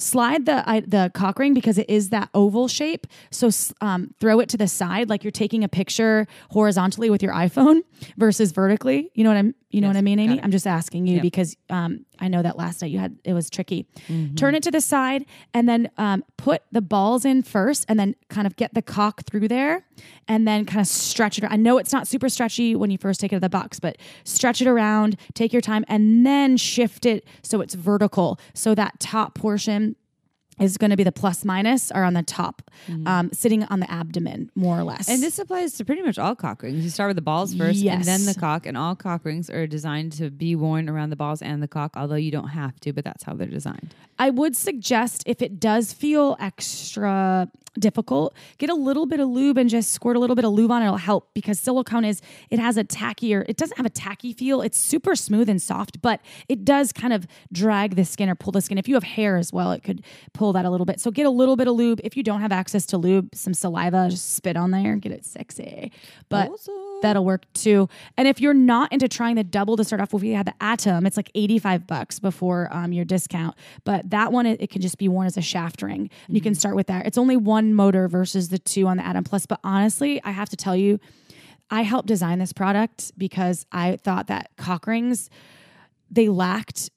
slide 0.00 0.46
the 0.46 0.68
I, 0.68 0.80
the 0.80 1.10
cock 1.14 1.38
ring 1.38 1.54
because 1.54 1.78
it 1.78 1.88
is 1.88 2.08
that 2.10 2.28
oval 2.34 2.68
shape. 2.68 3.06
So 3.30 3.50
um, 3.80 4.14
throw 4.18 4.40
it 4.40 4.48
to 4.50 4.56
the 4.56 4.68
side 4.68 5.08
like 5.08 5.22
you're 5.22 5.30
taking 5.30 5.62
a 5.62 5.68
picture 5.68 6.26
horizontally 6.50 7.10
with 7.10 7.22
your 7.22 7.32
iPhone 7.32 7.82
versus 8.16 8.52
vertically. 8.52 9.10
You 9.14 9.24
know 9.24 9.30
what 9.30 9.36
I'm. 9.36 9.54
You 9.72 9.80
know 9.80 9.86
Yes, 9.86 9.94
what 9.94 9.98
I 9.98 10.02
mean, 10.02 10.18
Amy? 10.18 10.42
I'm 10.42 10.50
just 10.50 10.66
asking 10.66 11.06
you 11.06 11.14
Yep. 11.16 11.22
because 11.22 11.56
um, 11.68 12.04
I 12.18 12.26
know 12.26 12.42
that 12.42 12.58
last 12.58 12.82
night 12.82 12.90
you 12.90 12.98
had 12.98 13.16
it 13.22 13.34
was 13.34 13.48
tricky. 13.48 13.86
Mm-hmm. 14.08 14.34
Turn 14.34 14.56
it 14.56 14.64
to 14.64 14.72
the 14.72 14.80
side 14.80 15.26
and 15.54 15.68
then 15.68 15.88
um, 15.96 16.24
put 16.36 16.62
the 16.72 16.80
balls 16.80 17.24
in 17.24 17.44
first, 17.44 17.84
and 17.88 17.96
then 17.96 18.16
kind 18.28 18.48
of 18.48 18.56
get 18.56 18.74
the 18.74 18.82
cock 18.82 19.22
through 19.26 19.46
there, 19.46 19.86
and 20.26 20.46
then 20.48 20.64
kind 20.64 20.80
of 20.80 20.88
stretch 20.88 21.38
it. 21.38 21.44
I 21.48 21.54
know 21.54 21.78
it's 21.78 21.92
not 21.92 22.08
super 22.08 22.28
stretchy 22.28 22.74
when 22.74 22.90
you 22.90 22.98
first 22.98 23.20
take 23.20 23.32
it 23.32 23.36
out 23.36 23.38
of 23.38 23.42
the 23.42 23.48
box, 23.48 23.78
but 23.78 23.96
stretch 24.24 24.60
it 24.60 24.66
around, 24.66 25.16
take 25.34 25.52
your 25.52 25.62
time, 25.62 25.84
and 25.86 26.26
then 26.26 26.56
shift 26.56 27.06
it 27.06 27.24
so 27.42 27.60
it's 27.60 27.74
vertical. 27.74 28.40
So 28.54 28.74
that 28.74 28.98
top 28.98 29.34
portion 29.36 29.89
is 30.60 30.76
going 30.76 30.90
to 30.90 30.96
be 30.96 31.04
the 31.04 31.12
plus 31.12 31.44
minus 31.44 31.90
or 31.90 32.04
on 32.04 32.14
the 32.14 32.22
top, 32.22 32.62
um, 33.06 33.30
sitting 33.32 33.64
on 33.64 33.80
the 33.80 33.90
abdomen, 33.90 34.50
more 34.54 34.78
or 34.78 34.84
less. 34.84 35.02
Mm-hmm. 35.02 35.12
and 35.12 35.22
this 35.22 35.38
applies 35.38 35.74
to 35.74 35.84
pretty 35.84 36.02
much 36.02 36.18
all 36.18 36.34
cock 36.34 36.62
rings. 36.62 36.84
You 36.84 36.90
start 36.90 37.08
with 37.08 37.16
the 37.16 37.22
balls 37.22 37.54
first, 37.54 37.84
and 37.84 38.04
then 38.04 38.24
the 38.26 38.34
cock. 38.34 38.66
And 38.66 38.76
all 38.76 38.94
cock 38.94 39.24
rings 39.24 39.50
are 39.50 39.66
designed 39.66 40.12
to 40.14 40.30
be 40.30 40.54
worn 40.54 40.88
around 40.88 41.10
the 41.10 41.16
balls 41.16 41.42
and 41.42 41.62
the 41.62 41.68
cock. 41.68 41.96
Although 41.96 42.16
you 42.16 42.30
don't 42.30 42.48
have 42.48 42.78
to, 42.80 42.92
but 42.92 43.04
that's 43.04 43.24
how 43.24 43.34
they're 43.34 43.46
designed. 43.46 43.94
I 44.18 44.30
would 44.30 44.54
suggest 44.54 45.22
if 45.26 45.40
it 45.40 45.58
does 45.58 45.92
feel 45.92 46.36
extra 46.38 47.48
difficult, 47.78 48.34
get 48.58 48.68
a 48.68 48.74
little 48.74 49.06
bit 49.06 49.20
of 49.20 49.28
lube 49.28 49.56
and 49.56 49.70
just 49.70 49.92
squirt 49.92 50.16
a 50.16 50.18
little 50.18 50.36
bit 50.36 50.44
of 50.44 50.52
lube 50.52 50.70
on 50.70 50.82
it. 50.82 50.86
It'll 50.86 50.96
help 50.96 51.32
because 51.34 51.60
silicone 51.60 52.04
is 52.04 52.20
it 52.50 52.58
has 52.58 52.76
a 52.76 52.84
tackier. 52.84 53.44
It 53.48 53.56
doesn't 53.56 53.76
have 53.76 53.86
a 53.86 53.90
tacky 53.90 54.32
feel. 54.32 54.60
It's 54.60 54.78
super 54.78 55.14
smooth 55.14 55.48
and 55.48 55.60
soft, 55.62 56.02
but 56.02 56.20
it 56.48 56.64
does 56.64 56.92
kind 56.92 57.12
of 57.12 57.26
drag 57.52 57.96
the 57.96 58.04
skin 58.04 58.28
or 58.28 58.34
pull 58.34 58.52
the 58.52 58.60
skin. 58.60 58.78
If 58.78 58.88
you 58.88 58.94
have 58.94 59.04
hair 59.04 59.36
as 59.36 59.52
well, 59.52 59.72
it 59.72 59.82
could 59.82 60.02
pull 60.32 60.49
that 60.52 60.64
a 60.64 60.70
little 60.70 60.86
bit. 60.86 61.00
So 61.00 61.10
get 61.10 61.26
a 61.26 61.30
little 61.30 61.56
bit 61.56 61.68
of 61.68 61.74
lube. 61.74 62.00
If 62.04 62.16
you 62.16 62.22
don't 62.22 62.40
have 62.40 62.52
access 62.52 62.86
to 62.86 62.98
lube, 62.98 63.34
some 63.34 63.54
saliva, 63.54 64.08
just 64.10 64.34
spit 64.34 64.56
on 64.56 64.70
there, 64.70 64.96
get 64.96 65.12
it 65.12 65.24
sexy. 65.24 65.92
But 66.28 66.50
that'll 67.02 67.24
work 67.24 67.50
too. 67.52 67.88
And 68.16 68.28
if 68.28 68.40
you're 68.40 68.54
not 68.54 68.92
into 68.92 69.08
trying 69.08 69.36
the 69.36 69.44
double 69.44 69.76
to 69.76 69.84
start 69.84 70.00
off 70.00 70.12
with, 70.12 70.22
we 70.22 70.30
had 70.30 70.46
the 70.46 70.54
Atom. 70.60 71.06
It's 71.06 71.16
like 71.16 71.30
85 71.34 71.86
bucks 71.86 72.18
before 72.18 72.68
um, 72.70 72.92
your 72.92 73.04
discount. 73.04 73.56
But 73.84 74.10
that 74.10 74.32
one, 74.32 74.46
it, 74.46 74.60
it 74.60 74.70
can 74.70 74.82
just 74.82 74.98
be 74.98 75.08
worn 75.08 75.26
as 75.26 75.36
a 75.36 75.42
shaft 75.42 75.82
ring. 75.82 76.10
And 76.26 76.36
you 76.36 76.40
can 76.40 76.54
start 76.54 76.76
with 76.76 76.86
that. 76.88 77.06
It's 77.06 77.18
only 77.18 77.36
one 77.36 77.74
motor 77.74 78.08
versus 78.08 78.48
the 78.48 78.58
two 78.58 78.86
on 78.86 78.96
the 78.96 79.06
Atom 79.06 79.24
Plus. 79.24 79.46
But 79.46 79.60
honestly, 79.64 80.22
I 80.24 80.30
have 80.30 80.48
to 80.50 80.56
tell 80.56 80.76
you, 80.76 81.00
I 81.70 81.82
helped 81.82 82.08
design 82.08 82.38
this 82.38 82.52
product 82.52 83.12
because 83.16 83.64
I 83.70 83.96
thought 83.96 84.26
that 84.26 84.50
cock 84.56 84.86
rings, 84.86 85.30
they 86.10 86.28
lacked 86.28 86.90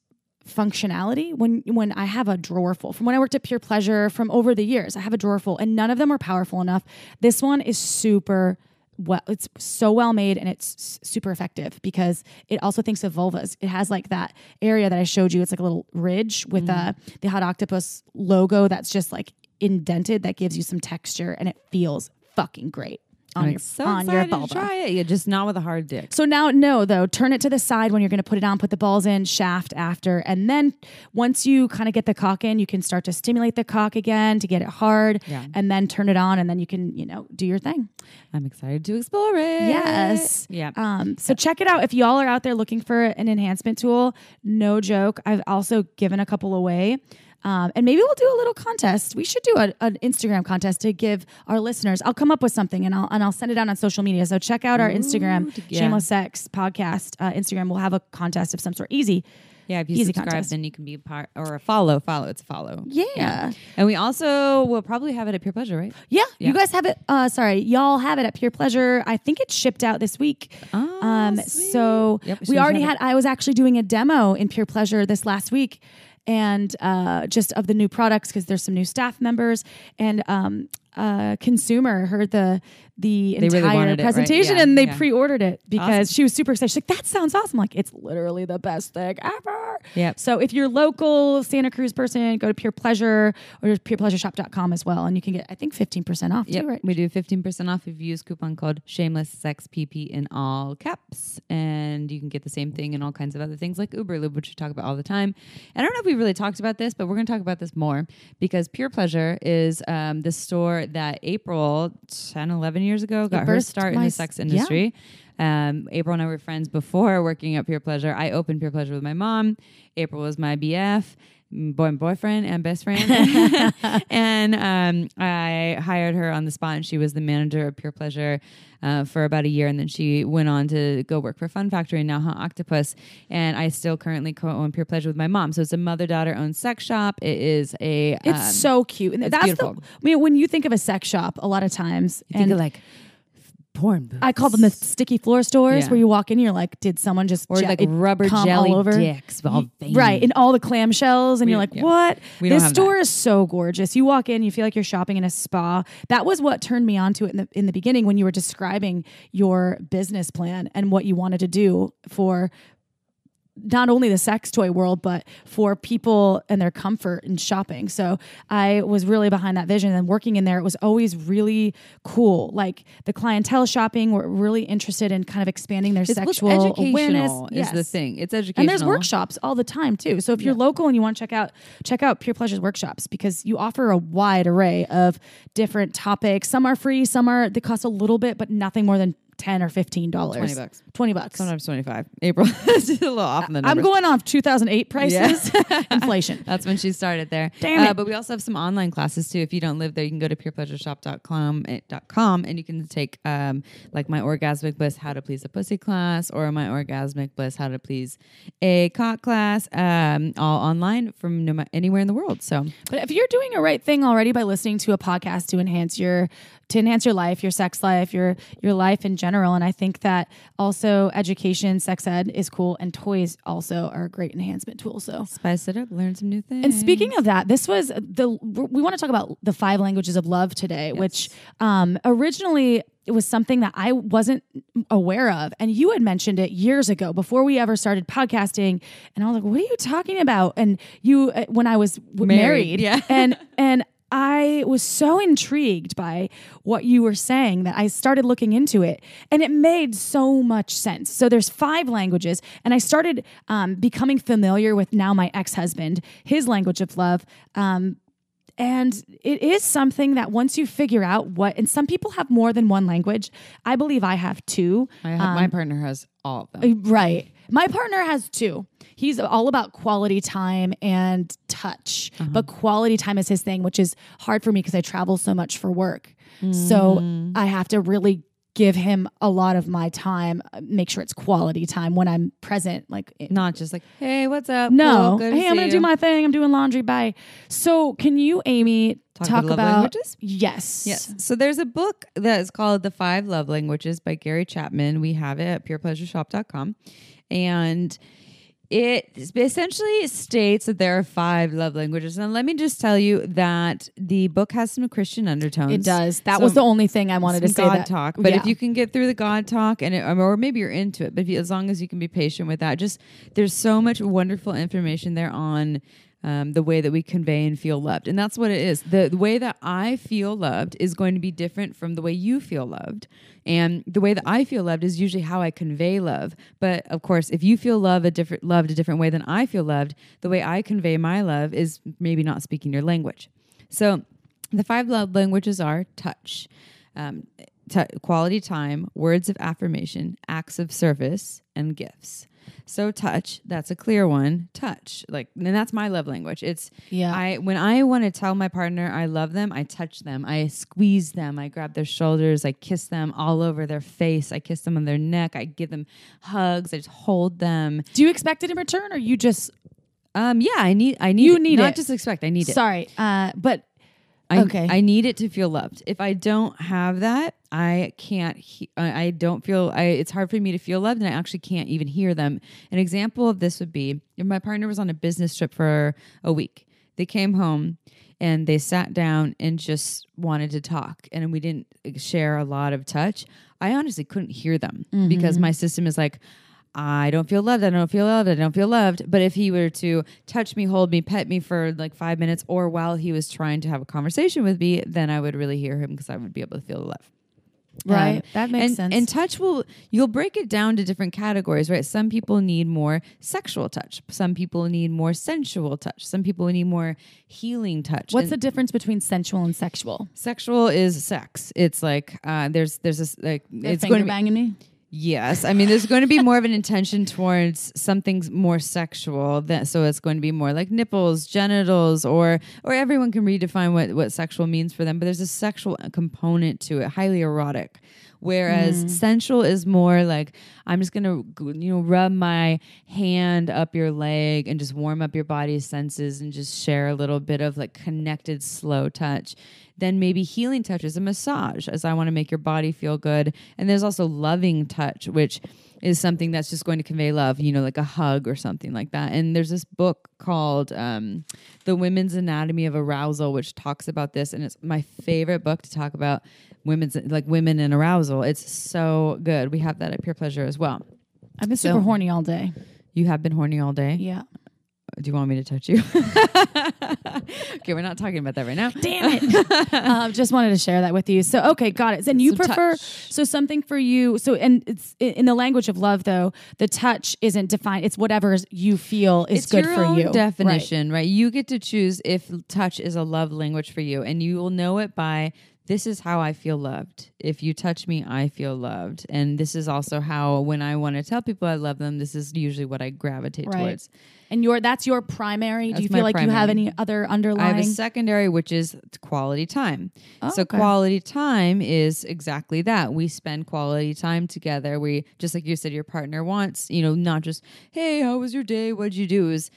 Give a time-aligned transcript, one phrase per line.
[0.48, 2.92] functionality when when I have a drawer full.
[2.92, 5.38] From when I worked at Pure Pleasure from over the years I have a drawer
[5.38, 6.84] full and none of them are powerful enough.
[7.20, 8.58] This one is super
[8.96, 13.56] well it's so well made and it's super effective because it also thinks of vulvas.
[13.60, 15.42] It has like that area that I showed you.
[15.42, 20.22] It's like a little ridge with uh, the hot octopuss logo that's just like indented
[20.24, 23.00] that gives you some texture and it feels fucking great
[23.36, 24.90] on I'm your so on your to try it.
[24.92, 26.12] Yeah, just not with a hard dick.
[26.12, 28.44] So now, no, though, turn it to the side when you're going to put it
[28.44, 30.18] on, put the balls in, shaft after.
[30.20, 30.74] And then
[31.12, 33.96] once you kind of get the cock in, you can start to stimulate the cock
[33.96, 35.44] again to get it hard Yeah.
[35.54, 36.38] and then turn it on.
[36.38, 37.88] And then you can, you know, do your thing.
[38.32, 39.68] I'm excited to explore it.
[39.68, 40.46] Yes.
[40.50, 40.70] Yeah.
[40.76, 41.84] Um, so check it out.
[41.84, 45.20] If y'all are out there looking for an enhancement tool, no joke.
[45.26, 46.98] I've also given a couple away.
[47.44, 49.14] Um, and maybe we'll do a little contest.
[49.14, 52.00] We should do a, an Instagram contest to give our listeners.
[52.02, 54.24] I'll come up with something and I'll and I'll send it out on social media.
[54.26, 55.80] So check out our Instagram, yeah.
[55.80, 57.68] Shameless Sex Podcast uh, Instagram.
[57.68, 58.90] We'll have a contest of some sort.
[58.90, 59.24] Easy.
[59.66, 60.50] Yeah, if you Easy subscribe, contest.
[60.50, 61.98] then you can be a part or a follow.
[61.98, 62.82] Follow, it's a follow.
[62.86, 63.50] Yeah.
[63.78, 65.94] And we also will probably have it at Pure Pleasure, right?
[66.10, 66.48] Yeah, Yeah.
[66.48, 66.98] you guys have it.
[67.08, 69.02] Uh, sorry, y'all have it at Pure Pleasure.
[69.06, 70.52] I think it shipped out this week.
[70.74, 71.72] Oh, um, sweet.
[71.72, 72.98] so Yep, we already had.
[73.00, 75.80] I was actually doing a demo in Pure Pleasure this last week,
[76.26, 79.64] and uh, just of the new products because there's some new staff members.
[79.98, 82.60] And um, uh, consumer heard the
[82.96, 83.98] the They really entire it, right?
[84.00, 84.96] presentation Yeah, and they yeah.
[84.96, 86.14] pre-ordered it because Awesome.
[86.14, 86.70] she was super excited.
[86.70, 89.80] She's like, "That sounds awesome!" Like it's literally the best thing ever.
[89.96, 90.12] Yeah.
[90.16, 95.06] So if you're local Santa Cruz person, go to Pure Pleasure or purepleasureshop.com as well,
[95.06, 96.80] and you can get I think 15% off too, right?
[96.84, 101.40] We do 15% off if you use coupon code shameless sex pp in all caps.
[101.50, 104.20] And you can get the same thing and all kinds of other things like Uber
[104.20, 105.34] Lube, which we talk about all the time.
[105.74, 107.40] And I don't know if we really talked about this, but we're going to talk
[107.40, 108.06] about this more
[108.38, 111.92] because Pure Pleasure is um, the store that April
[112.32, 114.42] 10, 11 years ago got her start in the sex yeah.
[114.42, 114.94] industry.
[115.38, 118.14] Um, April and I were friends before working at Pure Pleasure.
[118.14, 119.56] I opened Pure Pleasure with my mom.
[119.96, 121.16] April was my BF,
[121.54, 123.02] boy, boyfriend, and best friend.
[124.10, 127.92] and um, I hired her on the spot, and she was the manager of Pure
[127.92, 128.40] Pleasure
[128.82, 129.66] uh, for about a year.
[129.66, 132.94] And then she went on to go work for Fun Factory and now Hot Octopuss.
[133.30, 135.52] And I still currently co own Pure Pleasure with my mom.
[135.52, 137.18] So it's a mother daughter owned sex shop.
[137.22, 138.18] It is a.
[138.24, 139.14] It's um, so cute.
[139.14, 139.74] And it's that's beautiful.
[139.74, 142.34] the I mean, when you think of a sex shop, a lot of times you
[142.34, 142.80] think and of like
[143.74, 144.20] porn booths.
[144.22, 145.90] I call them the sticky floor stores Yeah.
[145.90, 148.70] where you walk in, you're like, did someone just or je- like it rubber jelly
[148.70, 148.92] all over?
[148.92, 149.94] dicks, all Y- veiny.
[149.94, 151.82] Right, and all the clamshells, and We- you're like, yeah.
[151.82, 152.80] "What?" We don't this have that.
[152.80, 153.94] store is so gorgeous.
[153.96, 155.82] You walk in, you feel like you're shopping in a spa.
[156.08, 158.30] That was what turned me onto it in the in the beginning when you were
[158.30, 162.50] describing your business plan and what you wanted to do for
[163.56, 167.88] not only the sex toy world, but for people and their comfort and shopping.
[167.88, 168.18] So
[168.50, 170.58] I was really behind that vision and working in there.
[170.58, 172.50] It was always really cool.
[172.52, 177.32] Like the clientele shopping were really interested in kind of expanding their It's sexual awareness.
[177.52, 178.18] is the thing.
[178.18, 178.62] It's educational.
[178.62, 180.20] And there's workshops all the time too.
[180.20, 181.52] So if you're local and you want to check out
[181.84, 185.18] check out Pure Pleasures workshops because you offer a wide array of
[185.54, 186.48] different topics.
[186.48, 189.62] Some are free, some are they cost a little bit, but nothing more than ten
[189.62, 190.36] or fifteen dollars.
[190.38, 190.82] 20 bucks.
[190.92, 191.36] Twenty bucks.
[191.36, 192.06] Sometimes 25.
[192.22, 195.50] April is a little off in the I'm going off 2008 prices,
[195.90, 196.42] inflation.
[196.46, 197.50] That's when she started there.
[197.60, 197.96] Damn Uh, it.
[197.96, 199.38] but we also have some online classes too.
[199.40, 202.86] If you don't live there, you can go to purepleasureshop.com eh, com, and you can
[202.86, 207.34] take um, like my orgasmic bliss how to please a pussy class or my orgasmic
[207.34, 208.18] bliss how to please
[208.62, 212.42] a cock class um, all online from no anywhere in the world.
[212.42, 215.58] So But if you're doing a right thing already by listening to a podcast to
[215.58, 216.28] enhance your
[216.68, 220.00] to enhance your life, your sex life, your your life in general, and I think
[220.00, 225.00] that also education, sex ed is cool, and toys also are a great enhancement tool.
[225.00, 225.24] So.
[225.24, 226.64] spice it up, learn some new things.
[226.64, 230.16] And speaking of that, this was the we want to talk about the five languages
[230.16, 234.42] of love today, which um, originally it was something that I wasn't
[234.90, 238.80] aware of, and you had mentioned it years ago before we ever started podcasting,
[239.14, 241.96] and I was like, "What are you talking about?" And you, uh, when I was
[241.96, 243.00] w- Married, married, yeah.
[243.10, 243.84] and and
[244.16, 246.28] I was so intrigued by
[246.62, 250.72] what you were saying that I started looking into it and it made so much
[250.72, 251.10] sense.
[251.10, 256.00] So there's five languages, and I started um, becoming familiar with now my ex husband,
[256.22, 257.26] his language of love.
[257.56, 257.96] Um,
[258.56, 262.52] and it is something that once you figure out what, and some people have more
[262.52, 263.32] than one language.
[263.64, 264.88] I believe I have two.
[265.02, 266.84] I have, my partner has all of them.
[266.84, 267.32] Right.
[267.50, 268.66] My partner has two.
[268.96, 272.30] He's all about quality time and touch, Uh-huh.
[272.32, 275.34] but quality time is his thing, which is hard for me because I travel so
[275.34, 276.14] much for work.
[276.52, 277.32] So Mm.
[277.36, 278.22] I have to really
[278.54, 282.30] give him a lot of my time, uh, make sure it's quality time when I'm
[282.40, 282.84] present.
[282.88, 284.70] Like, Not just like, hey, what's up?
[284.70, 285.70] no, Cool, hey, I'm going to you.
[285.72, 286.24] do my thing.
[286.24, 286.82] I'm doing laundry.
[286.82, 287.14] Bye.
[287.48, 290.16] So, can you, Amy, Talk talk, about love about languages?
[290.20, 290.84] Yes.
[290.86, 291.14] Yes.
[291.18, 295.00] So there's a book that is called The Five Love Languages by Gary Chapman.
[295.00, 296.76] We have it at purepleasureshop.com.
[297.30, 297.96] And
[298.70, 302.18] it essentially states that there are five love languages.
[302.18, 305.72] And let me just tell you that the book has some Christian undertones.
[305.72, 306.20] It does.
[306.20, 307.62] That So was the only thing I wanted to say.
[307.62, 308.16] God that, talk.
[308.18, 311.04] But if you can get through the God talk, and it, or maybe you're into
[311.04, 313.00] it, but if you, as long as you can be patient with that, just
[313.34, 315.80] there's so much wonderful information there on
[316.24, 318.08] um, the way that we convey and feel loved.
[318.08, 318.82] And that's what it is.
[318.82, 322.12] The, the way that I feel loved is going to be different from the way
[322.12, 323.06] you feel loved.
[323.44, 326.34] And the way that I feel loved is usually how I convey love.
[326.60, 329.44] But of course, if you feel love a different loved a different way than I
[329.44, 333.28] feel loved, the way I convey my love is maybe not speaking your language.
[333.68, 334.02] So
[334.50, 336.48] the five love languages are touch,
[336.96, 337.26] um,
[337.68, 342.28] t- quality time, words of affirmation, acts of service, and gifts.
[342.66, 344.48] So touch, that's a clear one.
[344.54, 346.42] Touch, like, and that's my love language.
[346.42, 347.14] It's Yeah.
[347.14, 350.46] I when I want to tell my partner I love them, I touch them, I
[350.46, 354.62] squeeze them, I grab their shoulders, I kiss them all over their face, I kiss
[354.62, 355.86] them on their neck, I give them
[356.22, 357.82] hugs, I just hold them.
[357.92, 359.50] Do you expect it in return, or you just
[360.16, 361.42] Um, yeah, I need, I need, You it.
[361.42, 361.76] need not it.
[361.76, 362.54] just expect, I need it.
[362.54, 362.88] sorry?
[362.96, 363.64] Uh, but
[364.30, 364.66] I, Okay.
[364.70, 365.82] I need it to feel loved.
[365.86, 368.36] If I don't have that, I can't.
[368.36, 369.70] He- I I don't feel.
[369.74, 369.84] I.
[369.84, 372.40] It's hard for me to feel loved, and I actually can't even hear them.
[372.70, 375.94] An example of this would be if my partner was on a business trip for
[376.22, 376.66] a week.
[376.96, 377.78] They came home
[378.20, 381.66] and they sat down and just wanted to talk, and we didn't
[381.96, 383.26] share a lot of touch.
[383.60, 385.42] I honestly couldn't hear them because mm-hmm.
[385.42, 386.18] my system is like.
[386.74, 387.62] I don't feel loved.
[387.62, 388.28] I don't feel loved.
[388.28, 389.08] I don't feel loved.
[389.10, 392.44] But if he were to touch me, hold me, pet me for like five minutes,
[392.48, 395.58] or while he was trying to have a conversation with me, then I would really
[395.58, 397.10] hear him because I would be able to feel the love.
[397.86, 398.94] right, Um, that makes and, sense.
[398.94, 401.84] And touch will you'll break it down to different categories, right?
[401.84, 404.02] Some people need more sexual touch.
[404.08, 406.06] Some people need more sensual touch.
[406.06, 406.96] Some people need more
[407.26, 408.12] healing touch.
[408.12, 410.08] What's And the difference between sensual and sexual?
[410.14, 411.52] sexual is sex.
[411.56, 414.54] It's like uh, there's there's this like it's finger going to be banging me.
[414.96, 419.40] Yes, I mean there's going to be more of an intention towards something more sexual.
[419.40, 423.72] That so it's going to be more like nipples, genitals, or or everyone can redefine
[423.72, 425.00] what what sexual means for them.
[425.00, 427.80] But there's a sexual component to it, highly erotic.
[428.20, 428.90] Whereas mm.
[428.90, 430.32] sensual is more like
[430.66, 435.14] I'm just gonna you know rub my hand up your leg and just warm up
[435.14, 439.34] your body's senses and just share a little bit of like connected slow touch
[439.76, 442.96] then maybe healing touch is a massage as I want to make your body feel
[442.96, 443.34] good.
[443.58, 445.40] And there's also loving touch, which
[445.82, 448.72] is something that's just going to convey love, you know, like a hug or something
[448.72, 449.12] like that.
[449.12, 451.24] And there's this book called um,
[451.64, 454.32] The Women's Anatomy of Arousal, which talks about this.
[454.32, 456.22] And it's my favorite book to talk about
[456.64, 458.22] women's like women and arousal.
[458.22, 459.52] It's so good.
[459.52, 460.80] We have that at Pure Pleasure as well.
[461.38, 462.52] I've been So- super horny all day.
[462.94, 463.94] You have been horny all day.
[463.96, 464.22] Yeah.
[465.00, 465.82] Do you want me to touch you?
[467.56, 468.70] okay, we're not talking about that right now.
[468.70, 469.72] Damn it.
[469.74, 471.22] um, just wanted to share that with you.
[471.22, 472.04] So, okay, got it.
[472.04, 473.12] Then you prefer, touch.
[473.12, 474.18] so something for you.
[474.18, 477.84] So, and it's in the language of love, though, the touch isn't defined.
[477.84, 480.04] It's whatever you feel is it's good for you.
[480.04, 480.12] Right.
[480.12, 481.06] definition right.
[481.06, 484.50] you get to choose if touch is a love language for you and you will
[484.50, 485.32] know it by
[485.66, 489.54] this is how i feel loved if you touch me i feel loved and this
[489.54, 492.66] is also how when i want to tell people i love them this is usually
[492.66, 493.58] what i gravitate Right.
[493.58, 493.88] towards
[494.30, 495.72] And your that's your primary.
[495.72, 497.54] Do you feel like you have any other underlying?
[497.54, 499.92] I have a secondary, which is quality time.
[500.22, 500.56] Oh, so okay.
[500.56, 502.92] quality time is exactly that.
[502.94, 504.80] We spend quality time together.
[504.80, 508.32] We just like you said, your partner wants, you know, not just, hey, how was
[508.34, 508.72] your day?
[508.72, 509.30] What'd you do?
[509.30, 509.50] Is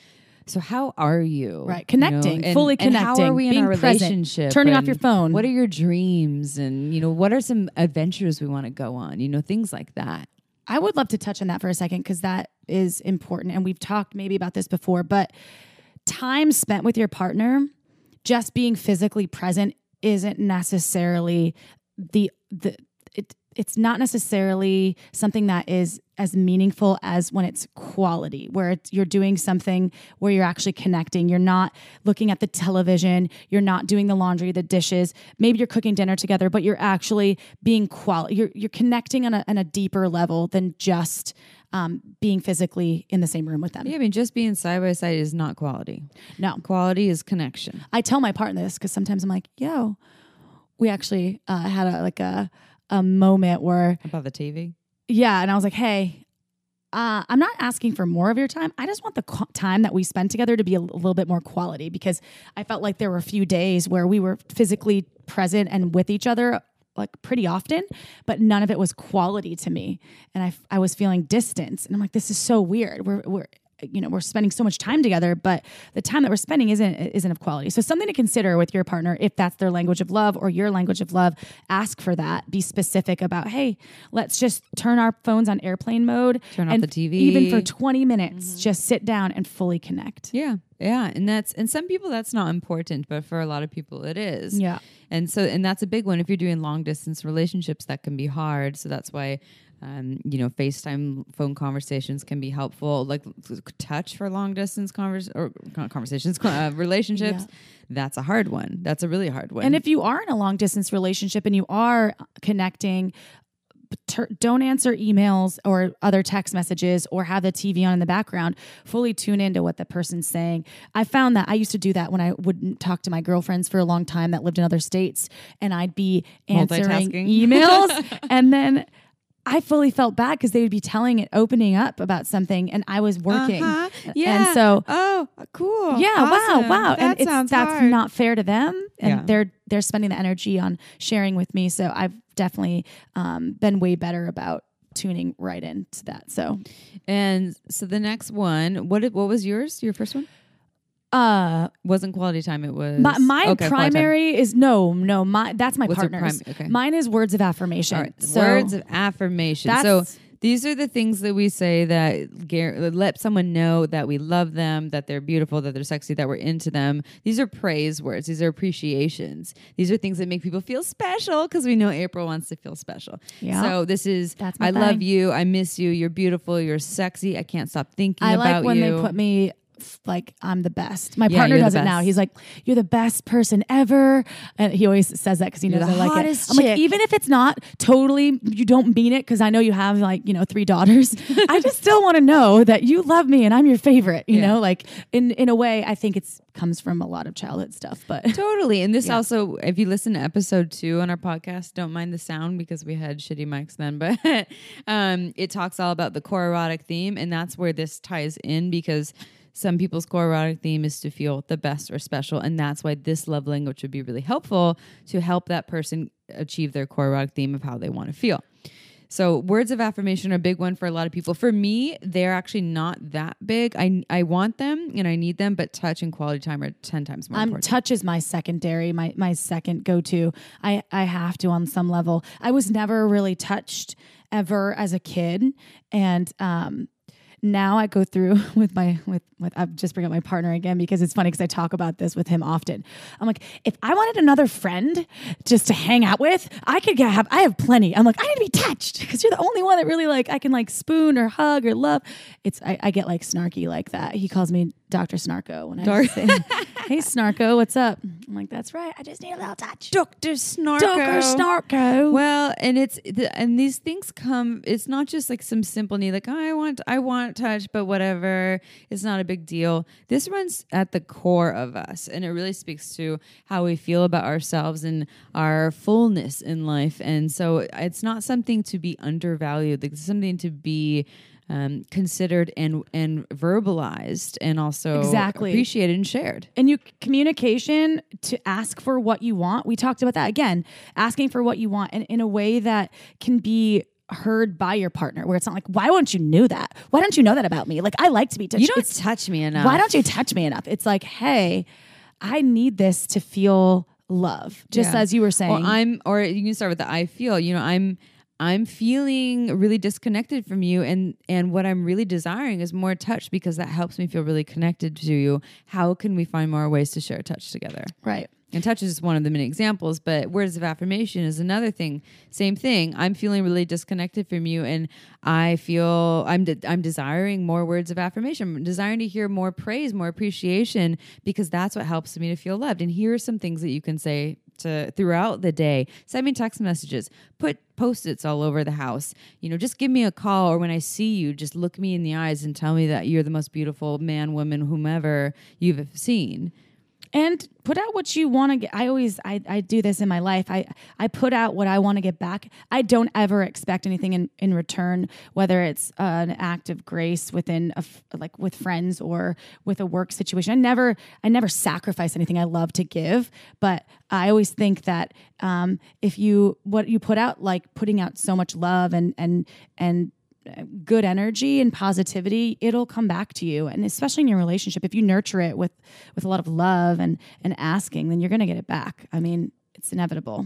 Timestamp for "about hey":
83.21-83.77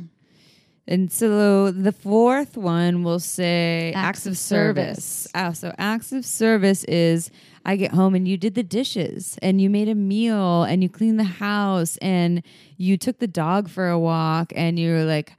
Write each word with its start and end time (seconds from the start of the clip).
And 0.88 1.12
so 1.12 1.72
the 1.72 1.91
fourth 1.91 2.58
one 2.58 3.04
will 3.04 3.20
say 3.20 3.93
acts, 3.95 4.08
Acts 4.08 4.26
of 4.26 4.32
of 4.32 4.38
service. 4.38 5.06
service. 5.06 5.32
Oh, 5.36 5.54
so 5.54 5.74
acts 5.78 6.12
of 6.12 6.26
service 6.26 6.84
is 6.86 7.30
I 7.66 7.76
get 7.78 7.91
home 7.93 8.16
and 8.16 8.28
you 8.28 8.36
did 8.36 8.56
the 8.56 8.64
dishes 8.64 9.38
and 9.43 9.62
you 9.62 9.70
made 9.70 9.88
a 9.88 9.95
meal 9.95 10.64
and 10.64 10.82
you 10.82 10.89
cleaned 10.89 11.20
the 11.20 11.24
house 11.47 11.97
and 12.02 12.41
you 12.78 12.97
took 12.97 13.20
the 13.20 13.28
dog 13.28 13.70
for 13.70 13.89
a 13.89 13.99
walk 13.99 14.52
and 14.56 14.80
you 14.80 14.91
were 14.93 15.06
like, 15.06 15.34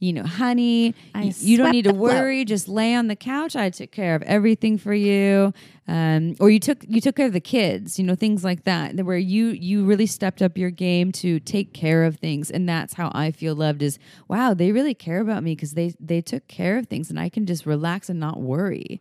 you 0.00 0.12
know, 0.12 0.24
honey, 0.24 0.94
I 1.14 1.26
y- 1.26 1.34
you 1.38 1.56
don't 1.56 1.70
need 1.70 1.82
to 1.84 1.92
the 1.92 1.98
float." 1.98 2.14
worry. 2.14 2.44
Just 2.44 2.66
lay 2.68 2.94
on 2.94 3.06
the 3.06 3.14
couch. 3.16 3.54
I 3.54 3.70
took 3.70 3.92
care 3.92 4.14
of 4.16 4.22
everything 4.22 4.78
for 4.78 4.92
you. 4.94 5.54
Um, 5.86 6.36
or 6.40 6.50
you 6.50 6.58
took 6.58 6.84
you 6.88 7.00
took 7.00 7.16
care 7.16 7.26
of 7.26 7.32
the 7.32 7.40
kids, 7.40 7.98
you 7.98 8.04
know, 8.04 8.14
things 8.14 8.42
like 8.42 8.64
that. 8.64 8.94
Where 8.96 9.18
you 9.18 9.48
you 9.48 9.84
really 9.84 10.06
stepped 10.06 10.40
up 10.42 10.56
your 10.56 10.70
game 10.70 11.12
to 11.12 11.38
take 11.40 11.72
care 11.72 12.04
of 12.04 12.16
things, 12.16 12.50
and 12.50 12.68
that's 12.68 12.94
how 12.94 13.10
I 13.14 13.30
feel 13.30 13.54
loved. 13.54 13.82
Is 13.82 13.98
wow, 14.28 14.54
they 14.54 14.72
really 14.72 14.94
care 14.94 15.20
about 15.20 15.42
me 15.42 15.54
because 15.54 15.74
they 15.74 15.94
they 16.00 16.20
took 16.20 16.48
care 16.48 16.78
of 16.78 16.86
things, 16.86 17.10
and 17.10 17.20
I 17.20 17.28
can 17.28 17.46
just 17.46 17.66
relax 17.66 18.08
and 18.08 18.18
not 18.18 18.40
worry. 18.40 19.00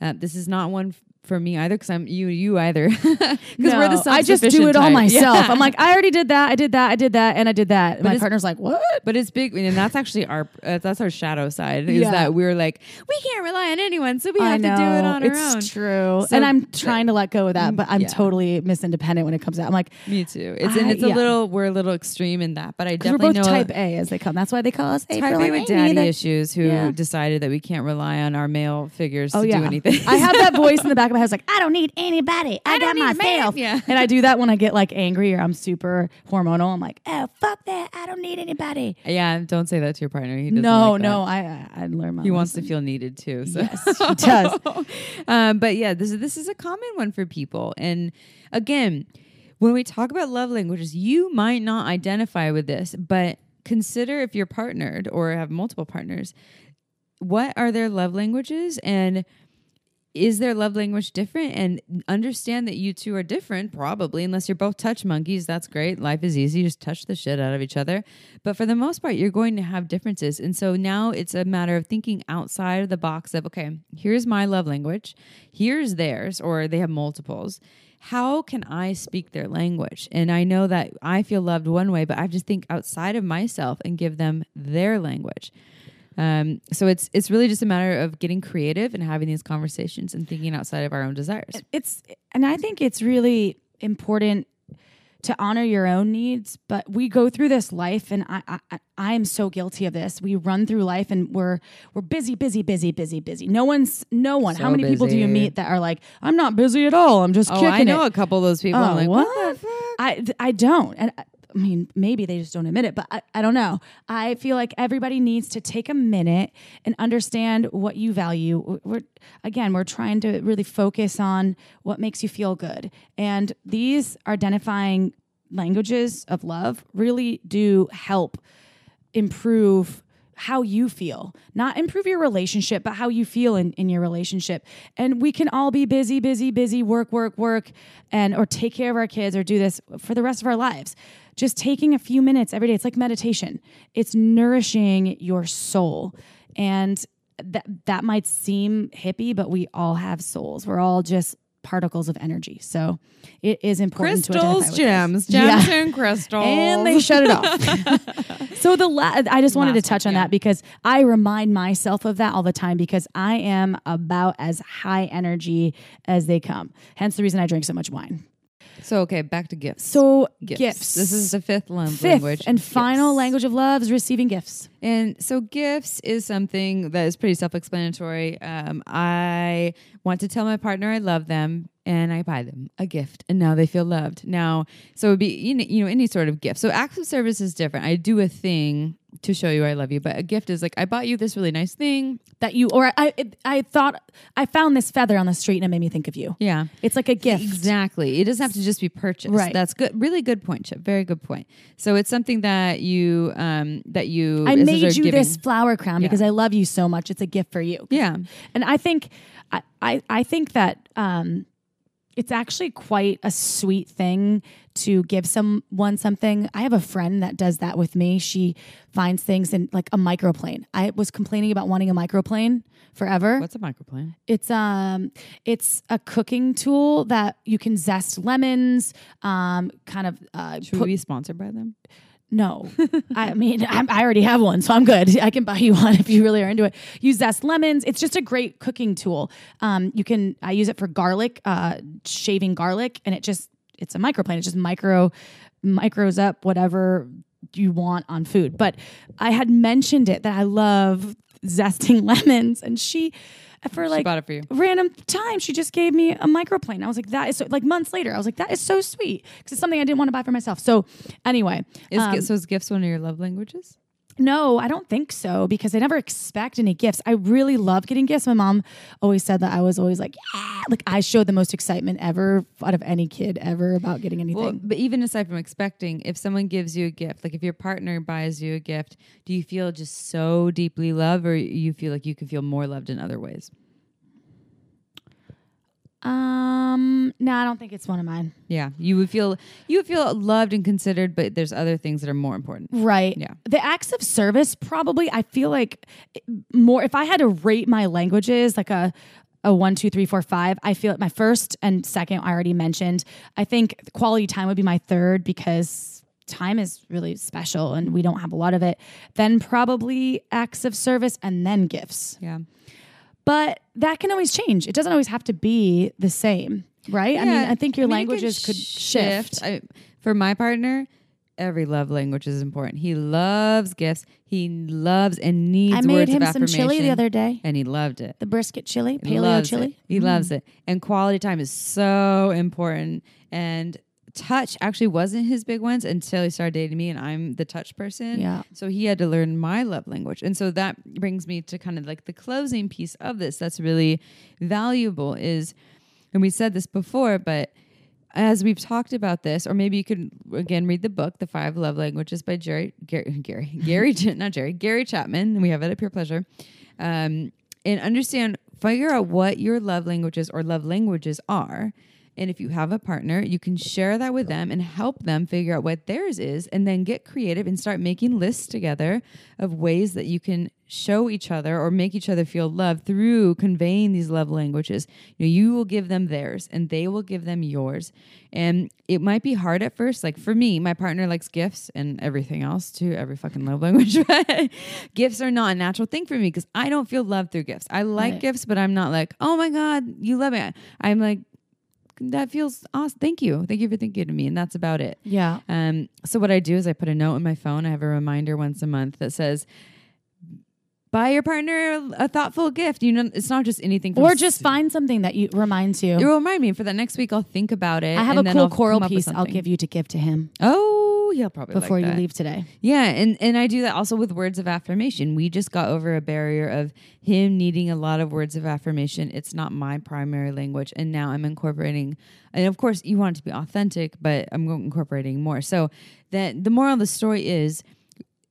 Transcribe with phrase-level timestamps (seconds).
[0.00, 0.94] Uh, this is not one
[1.26, 4.68] for me either because I'm you you either because we're the No, I just do
[4.68, 5.46] it all myself.
[5.46, 5.52] Yeah.
[5.52, 6.50] I'm like, I already did that.
[6.50, 6.90] I did that.
[6.90, 7.96] I did that, and I did that.
[7.98, 8.80] And my partner's like, what?
[9.04, 11.88] But it's big, and that's actually our uh, that's our shadow side.
[11.88, 12.10] Is Yeah.
[12.10, 15.22] that we're like we can't rely on anyone, so we have to do it on
[15.22, 15.60] our it's own.
[15.62, 18.08] true, So and I'm trying to let go of that, but I'm yeah.
[18.08, 19.66] totally Miss Independent when it comes out.
[19.66, 20.56] I'm like, Me too.
[20.58, 23.12] It's and I- it's a little we're a little extreme in that, but I because
[23.12, 24.34] we're definitely both know Type A as they come.
[24.34, 27.60] That's why they call us type A and with daddy issues who decided that we
[27.60, 29.94] can't rely on our male figures Oh to do anything.
[30.06, 31.24] I have that voice in the back of my.
[31.24, 32.60] It's like I don't need anybody.
[32.64, 33.38] I, got don't need a man.
[33.38, 33.56] myself.
[33.56, 33.80] Yeah.
[33.86, 36.72] and I do that when I get like angry or I'm super hormonal.
[36.72, 37.90] I'm like, oh fuck that.
[37.92, 38.96] I don't need anybody.
[39.04, 40.36] yeah, don't say that to your partner.
[40.36, 41.22] He doesn't No, like no.
[41.22, 42.22] I I, I learned my.
[42.22, 43.46] He wants to feel needed too.
[43.46, 43.60] So.
[43.60, 44.58] Yes, he does.
[45.28, 47.74] um, but yeah, this is this is a common one for people.
[47.76, 48.12] And
[48.52, 49.06] again,
[49.58, 54.34] when we talk about love languages, you might not identify with this, but consider if
[54.34, 56.34] you're partnered or have multiple partners,
[57.18, 59.24] what are their love languages and
[60.16, 61.54] is their love language different?
[61.54, 65.46] And understand that you two are different probably unless you're both touch monkeys.
[65.46, 66.00] That's great.
[66.00, 66.62] Life is easy.
[66.62, 68.04] Just touch the shit out of each other.
[68.42, 70.40] But for the most part you're going to have differences.
[70.40, 74.26] And so now it's a matter of thinking outside of the box of okay here's
[74.26, 75.14] my love language.
[75.52, 77.60] Here's theirs or they have multiples.
[77.98, 80.08] How can I speak their language?
[80.12, 83.16] And I know that I feel loved one way, but I have to think outside
[83.16, 85.50] of myself and give them their language.
[86.18, 90.14] Um, so it's it's really just a matter of getting creative and having these conversations
[90.14, 91.54] and thinking outside of our own desires.
[91.72, 92.02] it's
[92.32, 94.46] and I think it's really important
[95.22, 96.56] to honor your own needs.
[96.68, 100.22] But we go through this life, and I I, I am so guilty of this.
[100.22, 101.58] We run through life, and we're
[101.94, 103.46] we're busy, busy, busy, busy, busy.
[103.46, 104.54] No one's no one.
[104.56, 107.24] How So many people do you meet that are like, I'm not busy at all.
[107.24, 108.08] I'm just Oh, kicking I know it.
[108.08, 108.80] a couple of those people.
[108.80, 109.26] Oh, I'm like, what?
[109.26, 109.54] what?
[109.54, 109.70] the fuck?
[109.98, 111.12] I I don't, and
[111.56, 113.80] I, mean maybe they just don't admit it, but I, I don't know.
[114.08, 116.52] I feel like everybody needs to take a minute
[116.84, 118.78] and understand what you value.
[118.84, 119.02] We're
[119.42, 125.14] again, we're trying to really focus on what makes you feel good, and these identifying
[125.50, 128.38] languages of love really do help
[129.14, 130.02] improve
[130.36, 131.34] how you feel.
[131.54, 134.64] Not improve your relationship but how you feel in, in your relationship.
[134.96, 137.70] And we can all be busy busy busy work work work
[138.12, 140.56] and or take care of our kids or do this for the rest of our
[140.56, 140.94] lives.
[141.36, 143.60] Just taking a few minutes every day it's like meditation.
[143.94, 146.14] It's nourishing your soul.
[146.54, 147.02] And
[147.42, 150.66] that that might seem hippie but we all have souls.
[150.66, 151.34] We're all just
[151.66, 152.98] particles of energy so
[153.42, 155.34] it is important to Crystals, with gems, this.
[155.34, 156.44] Yeah gems, and crystals.
[156.46, 158.54] and they shut it off.
[158.56, 160.24] so the la- I just wanted to touch one, on yeah.
[160.24, 164.60] that because I remind myself of that all the time because I am about as
[164.60, 165.74] high energy
[166.06, 166.72] as they come.
[166.94, 168.24] Hence the reason I drink so much wine.
[168.86, 169.84] So okay, back to gifts.
[169.84, 170.58] So gifts.
[170.58, 170.94] gifts.
[170.94, 172.42] This is the fifth love fifth language.
[172.46, 174.68] and final language of love is receiving gifts.
[174.80, 178.40] And so, gifts is something that is pretty self explanatory.
[178.40, 179.74] Um, I
[180.04, 183.38] want to tell my partner I love them and I buy them a gift and
[183.38, 184.26] now they feel loved.
[184.26, 186.58] Now, so it would be, you know, you know, any sort of gift.
[186.60, 187.86] So, acts of service is different.
[187.86, 190.74] I do a thing to show you I love you, but a gift is like,
[190.76, 192.20] I bought you this really nice thing.
[192.40, 194.02] That you or I it, I thought
[194.36, 196.36] I found this feather on the street and it made me think of you.
[196.38, 196.66] Yeah.
[196.82, 197.42] It's like a gift.
[197.42, 198.20] Exactly.
[198.20, 199.32] It doesn't have to just be purchased.
[199.32, 199.54] Right.
[199.54, 199.98] That's good.
[199.98, 200.80] Really good point, Chip.
[200.80, 201.46] Very good point.
[201.78, 205.12] So it's something that you um that you I made you giving.
[205.12, 206.08] this flower crown Yeah.
[206.08, 207.10] because I love you so much.
[207.10, 207.86] It's a gift for you.
[207.90, 208.16] Yeah.
[208.54, 209.08] And I think
[209.50, 211.46] I, I, I think that um,
[212.16, 214.42] it's actually quite a sweet thing
[214.74, 216.48] to give someone something.
[216.54, 218.18] I have a friend that does that with me.
[218.18, 218.56] She
[218.92, 220.64] finds things in like a microplane.
[220.74, 222.62] I was complaining about wanting a microplane
[222.94, 223.38] forever.
[223.38, 224.14] What's a microplane?
[224.26, 225.12] It's um
[225.44, 230.86] it's a cooking tool that you can zest lemons, um kind of uh Should put
[230.86, 231.74] we be sponsored by them?
[232.30, 232.68] No,
[233.14, 235.18] I mean I, I already have one, so I'm good.
[235.18, 236.74] I can buy you one if you really are into it.
[237.00, 237.84] Use zest lemons.
[237.86, 239.30] It's just a great cooking tool.
[239.60, 243.48] Um, you can I use it for garlic, uh, shaving garlic, and it just
[243.78, 244.38] it's a microplane.
[244.38, 245.12] It just micro
[245.64, 247.08] micros up whatever
[247.54, 248.58] you want on food.
[248.58, 248.76] But
[249.18, 253.12] I had mentioned it that I love zesting lemons, and she
[253.72, 254.42] for She like bought it for you.
[254.50, 257.62] random time she just gave me a microplane i was like that is so like
[257.62, 260.08] months later i was like that is so sweet because it's something i didn't want
[260.08, 260.84] to buy for myself so
[261.24, 263.78] anyway Is um, so is gifts one of your love languages?
[264.18, 267.02] No, I don't think so because I never expect any gifts.
[267.04, 268.26] I really love getting gifts.
[268.26, 268.62] My mom
[269.02, 272.44] always said that I was always like, yeah, like I showed the most excitement ever
[272.62, 274.42] out of any kid ever about getting anything.
[274.42, 277.52] Well, but even aside from expecting, if someone gives you a gift, like if your
[277.52, 281.92] partner buys you a gift, do you feel just so deeply loved, or you feel
[281.92, 283.50] like you can feel more loved in other ways?
[286.02, 288.32] Um, no, I don't think it's one of mine.
[288.48, 289.36] Yeah, you would feel
[289.66, 292.70] you would feel loved and considered, but there's other things that are more important.
[292.72, 293.16] Right.
[293.16, 293.34] Yeah.
[293.48, 295.86] The acts of service probably I feel like
[296.52, 298.92] more if I had to rate my languages like a
[299.44, 300.58] a one, two, three, four, five.
[300.64, 303.04] I feel like my first and second I already mentioned.
[303.36, 308.02] I think quality time would be my third because time is really special and we
[308.02, 308.78] don't have a lot of it.
[309.14, 312.18] Then probably acts of service and then gifts.
[312.20, 312.38] Yeah.
[313.26, 314.66] But that can always change.
[314.66, 317.18] It doesn't always have to be the same, right?
[317.18, 319.42] I mean, I think your I mean, languages could shift.
[319.42, 319.60] I,
[320.00, 320.86] for my partner,
[321.36, 322.78] every love language is important.
[322.78, 324.06] He loves gifts.
[324.24, 327.40] He loves and needs I made words him of some chili the other day.
[327.44, 328.16] and he loved it.
[328.20, 329.66] The brisket chili, paleo chili.
[329.66, 329.70] Mm.
[329.70, 329.76] It.
[329.88, 330.44] He loves it.
[330.66, 333.02] And quality time is so important.
[333.32, 333.76] And
[334.16, 337.76] touch actually wasn't his big ones until he started dating me, and I'm the touch
[337.76, 338.20] person.
[338.20, 338.42] Yeah.
[338.52, 340.22] So he had to learn my love language.
[340.22, 343.60] And so that brings me to kind of like the closing piece of this that's
[343.60, 344.00] really
[344.40, 345.54] valuable is,
[346.12, 347.52] and we said this before, but
[348.16, 351.56] as we've talked about this, or maybe you could again read the book, The Five
[351.56, 355.40] Love Languages by Jerry, Gary, Gary, Gary, not Jerry, Gary Chapman.
[355.42, 356.24] We have it at Pure Pleasure,
[356.78, 357.32] um,
[357.64, 361.72] and understand, figure out what your love languages or love languages are.
[362.16, 365.26] And if you have a partner, you can share that with them and help them
[365.26, 369.02] figure out what theirs is, and then get creative and start making lists together
[369.38, 373.34] of ways that you can show each other or make each other feel loved through
[373.36, 374.86] conveying these love languages.
[375.16, 377.92] You know, you will give them theirs and they will give them yours.
[378.32, 380.02] And it might be hard at first.
[380.02, 383.96] Like for me, my partner likes gifts and everything else too, every fucking love language.
[384.94, 387.66] Gifts are not a natural thing for me because I don't feel love through gifts.
[387.70, 388.20] I like Right.
[388.20, 390.54] gifts, but I'm not like, oh my God, you love it.
[390.80, 391.20] I'm like,
[392.00, 392.98] that feels awesome.
[393.00, 393.44] Thank you.
[393.46, 394.26] Thank you for thinking of me.
[394.26, 394.98] And that's about it.
[395.02, 395.40] Yeah.
[395.48, 397.64] Um, so what I do is I put a note on my phone.
[397.66, 399.46] I have a reminder once a month that says,
[400.90, 403.94] "Buy your partner a thoughtful gift." You know, it's not just anything.
[403.98, 405.94] Or just s- find something that you reminds you.
[405.98, 407.12] It will remind me for that next week.
[407.12, 407.98] I'll think about it.
[407.98, 409.56] I have and a then cool I'll coral come up with piece I'll give you
[409.56, 410.75] to give to him Oh,
[411.16, 411.96] he'll probably like before you that.
[411.96, 412.44] leave today.
[412.60, 415.14] Yeah, and and I do that also with words of affirmation.
[415.14, 419.10] We just got over a barrier of him needing a lot of words of affirmation.
[419.12, 421.96] It's not my primary language, and now I'm incorporating.
[422.32, 425.40] And of course, you want it to be authentic, but I'm incorporating more.
[425.40, 425.70] So
[426.10, 427.62] that the moral of the story is.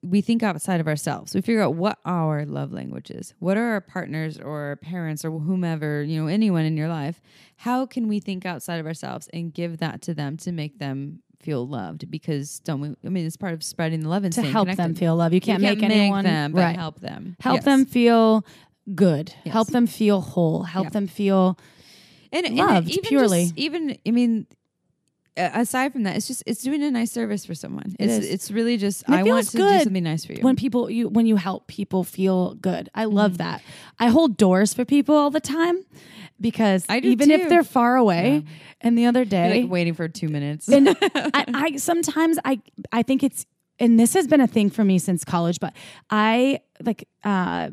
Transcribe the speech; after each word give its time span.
We 0.02 0.22
think 0.22 0.44
outside 0.44 0.80
of 0.80 0.88
ourselves. 0.88 1.34
We 1.34 1.42
figure 1.42 1.64
out 1.64 1.74
what 1.74 1.98
our 2.06 2.46
love 2.46 2.72
language 2.72 3.10
is. 3.10 3.34
What 3.40 3.58
are 3.58 3.66
our 3.72 3.82
partners 3.82 4.38
or 4.40 4.60
our 4.66 4.76
parents 4.76 5.26
or 5.26 5.32
whomever, 5.32 6.04
you 6.04 6.22
know, 6.22 6.28
anyone 6.28 6.64
in 6.64 6.78
your 6.78 6.90
life? 6.90 7.20
How 7.56 7.88
can 7.88 8.08
we 8.08 8.20
think 8.20 8.46
outside 8.46 8.80
of 8.80 8.86
ourselves 8.86 9.28
and 9.34 9.52
give 9.52 9.80
that 9.80 10.04
to 10.04 10.14
them 10.14 10.38
to 10.38 10.52
make 10.52 10.78
them 10.78 11.24
feel 11.46 11.66
loved? 11.68 12.10
Because 12.12 12.60
don't 12.60 12.82
we? 12.82 12.96
I 13.06 13.10
mean, 13.10 13.26
it's 13.26 13.38
part 13.38 13.54
of 13.54 13.64
spreading 13.64 14.02
the 14.02 14.10
love 14.10 14.24
and 14.26 14.34
To 14.34 14.42
help 14.42 14.68
them 14.76 14.96
feel 14.96 15.16
love. 15.16 15.32
You 15.34 15.40
can't 15.40 15.62
You 15.62 15.70
make 15.70 15.84
anyone 15.84 16.24
them, 16.26 16.52
but 16.52 16.60
right. 16.60 16.76
help 16.76 17.00
them. 17.00 17.38
Help 17.40 17.58
Yes. 17.58 17.66
them 17.66 17.86
feel 17.86 18.46
good. 18.94 19.34
Yes. 19.46 19.54
Help 19.54 19.68
them 19.70 19.88
feel 19.88 20.20
whole. 20.22 20.64
Help 20.64 20.86
Yeah. 20.88 20.90
them 20.90 21.08
feel 21.08 21.58
and, 22.34 22.46
and 22.46 22.56
loved 22.58 22.90
even 22.90 23.04
purely. 23.04 23.44
Just, 23.44 23.58
even 23.58 23.98
I 24.06 24.12
mean, 24.12 24.48
aside 25.38 25.92
from 25.94 26.04
that, 26.04 26.16
it's 26.18 26.28
just 26.28 26.44
it's 26.46 26.62
doing 26.64 26.84
a 26.84 26.92
nice 26.92 27.12
service 27.12 27.46
for 27.46 27.56
someone. 27.56 27.96
It 28.00 28.06
it's 28.10 28.26
is. 28.26 28.32
it's 28.32 28.52
really 28.52 28.78
just 28.78 29.04
it 29.04 29.10
I 29.10 29.24
want 29.24 29.48
to 29.48 29.58
do 29.58 29.80
something 29.84 30.04
nice 30.04 30.26
for 30.26 30.34
you. 30.34 30.42
when 30.44 30.56
people 30.56 30.90
you 30.90 31.08
when 31.10 31.26
you 31.26 31.36
help 31.36 31.68
people 31.68 32.04
feel 32.04 32.56
good. 32.56 32.90
I 32.96 33.06
love 33.06 33.34
Mm-hmm. 33.34 33.38
that. 33.50 33.62
I 34.00 34.08
hold 34.10 34.38
doors 34.38 34.74
for 34.74 34.86
people 34.86 35.16
all 35.16 35.30
the 35.32 35.40
time 35.42 35.84
because 36.40 36.86
even 36.90 37.32
if 37.32 37.50
they're 37.50 37.64
far 37.64 37.96
away. 37.96 38.44
And 38.82 38.96
the 38.98 39.08
other 39.08 39.26
day, 39.26 39.62
like 39.62 39.72
waiting 39.72 39.96
for 39.96 40.08
two 40.08 40.28
minutes. 40.28 40.68
and 40.70 40.90
I, 41.02 41.46
I 41.48 41.76
sometimes 41.78 42.38
I 42.46 42.62
I 42.92 43.02
think 43.02 43.24
it's 43.24 43.46
and 43.80 44.00
this 44.00 44.14
has 44.14 44.28
been 44.28 44.42
a 44.42 44.48
thing 44.48 44.70
for 44.70 44.84
me 44.84 45.00
since 45.00 45.24
college, 45.24 45.60
but 45.60 45.74
I 46.10 46.60
like 46.84 47.08
uh, 47.24 47.72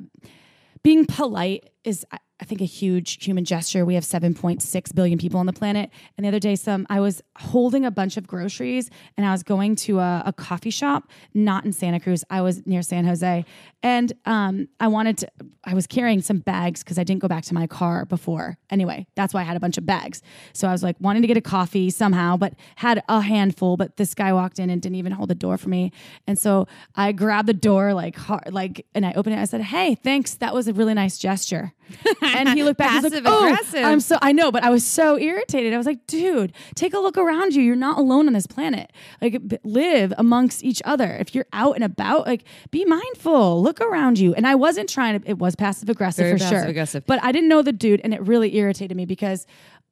being 0.83 1.07
polite 1.07 1.71
is 1.85 2.07
I- 2.43 2.45
think 2.45 2.61
a 2.61 2.65
huge 2.65 3.25
human 3.25 3.45
gesture. 3.45 3.85
We 3.87 3.95
have 3.95 4.05
7.6 4.05 4.95
billion 4.95 5.19
people 5.19 5.41
on 5.41 5.47
the 5.47 5.53
planet. 5.53 5.91
And 6.17 6.25
the 6.25 6.29
other 6.29 6.39
day, 6.39 6.55
some 6.57 6.87
I 6.91 7.01
was 7.01 7.23
holding 7.37 7.87
a 7.87 7.91
bunch 7.91 8.17
of 8.17 8.27
groceries 8.27 8.91
and 9.17 9.25
I 9.27 9.33
was 9.33 9.43
going 9.43 9.77
to 9.77 10.01
a, 10.01 10.23
a 10.27 10.33
coffee 10.33 10.71
shop, 10.71 11.09
not 11.33 11.65
in 11.65 11.73
Santa 11.73 11.99
Cruz. 12.01 12.25
I 12.29 12.43
was 12.43 12.67
near 12.67 12.83
San 12.83 13.05
Jose, 13.07 13.45
and 13.83 14.13
um, 14.27 14.69
I 14.81 14.89
wanted 14.89 15.19
to. 15.19 15.29
I 15.65 15.75
was 15.75 15.87
carrying 15.87 16.21
some 16.21 16.39
bags 16.39 16.83
because 16.83 16.99
I 16.99 17.05
didn't 17.05 17.21
go 17.23 17.29
back 17.29 17.45
to 17.45 17.55
my 17.55 17.67
car 17.67 18.05
before. 18.05 18.59
Anyway, 18.69 19.07
that's 19.15 19.33
why 19.33 19.41
I 19.41 19.45
had 19.45 19.57
a 19.57 19.61
bunch 19.61 19.79
of 19.79 19.87
bags. 19.87 20.21
So 20.53 20.69
I 20.69 20.73
was 20.73 20.83
like 20.83 20.97
wanting 21.01 21.23
to 21.23 21.29
get 21.29 21.37
a 21.37 21.41
coffee 21.41 21.89
somehow, 21.91 22.37
but 22.37 22.55
had 22.77 23.03
a 23.09 23.21
handful. 23.21 23.77
But 23.77 23.97
this 23.97 24.15
guy 24.15 24.33
walked 24.33 24.59
in 24.59 24.69
and 24.71 24.83
didn't 24.83 24.97
even 24.97 25.13
hold 25.13 25.31
the 25.31 25.35
door 25.37 25.57
for 25.57 25.69
me. 25.69 25.93
And 26.27 26.39
so 26.39 26.67
I 26.97 27.13
grabbed 27.13 27.49
the 27.49 27.55
door 27.55 27.95
like 27.95 28.17
hard, 28.17 28.53
like, 28.53 28.85
and 28.95 29.07
I 29.07 29.13
opened 29.13 29.37
it. 29.37 29.39
I 29.39 29.45
said, 29.45 29.61
"Hey, 29.63 29.95
thanks. 29.95 30.35
That 30.35 30.53
was 30.53 30.69
a 30.69 30.73
really 30.73 30.95
nice 30.95 31.17
gesture." 31.19 31.73
and 32.35 32.49
he 32.51 32.63
looked 32.65 32.79
back. 32.79 33.03
He's 33.03 33.13
like, 33.13 33.13
Passive 33.25 33.27
"Oh, 33.27 33.47
aggressive. 33.47 33.85
I'm 33.85 34.01
so 34.01 34.19
I 34.23 34.33
know, 34.33 34.51
but 34.53 34.63
I 34.65 34.71
was 34.71 34.85
so 34.87 35.19
irritated. 35.19 35.73
I 35.73 35.77
was 35.77 35.87
like, 35.87 36.07
"Dude, 36.07 36.53
take 36.75 36.95
a 36.95 36.99
look 36.99 37.17
around 37.19 37.55
you. 37.55 37.63
You're 37.63 37.77
not 37.77 37.99
alone 37.99 38.27
on 38.27 38.33
this 38.33 38.47
planet. 38.47 38.93
Like, 39.21 39.41
live 39.65 40.13
amongst 40.19 40.63
each 40.65 40.81
other. 40.85 41.17
If 41.21 41.35
you're 41.35 41.47
out 41.53 41.75
and 41.75 41.85
about, 41.85 42.27
like, 42.27 42.45
be 42.71 42.85
mindful. 42.85 43.63
Look 43.63 43.81
around 43.81 44.19
you." 44.19 44.35
And 44.35 44.47
I 44.47 44.55
wasn't 44.55 44.89
trying 44.89 45.21
to. 45.21 45.29
It 45.31 45.39
was 45.39 45.55
passive 45.57 45.89
aggressive 45.89 46.25
Very 46.25 46.39
for 46.39 46.45
sure. 46.45 46.51
passive-aggressive. 46.59 47.05
But 47.07 47.23
I 47.23 47.33
didn't 47.33 47.49
know 47.49 47.63
the 47.63 47.73
dude, 47.73 48.01
and 48.05 48.13
it 48.15 48.21
really 48.27 48.57
irritated 48.57 48.97
me 48.97 49.05
because. 49.05 49.47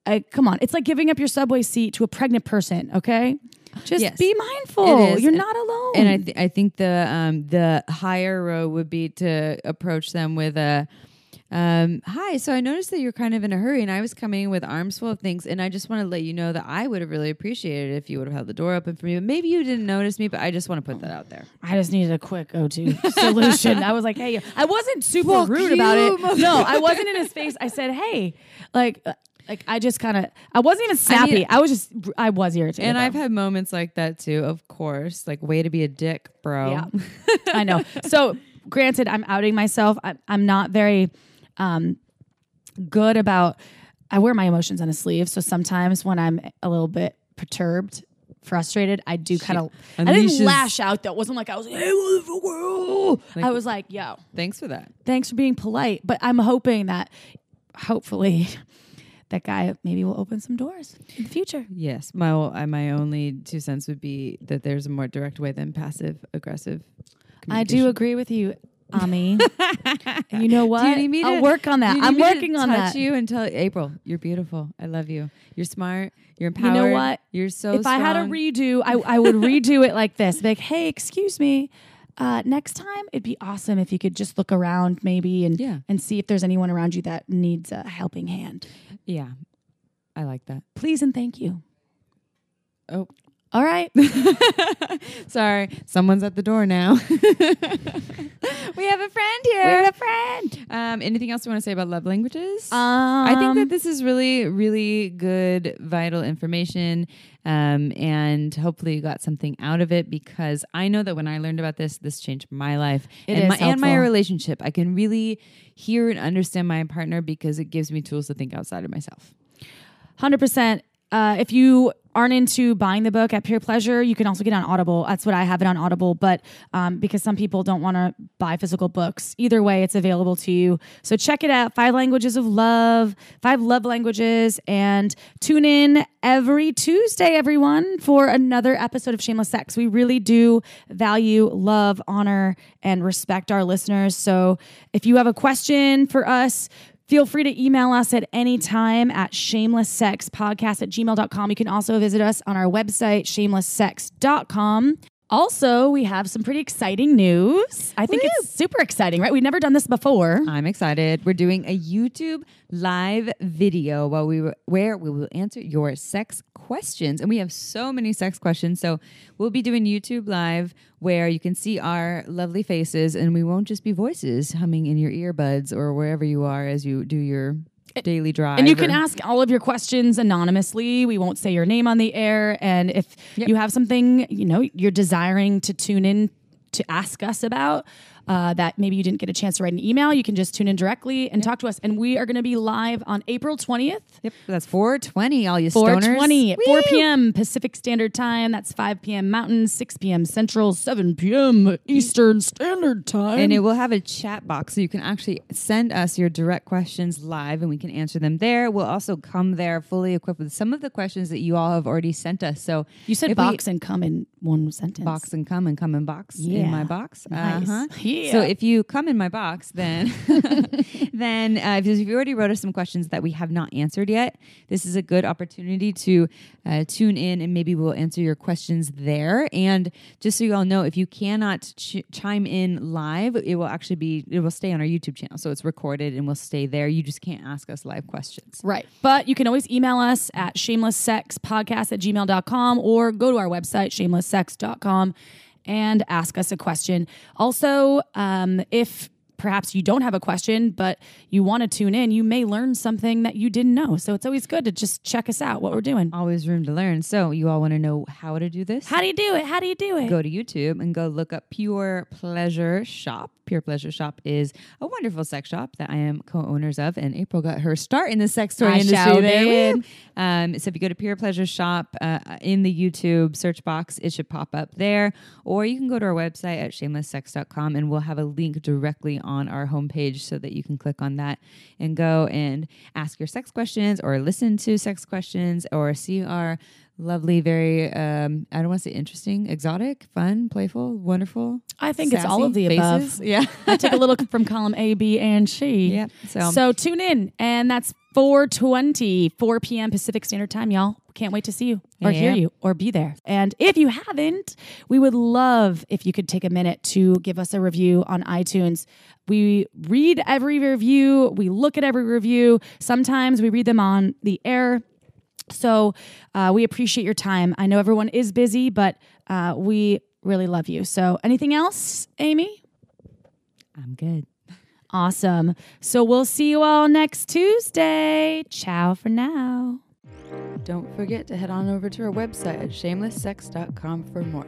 I, 0.06 0.20
come 0.30 0.48
on, 0.48 0.58
it's 0.62 0.72
like 0.72 0.84
giving 0.84 1.10
up 1.10 1.18
your 1.18 1.28
subway 1.28 1.60
seat 1.60 1.92
to 1.94 2.04
a 2.04 2.08
pregnant 2.08 2.46
person. 2.46 2.90
Okay, 2.94 3.36
just 3.84 4.00
Yes. 4.00 4.16
be 4.18 4.32
mindful. 4.34 5.18
You're 5.18 5.28
And- 5.28 5.36
not 5.36 5.54
alone. 5.54 5.92
and 5.94 6.08
I 6.08 6.16
th- 6.16 6.36
I 6.38 6.48
think 6.48 6.76
the 6.76 7.06
um 7.06 7.46
the 7.48 7.84
higher 7.86 8.42
road 8.42 8.70
would 8.70 8.88
be 8.88 9.10
to 9.10 9.58
approach 9.62 10.12
them 10.12 10.36
with 10.36 10.56
a 10.56 10.88
um 11.52 12.00
hi 12.06 12.36
so 12.36 12.52
i 12.52 12.60
noticed 12.60 12.90
that 12.90 13.00
you're 13.00 13.10
kind 13.12 13.34
of 13.34 13.42
in 13.42 13.52
a 13.52 13.56
hurry 13.58 13.82
and 13.82 13.90
i 13.90 14.00
was 14.00 14.14
coming 14.14 14.50
with 14.50 14.62
arms 14.62 14.98
full 14.98 15.08
of 15.10 15.18
things 15.18 15.46
and 15.46 15.60
i 15.60 15.68
just 15.68 15.88
want 15.90 16.00
to 16.00 16.06
let 16.06 16.22
you 16.22 16.32
know 16.32 16.52
that 16.52 16.64
i 16.66 16.86
would 16.86 17.00
have 17.00 17.10
really 17.10 17.30
appreciated 17.30 17.92
it 17.92 17.96
if 17.96 18.08
you 18.08 18.18
would 18.18 18.28
have 18.28 18.34
held 18.34 18.46
the 18.46 18.54
door 18.54 18.74
open 18.74 18.94
for 18.94 19.06
me 19.06 19.16
but 19.16 19.24
maybe 19.24 19.48
you 19.48 19.64
didn't 19.64 19.84
notice 19.86 20.18
me 20.20 20.28
but 20.28 20.38
i 20.38 20.50
just 20.50 20.68
want 20.68 20.84
to 20.84 20.92
put 20.92 21.00
that 21.00 21.10
out 21.10 21.28
there 21.28 21.44
I 21.62 21.74
just 21.76 21.92
needed 21.92 22.12
a 22.12 22.18
quick 22.18 22.52
go-to 22.52 22.94
solution. 23.10 23.82
I 23.82 23.92
was 23.92 24.02
like, 24.02 24.16
"Hey," 24.16 24.40
I 24.56 24.64
wasn't 24.64 25.04
super 25.04 25.28
Fuck 25.30 25.48
rude 25.50 25.72
about 25.72 25.98
it. 25.98 26.38
No, 26.38 26.64
I 26.66 26.78
wasn't 26.78 27.08
in 27.08 27.16
his 27.16 27.32
face. 27.32 27.54
I 27.60 27.68
said, 27.68 27.92
"Hey," 27.92 28.34
like, 28.74 29.02
uh, 29.06 29.12
Like 29.48 29.62
I 29.68 29.78
just 29.78 30.00
kind 30.00 30.16
of, 30.16 30.26
I 30.52 30.60
wasn't 30.60 30.84
even 30.86 30.96
snappy. 30.96 31.46
I, 31.46 31.52
mean- 31.54 31.60
was 31.60 31.70
just, 31.70 31.92
I 32.18 32.30
was 32.30 32.56
irritated. 32.56 32.84
And 32.88 32.96
though. 32.96 33.02
I've 33.02 33.14
had 33.14 33.30
moments 33.30 33.72
like 33.72 33.94
that 33.96 34.18
too, 34.18 34.44
of 34.44 34.66
course. 34.68 35.26
Like, 35.26 35.42
way 35.42 35.62
to 35.62 35.70
be 35.70 35.82
a 35.84 35.88
dick, 35.88 36.28
bro. 36.42 36.70
Yeah, 36.70 36.84
I 37.54 37.64
know. 37.64 37.84
So, 38.06 38.36
granted, 38.68 39.06
I'm 39.06 39.24
outing 39.28 39.54
myself. 39.54 39.96
I, 40.02 40.14
I'm 40.28 40.46
not 40.46 40.70
very 40.70 41.10
um, 41.60 41.96
good 42.88 43.16
about. 43.16 43.60
I 44.10 44.18
wear 44.18 44.34
my 44.34 44.44
emotions 44.44 44.80
on 44.80 44.88
a 44.88 44.92
sleeve, 44.92 45.28
so 45.28 45.40
sometimes 45.40 46.04
when 46.04 46.18
I'm 46.18 46.40
a 46.64 46.68
little 46.68 46.88
bit 46.88 47.16
perturbed, 47.36 48.04
frustrated, 48.42 49.00
I 49.06 49.16
do 49.16 49.38
kind 49.38 49.58
of. 49.60 49.70
I 49.98 50.04
didn't 50.04 50.44
lash 50.44 50.80
out 50.80 51.04
though. 51.04 51.12
It 51.12 51.16
wasn't 51.16 51.36
like 51.36 51.48
I 51.48 51.56
was 51.56 51.66
like, 51.66 51.76
"Hey, 51.76 51.90
motherfucker!" 51.92 53.20
Like- 53.36 53.44
I 53.44 53.50
was 53.50 53.64
like, 53.66 53.86
"Yo, 53.88 54.16
Thanks 54.34 54.58
for 54.58 54.66
that. 54.68 54.90
thanks 55.04 55.28
for 55.30 55.36
being 55.36 55.54
polite." 55.54 56.00
But 56.04 56.18
I'm 56.22 56.38
hoping 56.38 56.86
that, 56.86 57.08
hopefully, 57.76 58.48
that 59.28 59.44
guy 59.44 59.74
maybe 59.84 60.02
will 60.02 60.18
open 60.20 60.40
some 60.40 60.56
doors 60.56 60.96
in 61.16 61.22
the 61.24 61.30
future. 61.30 61.66
Yes. 61.70 62.10
My 62.12 62.32
uh, 62.32 62.66
my 62.66 62.90
only 62.90 63.32
two 63.44 63.60
cents 63.60 63.86
would 63.86 64.00
be 64.00 64.38
that 64.42 64.64
there's 64.64 64.86
a 64.86 64.90
more 64.90 65.06
direct 65.06 65.38
way 65.38 65.52
than 65.52 65.72
passive 65.72 66.24
aggressive. 66.34 66.82
I 67.48 67.62
do 67.64 67.86
agree 67.88 68.16
with 68.16 68.30
you, 68.30 68.54
Ami. 68.92 69.38
you 70.30 70.48
know 70.48 70.66
what? 70.66 70.82
Do 70.82 70.88
you 70.90 70.96
need 70.96 71.08
me 71.08 71.22
I'll 71.24 71.42
work 71.42 71.66
on 71.66 71.80
that. 71.80 71.96
You 71.96 72.02
I'm 72.02 72.14
me 72.14 72.22
to 72.22 72.28
working 72.34 72.56
on 72.56 72.68
touch 72.68 72.92
that. 72.94 72.98
you 72.98 73.14
and 73.14 73.28
tell 73.28 73.44
April, 73.44 73.92
you're 74.04 74.18
beautiful. 74.18 74.70
I 74.78 74.86
love 74.86 75.08
you. 75.10 75.30
You're 75.54 75.64
smart. 75.64 76.12
You're 76.38 76.50
You 76.50 76.56
empowered. 76.56 76.74
know 76.74 76.92
what? 76.92 77.20
You're 77.32 77.48
so. 77.50 77.74
if 77.74 77.86
I 77.86 77.98
had 77.98 78.16
a 78.16 78.20
redo, 78.20 78.82
I, 78.84 78.94
I 78.94 79.18
would 79.18 79.34
redo 79.50 79.86
it 79.86 79.94
like 79.94 80.16
this. 80.16 80.42
Like, 80.42 80.58
hey, 80.58 80.88
excuse 80.88 81.38
me. 81.38 81.70
Uh, 82.18 82.42
next 82.44 82.74
time, 82.74 83.04
it'd 83.12 83.22
be 83.22 83.36
awesome 83.40 83.78
if 83.78 83.92
you 83.92 83.98
could 83.98 84.14
just 84.14 84.36
look 84.36 84.52
around 84.52 84.98
maybe 85.02 85.44
and 85.44 85.58
Yeah. 85.58 85.78
and 85.88 86.00
see 86.02 86.18
if 86.18 86.26
there's 86.26 86.44
anyone 86.44 86.70
around 86.70 86.94
you 86.94 87.02
that 87.02 87.28
needs 87.28 87.72
a 87.72 87.88
helping 87.88 88.26
hand. 88.26 88.66
yeah, 89.06 89.28
I 90.16 90.24
like 90.24 90.44
that. 90.46 90.62
Please 90.74 91.00
and 91.02 91.14
thank 91.14 91.40
you. 91.40 91.62
Oh, 92.88 93.08
All 93.52 93.64
right. 93.64 93.90
sorry. 95.26 95.70
Someone's 95.86 96.22
at 96.22 96.36
the 96.36 96.42
door 96.42 96.66
now. 96.66 96.94
we 97.10 98.84
have 98.84 99.00
a 99.00 99.08
friend 99.10 99.44
here. 99.44 99.64
We're 99.64 99.88
a 99.88 99.92
friend. 99.92 100.66
Um, 100.70 101.02
anything 101.02 101.32
else 101.32 101.44
you 101.44 101.50
want 101.50 101.60
to 101.60 101.64
say 101.64 101.72
about 101.72 101.88
love 101.88 102.06
languages? 102.06 102.70
Um, 102.70 102.78
I 102.78 103.34
think 103.36 103.56
that 103.56 103.68
this 103.68 103.86
is 103.86 104.04
really, 104.04 104.46
really 104.46 105.10
good, 105.10 105.76
vital 105.80 106.22
information. 106.22 107.08
Um, 107.44 107.92
and 107.96 108.54
hopefully 108.54 108.94
you 108.94 109.00
got 109.00 109.20
something 109.20 109.56
out 109.58 109.80
of 109.80 109.90
it 109.90 110.08
because 110.10 110.64
I 110.72 110.86
know 110.86 111.02
that 111.02 111.16
when 111.16 111.26
I 111.26 111.38
learned 111.38 111.58
about 111.58 111.76
this, 111.76 111.98
this 111.98 112.20
changed 112.20 112.46
my 112.50 112.78
life 112.78 113.08
and, 113.26 113.48
my, 113.48 113.56
and 113.56 113.80
my 113.80 113.96
relationship. 113.96 114.62
I 114.62 114.70
can 114.70 114.94
really 114.94 115.40
hear 115.74 116.08
and 116.08 116.20
understand 116.20 116.68
my 116.68 116.84
partner 116.84 117.20
because 117.20 117.58
it 117.58 117.64
gives 117.64 117.90
me 117.90 118.00
tools 118.00 118.28
to 118.28 118.34
think 118.34 118.54
outside 118.54 118.84
of 118.84 118.92
myself. 118.92 119.34
Hundred 120.16 120.38
percent. 120.38 120.82
Uh, 121.12 121.36
if 121.38 121.52
you 121.52 121.92
aren't 122.14 122.34
into 122.34 122.74
buying 122.74 123.04
the 123.04 123.10
book 123.10 123.32
at 123.32 123.44
Pure 123.44 123.60
Pleasure, 123.60 124.02
you 124.02 124.14
can 124.14 124.26
also 124.26 124.42
get 124.42 124.52
it 124.52 124.56
on 124.56 124.64
Audible. 124.64 125.04
That's 125.06 125.24
what 125.24 125.34
I 125.34 125.44
have 125.44 125.62
it 125.62 125.66
on 125.66 125.76
Audible. 125.76 126.14
But 126.14 126.42
um, 126.72 126.98
because 126.98 127.22
some 127.22 127.36
people 127.36 127.62
don't 127.62 127.80
want 127.80 127.96
to 127.96 128.14
buy 128.38 128.56
physical 128.56 128.88
books, 128.88 129.34
either 129.38 129.62
way, 129.62 129.82
it's 129.84 129.94
available 129.94 130.34
to 130.36 130.50
you. 130.50 130.80
So 131.02 131.16
check 131.16 131.44
it 131.44 131.50
out. 131.50 131.74
Five 131.74 131.94
languages 131.94 132.36
of 132.36 132.44
love, 132.44 133.14
five 133.42 133.60
love 133.60 133.84
languages, 133.84 134.58
and 134.66 135.14
tune 135.40 135.64
in 135.64 136.04
every 136.22 136.72
Tuesday, 136.72 137.36
everyone, 137.36 137.98
for 138.00 138.26
another 138.26 138.74
episode 138.74 139.14
of 139.14 139.22
Shameless 139.22 139.48
Sex. 139.48 139.76
We 139.76 139.86
really 139.86 140.18
do 140.18 140.62
value, 140.88 141.48
love, 141.48 142.02
honor, 142.08 142.56
and 142.82 143.04
respect 143.04 143.52
our 143.52 143.62
listeners. 143.62 144.16
So 144.16 144.58
if 144.92 145.06
you 145.06 145.16
have 145.16 145.28
a 145.28 145.34
question 145.34 146.08
for 146.08 146.28
us, 146.28 146.68
Feel 147.10 147.26
free 147.26 147.42
to 147.42 147.60
email 147.60 147.90
us 147.90 148.14
at 148.14 148.28
any 148.32 148.56
time 148.56 149.10
at 149.10 149.32
shamelesssexpodcast 149.32 150.80
at 150.80 150.90
gmail.com. 150.90 151.50
You 151.50 151.56
can 151.56 151.66
also 151.66 151.98
visit 151.98 152.20
us 152.20 152.40
on 152.46 152.56
our 152.56 152.66
website, 152.66 153.24
shamelesssex.com. 153.24 154.96
Also, 155.30 155.88
we 155.90 156.02
have 156.02 156.28
some 156.28 156.42
pretty 156.42 156.58
exciting 156.58 157.14
news. 157.14 157.94
I 157.96 158.06
think 158.06 158.22
it's 158.24 158.50
super 158.50 158.82
exciting, 158.82 159.20
right? 159.20 159.32
We've 159.32 159.44
never 159.44 159.60
done 159.60 159.74
this 159.74 159.86
before. 159.86 160.40
I'm 160.48 160.66
excited. 160.66 161.24
We're 161.24 161.34
doing 161.34 161.64
a 161.66 161.78
YouTube 161.78 162.42
live 162.72 163.30
video 163.40 164.08
while 164.08 164.26
we 164.26 164.40
were, 164.40 164.56
where 164.66 164.98
we 164.98 165.08
will 165.08 165.28
answer 165.30 165.60
your 165.60 165.94
sex 165.94 166.42
questions, 166.54 167.20
and 167.20 167.30
we 167.30 167.38
have 167.38 167.52
so 167.52 167.92
many 167.92 168.12
sex 168.12 168.40
questions. 168.40 168.80
So 168.80 168.98
we'll 169.38 169.50
be 169.50 169.62
doing 169.62 169.84
YouTube 169.84 170.28
live 170.28 170.74
where 170.98 171.28
you 171.28 171.38
can 171.38 171.54
see 171.54 171.78
our 171.78 172.24
lovely 172.26 172.64
faces, 172.64 173.14
and 173.14 173.32
we 173.32 173.44
won't 173.44 173.68
just 173.68 173.84
be 173.84 173.92
voices 173.92 174.54
humming 174.54 174.86
in 174.86 174.96
your 174.96 175.12
earbuds 175.12 175.72
or 175.72 175.94
wherever 175.94 176.24
you 176.24 176.42
are 176.42 176.66
as 176.66 176.84
you 176.84 177.04
do 177.04 177.16
your 177.16 177.56
daily 178.02 178.32
drive. 178.32 178.58
And 178.58 178.68
you 178.68 178.76
can 178.76 178.90
or- 178.90 178.94
ask 178.94 179.18
all 179.24 179.42
of 179.42 179.50
your 179.50 179.60
questions 179.60 180.18
anonymously. 180.18 181.06
We 181.06 181.18
won't 181.18 181.38
say 181.38 181.52
your 181.52 181.66
name 181.66 181.86
on 181.86 181.98
the 181.98 182.14
air. 182.14 182.56
And 182.60 182.90
if 182.90 183.16
you 183.36 183.56
have 183.56 183.72
something, 183.72 184.26
you 184.30 184.44
know, 184.44 184.60
you're 184.60 184.90
desiring 184.90 185.60
to 185.62 185.74
tune 185.74 186.04
in 186.04 186.30
to 186.72 186.90
ask 186.90 187.22
us 187.22 187.42
about, 187.42 187.84
uh, 188.30 188.54
that 188.54 188.78
maybe 188.78 188.94
you 188.94 189.02
didn't 189.02 189.18
get 189.18 189.28
a 189.28 189.32
chance 189.32 189.56
to 189.56 189.64
write 189.64 189.72
an 189.72 189.80
email, 189.84 190.14
you 190.14 190.22
can 190.22 190.36
just 190.36 190.54
tune 190.54 190.68
in 190.68 190.76
directly 190.76 191.28
and 191.32 191.42
talk 191.42 191.58
to 191.58 191.66
us. 191.66 191.80
And 191.82 191.98
we 191.98 192.16
are 192.16 192.24
going 192.26 192.36
to 192.36 192.44
be 192.44 192.54
live 192.54 193.02
on 193.04 193.24
April 193.26 193.56
20th. 193.56 194.02
Yep, 194.22 194.32
that's 194.46 194.66
420. 194.66 195.48
All 195.48 195.58
you 195.58 195.68
stoners. 195.68 195.74
420 195.74 196.56
4 196.64 196.82
p.m. 196.90 197.32
Pacific 197.32 197.74
Standard 197.74 198.14
Time. 198.14 198.52
That's 198.52 198.72
5 198.72 199.02
p.m. 199.02 199.30
Mountain, 199.30 199.66
6 199.66 199.96
p.m. 199.96 200.24
Central, 200.24 200.72
7 200.74 201.16
p.m. 201.16 201.76
Eastern 201.86 202.40
Standard 202.40 203.04
Time. 203.04 203.40
And 203.40 203.52
it 203.52 203.58
will 203.60 203.74
have 203.74 203.90
a 203.90 203.98
chat 204.00 204.46
box 204.46 204.74
so 204.76 204.80
you 204.80 204.88
can 204.88 205.00
actually 205.00 205.42
send 205.50 205.92
us 205.92 206.16
your 206.16 206.28
direct 206.28 206.66
questions 206.66 207.24
live 207.24 207.62
and 207.62 207.68
we 207.68 207.78
can 207.78 207.90
answer 207.90 208.20
them 208.20 208.38
there. 208.38 208.70
We'll 208.70 208.86
also 208.86 209.16
come 209.16 209.56
there 209.56 209.80
fully 209.80 210.14
equipped 210.14 210.38
with 210.38 210.52
some 210.52 210.72
of 210.72 210.82
the 210.82 210.90
questions 210.90 211.30
that 211.30 211.40
you 211.40 211.56
all 211.56 211.72
have 211.72 211.86
already 211.88 212.12
sent 212.12 212.44
us. 212.44 212.62
So 212.62 212.86
you 213.08 213.16
said 213.16 213.32
if 213.32 213.38
we- 213.38 213.42
box 213.42 213.66
and 213.66 213.80
come 213.80 214.04
in 214.04 214.26
one 214.40 214.70
sentence. 214.72 215.04
box 215.04 215.32
and 215.32 215.46
come 215.46 215.66
and 215.66 215.76
come 215.76 215.94
in 215.94 216.04
box 216.04 216.38
Yeah. 216.38 216.60
in 216.64 216.70
my 216.70 216.84
box. 216.84 217.26
Nice. 217.30 217.68
Uh-huh. 217.68 217.86
Yeah. 218.00 218.32
So 218.32 218.40
if 218.40 218.62
you 218.62 218.82
come 218.84 219.06
in 219.08 219.16
my 219.18 219.28
box, 219.28 219.70
then 219.72 220.12
then 221.12 221.58
uh, 221.58 221.80
if 221.84 221.86
you 221.86 222.14
already 222.14 222.34
wrote 222.34 222.50
us 222.50 222.60
some 222.60 222.72
questions 222.72 223.08
that 223.08 223.22
we 223.22 223.32
have 223.32 223.50
not 223.50 223.72
answered 223.72 224.08
yet, 224.10 224.36
this 224.68 224.86
is 224.86 224.96
a 224.96 225.02
good 225.02 225.24
opportunity 225.24 225.92
to 225.92 226.28
uh, 226.66 226.84
tune 226.88 227.16
in 227.16 227.40
and 227.40 227.52
maybe 227.54 227.74
we'll 227.74 227.92
answer 227.94 228.20
your 228.20 228.34
questions 228.34 228.90
there. 228.94 229.48
And 229.52 229.90
just 230.20 230.38
so 230.38 230.44
you 230.44 230.54
all 230.54 230.64
know, 230.64 230.82
if 230.82 230.96
you 230.96 231.06
cannot 231.06 231.72
ch- 231.76 232.02
chime 232.10 232.46
in 232.46 232.92
live, 232.92 233.36
it 233.36 233.56
will 233.56 233.66
actually 233.66 233.96
be 233.96 234.24
it 234.30 234.40
will 234.40 234.50
stay 234.50 234.72
on 234.72 234.80
our 234.80 234.86
YouTube 234.86 235.16
channel, 235.16 235.38
so 235.38 235.50
it's 235.50 235.64
recorded 235.64 236.14
and 236.14 236.26
will 236.26 236.34
stay 236.34 236.66
there. 236.66 236.88
You 236.88 237.02
just 237.02 237.20
can't 237.20 237.44
ask 237.44 237.68
us 237.70 237.84
live 237.84 238.06
questions. 238.06 238.60
Right. 238.64 238.86
But 239.02 239.28
you 239.28 239.34
can 239.34 239.46
always 239.46 239.68
email 239.70 239.98
us 239.98 240.30
at 240.34 240.54
shamelesssexpodcast 240.56 241.92
at 241.92 242.00
gmail.com 242.00 242.78
or 242.78 243.12
go 243.12 243.30
to 243.32 243.36
our 243.38 243.48
website, 243.48 243.88
shamelesssex.com, 244.30 245.14
and 245.66 246.04
ask 246.08 246.38
us 246.38 246.52
a 246.52 246.56
question. 246.56 247.06
Also, 247.36 248.02
um, 248.14 248.62
if 248.70 249.10
perhaps 249.36 249.74
you 249.74 249.80
don't 249.82 250.02
have 250.02 250.12
a 250.12 250.20
question, 250.20 250.70
but 250.70 250.98
you 251.30 251.42
want 251.42 251.62
to 251.62 251.68
tune 251.68 251.94
in, 251.94 252.10
you 252.10 252.22
may 252.22 252.44
learn 252.44 252.74
something 252.74 253.22
that 253.22 253.36
you 253.36 253.48
didn't 253.48 253.74
know. 253.74 253.96
So 253.96 254.12
it's 254.12 254.26
always 254.26 254.46
good 254.46 254.66
to 254.66 254.72
just 254.72 255.02
check 255.02 255.30
us 255.30 255.40
out, 255.40 255.62
what 255.62 255.72
we're 255.72 255.80
doing. 255.80 256.10
Always 256.12 256.46
room 256.46 256.64
to 256.64 256.72
learn. 256.72 257.00
So 257.02 257.30
you 257.30 257.48
all 257.48 257.60
want 257.60 257.72
to 257.72 257.78
know 257.78 258.04
how 258.08 258.38
to 258.38 258.50
do 258.50 258.64
this? 258.66 258.86
How 258.86 259.00
do 259.00 259.06
you 259.06 259.14
do 259.14 259.34
it? 259.34 259.46
How 259.46 259.58
do 259.58 259.66
you 259.66 259.74
do 259.74 259.96
it? 259.96 260.08
go 260.08 260.20
to 260.20 260.30
YouTube 260.30 260.80
and 260.80 260.94
go 260.94 261.08
look 261.08 261.32
up 261.32 261.48
Pure 261.50 262.08
Pleasure 262.10 262.84
Shop. 262.84 263.30
Pure 263.50 263.62
Pleasure 263.62 263.90
Shop 263.90 264.20
is 264.24 264.52
a 264.80 264.86
wonderful 264.86 265.24
sex 265.24 265.48
shop 265.48 265.74
that 265.78 265.90
I 265.90 265.96
am 265.96 266.22
co-owners 266.22 266.78
of, 266.78 266.96
and 266.96 267.16
April 267.16 267.42
got 267.42 267.62
her 267.62 267.74
start 267.74 268.12
in 268.12 268.20
the 268.20 268.28
sex 268.28 268.54
toy 268.54 268.66
I 268.66 268.78
industry. 268.78 269.20
there. 269.22 269.74
Um, 270.16 270.56
so 270.56 270.68
if 270.68 270.76
you 270.76 270.80
go 270.80 270.86
to 270.86 270.94
Pure 270.94 271.16
Pleasure 271.16 271.46
Shop 271.46 271.96
uh, 272.00 272.20
in 272.40 272.62
the 272.62 272.72
YouTube 272.72 273.34
search 273.34 273.64
box, 273.64 273.98
it 274.02 274.12
should 274.12 274.28
pop 274.28 274.54
up 274.54 274.76
there, 274.76 275.12
or 275.44 275.66
you 275.66 275.78
can 275.78 275.88
go 275.88 275.98
to 275.98 276.04
our 276.04 276.14
website 276.14 276.62
at 276.62 276.70
shamelesssex.com, 276.70 277.74
and 277.74 277.90
we'll 277.90 277.98
have 277.98 278.20
a 278.20 278.24
link 278.24 278.62
directly 278.62 279.18
on 279.24 279.48
our 279.48 279.66
homepage 279.66 280.20
so 280.20 280.38
that 280.38 280.52
you 280.52 280.62
can 280.62 280.78
click 280.78 281.02
on 281.02 281.16
that 281.16 281.40
and 281.80 281.96
go 281.96 282.28
and 282.30 282.68
ask 282.94 283.18
your 283.18 283.26
sex 283.26 283.50
questions, 283.50 283.98
or 283.98 284.20
listen 284.20 284.56
to 284.58 284.78
sex 284.78 285.04
questions, 285.04 285.66
or 285.72 285.92
see 285.92 286.22
our 286.22 286.56
lovely, 287.00 287.40
very 287.40 287.92
um, 287.92 288.46
I 288.52 288.58
don't 288.58 288.68
want 288.68 288.82
to 288.82 288.88
say 288.88 288.94
interesting, 288.94 289.46
exotic, 289.48 290.06
fun, 290.14 290.48
playful, 290.48 290.96
wonderful. 290.96 291.60
I 291.80 291.92
think 291.92 292.12
it's 292.12 292.24
all 292.24 292.44
of 292.44 292.54
the 292.54 292.68
faces. 292.68 293.18
above. 293.18 293.20
Yeah. 293.26 293.44
I 293.66 293.76
took 293.76 293.92
a 293.92 293.96
little 293.96 294.16
from 294.30 294.44
column 294.44 294.74
A, 294.76 294.94
B, 294.94 295.18
and 295.18 295.48
C. 295.48 295.88
yeah. 295.94 296.06
So, 296.28 296.50
So 296.50 296.72
tune 296.72 297.00
in, 297.00 297.32
and 297.38 297.70
that's 297.70 297.94
420, 298.14 299.30
4 299.38 299.60
p.m. 299.60 299.90
Pacific 299.90 300.24
Standard 300.24 300.50
Time, 300.50 300.70
y'all. 300.70 300.96
Can't 301.14 301.32
wait 301.32 301.44
to 301.44 301.52
see 301.52 301.66
you 301.66 301.80
or 302.02 302.10
hear 302.12 302.32
you 302.32 302.52
or 302.60 302.72
be 302.74 302.90
there. 302.90 303.14
And 303.24 303.54
if 303.58 303.76
you 303.76 303.88
haven't, 303.88 304.56
we 304.88 304.98
would 304.98 305.14
love 305.14 305.84
if 305.88 306.06
you 306.06 306.12
could 306.12 306.28
take 306.28 306.44
a 306.44 306.50
minute 306.50 306.82
to 306.84 307.16
give 307.16 307.38
us 307.38 307.52
a 307.52 307.60
review 307.60 308.04
on 308.06 308.22
iTunes. 308.24 308.86
We 309.28 309.66
read 309.88 310.22
every 310.26 310.58
review, 310.58 311.32
we 311.36 311.48
look 311.48 311.76
at 311.76 311.84
every 311.84 312.04
review. 312.04 312.60
Sometimes 312.78 313.42
we 313.42 313.50
read 313.50 313.66
them 313.66 313.80
on 313.80 314.14
the 314.22 314.40
air. 314.44 314.82
So 315.52 315.94
uh, 316.34 316.50
we 316.54 316.64
appreciate 316.64 317.04
your 317.04 317.14
time. 317.14 317.54
I 317.58 317.66
know 317.66 317.78
everyone 317.78 318.08
is 318.08 318.32
busy, 318.32 318.70
but 318.70 318.96
uh, 319.26 319.54
we 319.56 320.00
really 320.22 320.46
love 320.46 320.68
you. 320.68 320.84
So 320.84 321.18
anything 321.22 321.54
else, 321.54 322.08
Amy? 322.18 322.62
I'm 323.76 323.94
good. 323.94 324.26
Awesome. 324.92 325.54
So 325.80 326.02
we'll 326.02 326.24
see 326.24 326.50
you 326.50 326.62
all 326.62 326.88
next 326.88 327.28
Tuesday. 327.28 328.42
Ciao 328.50 328.94
for 328.94 329.08
now. 329.08 329.80
Don't 330.64 330.94
forget 330.96 331.26
to 331.28 331.36
head 331.36 331.50
on 331.50 331.68
over 331.68 331.88
to 331.90 332.02
our 332.04 332.12
website 332.12 332.62
at 332.62 332.70
shamelesssex.com 332.70 334.04
for 334.04 334.22
more. 334.22 334.46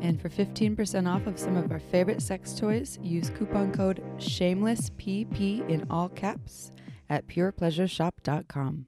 And 0.00 0.20
for 0.20 0.28
15% 0.28 1.12
off 1.12 1.26
of 1.26 1.38
some 1.38 1.56
of 1.56 1.70
our 1.72 1.78
favorite 1.78 2.20
sex 2.20 2.54
toys, 2.54 2.98
use 3.02 3.30
coupon 3.30 3.72
code 3.72 4.02
SHAMELESSPP 4.18 5.68
in 5.68 5.86
all 5.90 6.08
caps 6.10 6.72
at 7.08 7.26
purepleasureshop.com. 7.26 8.86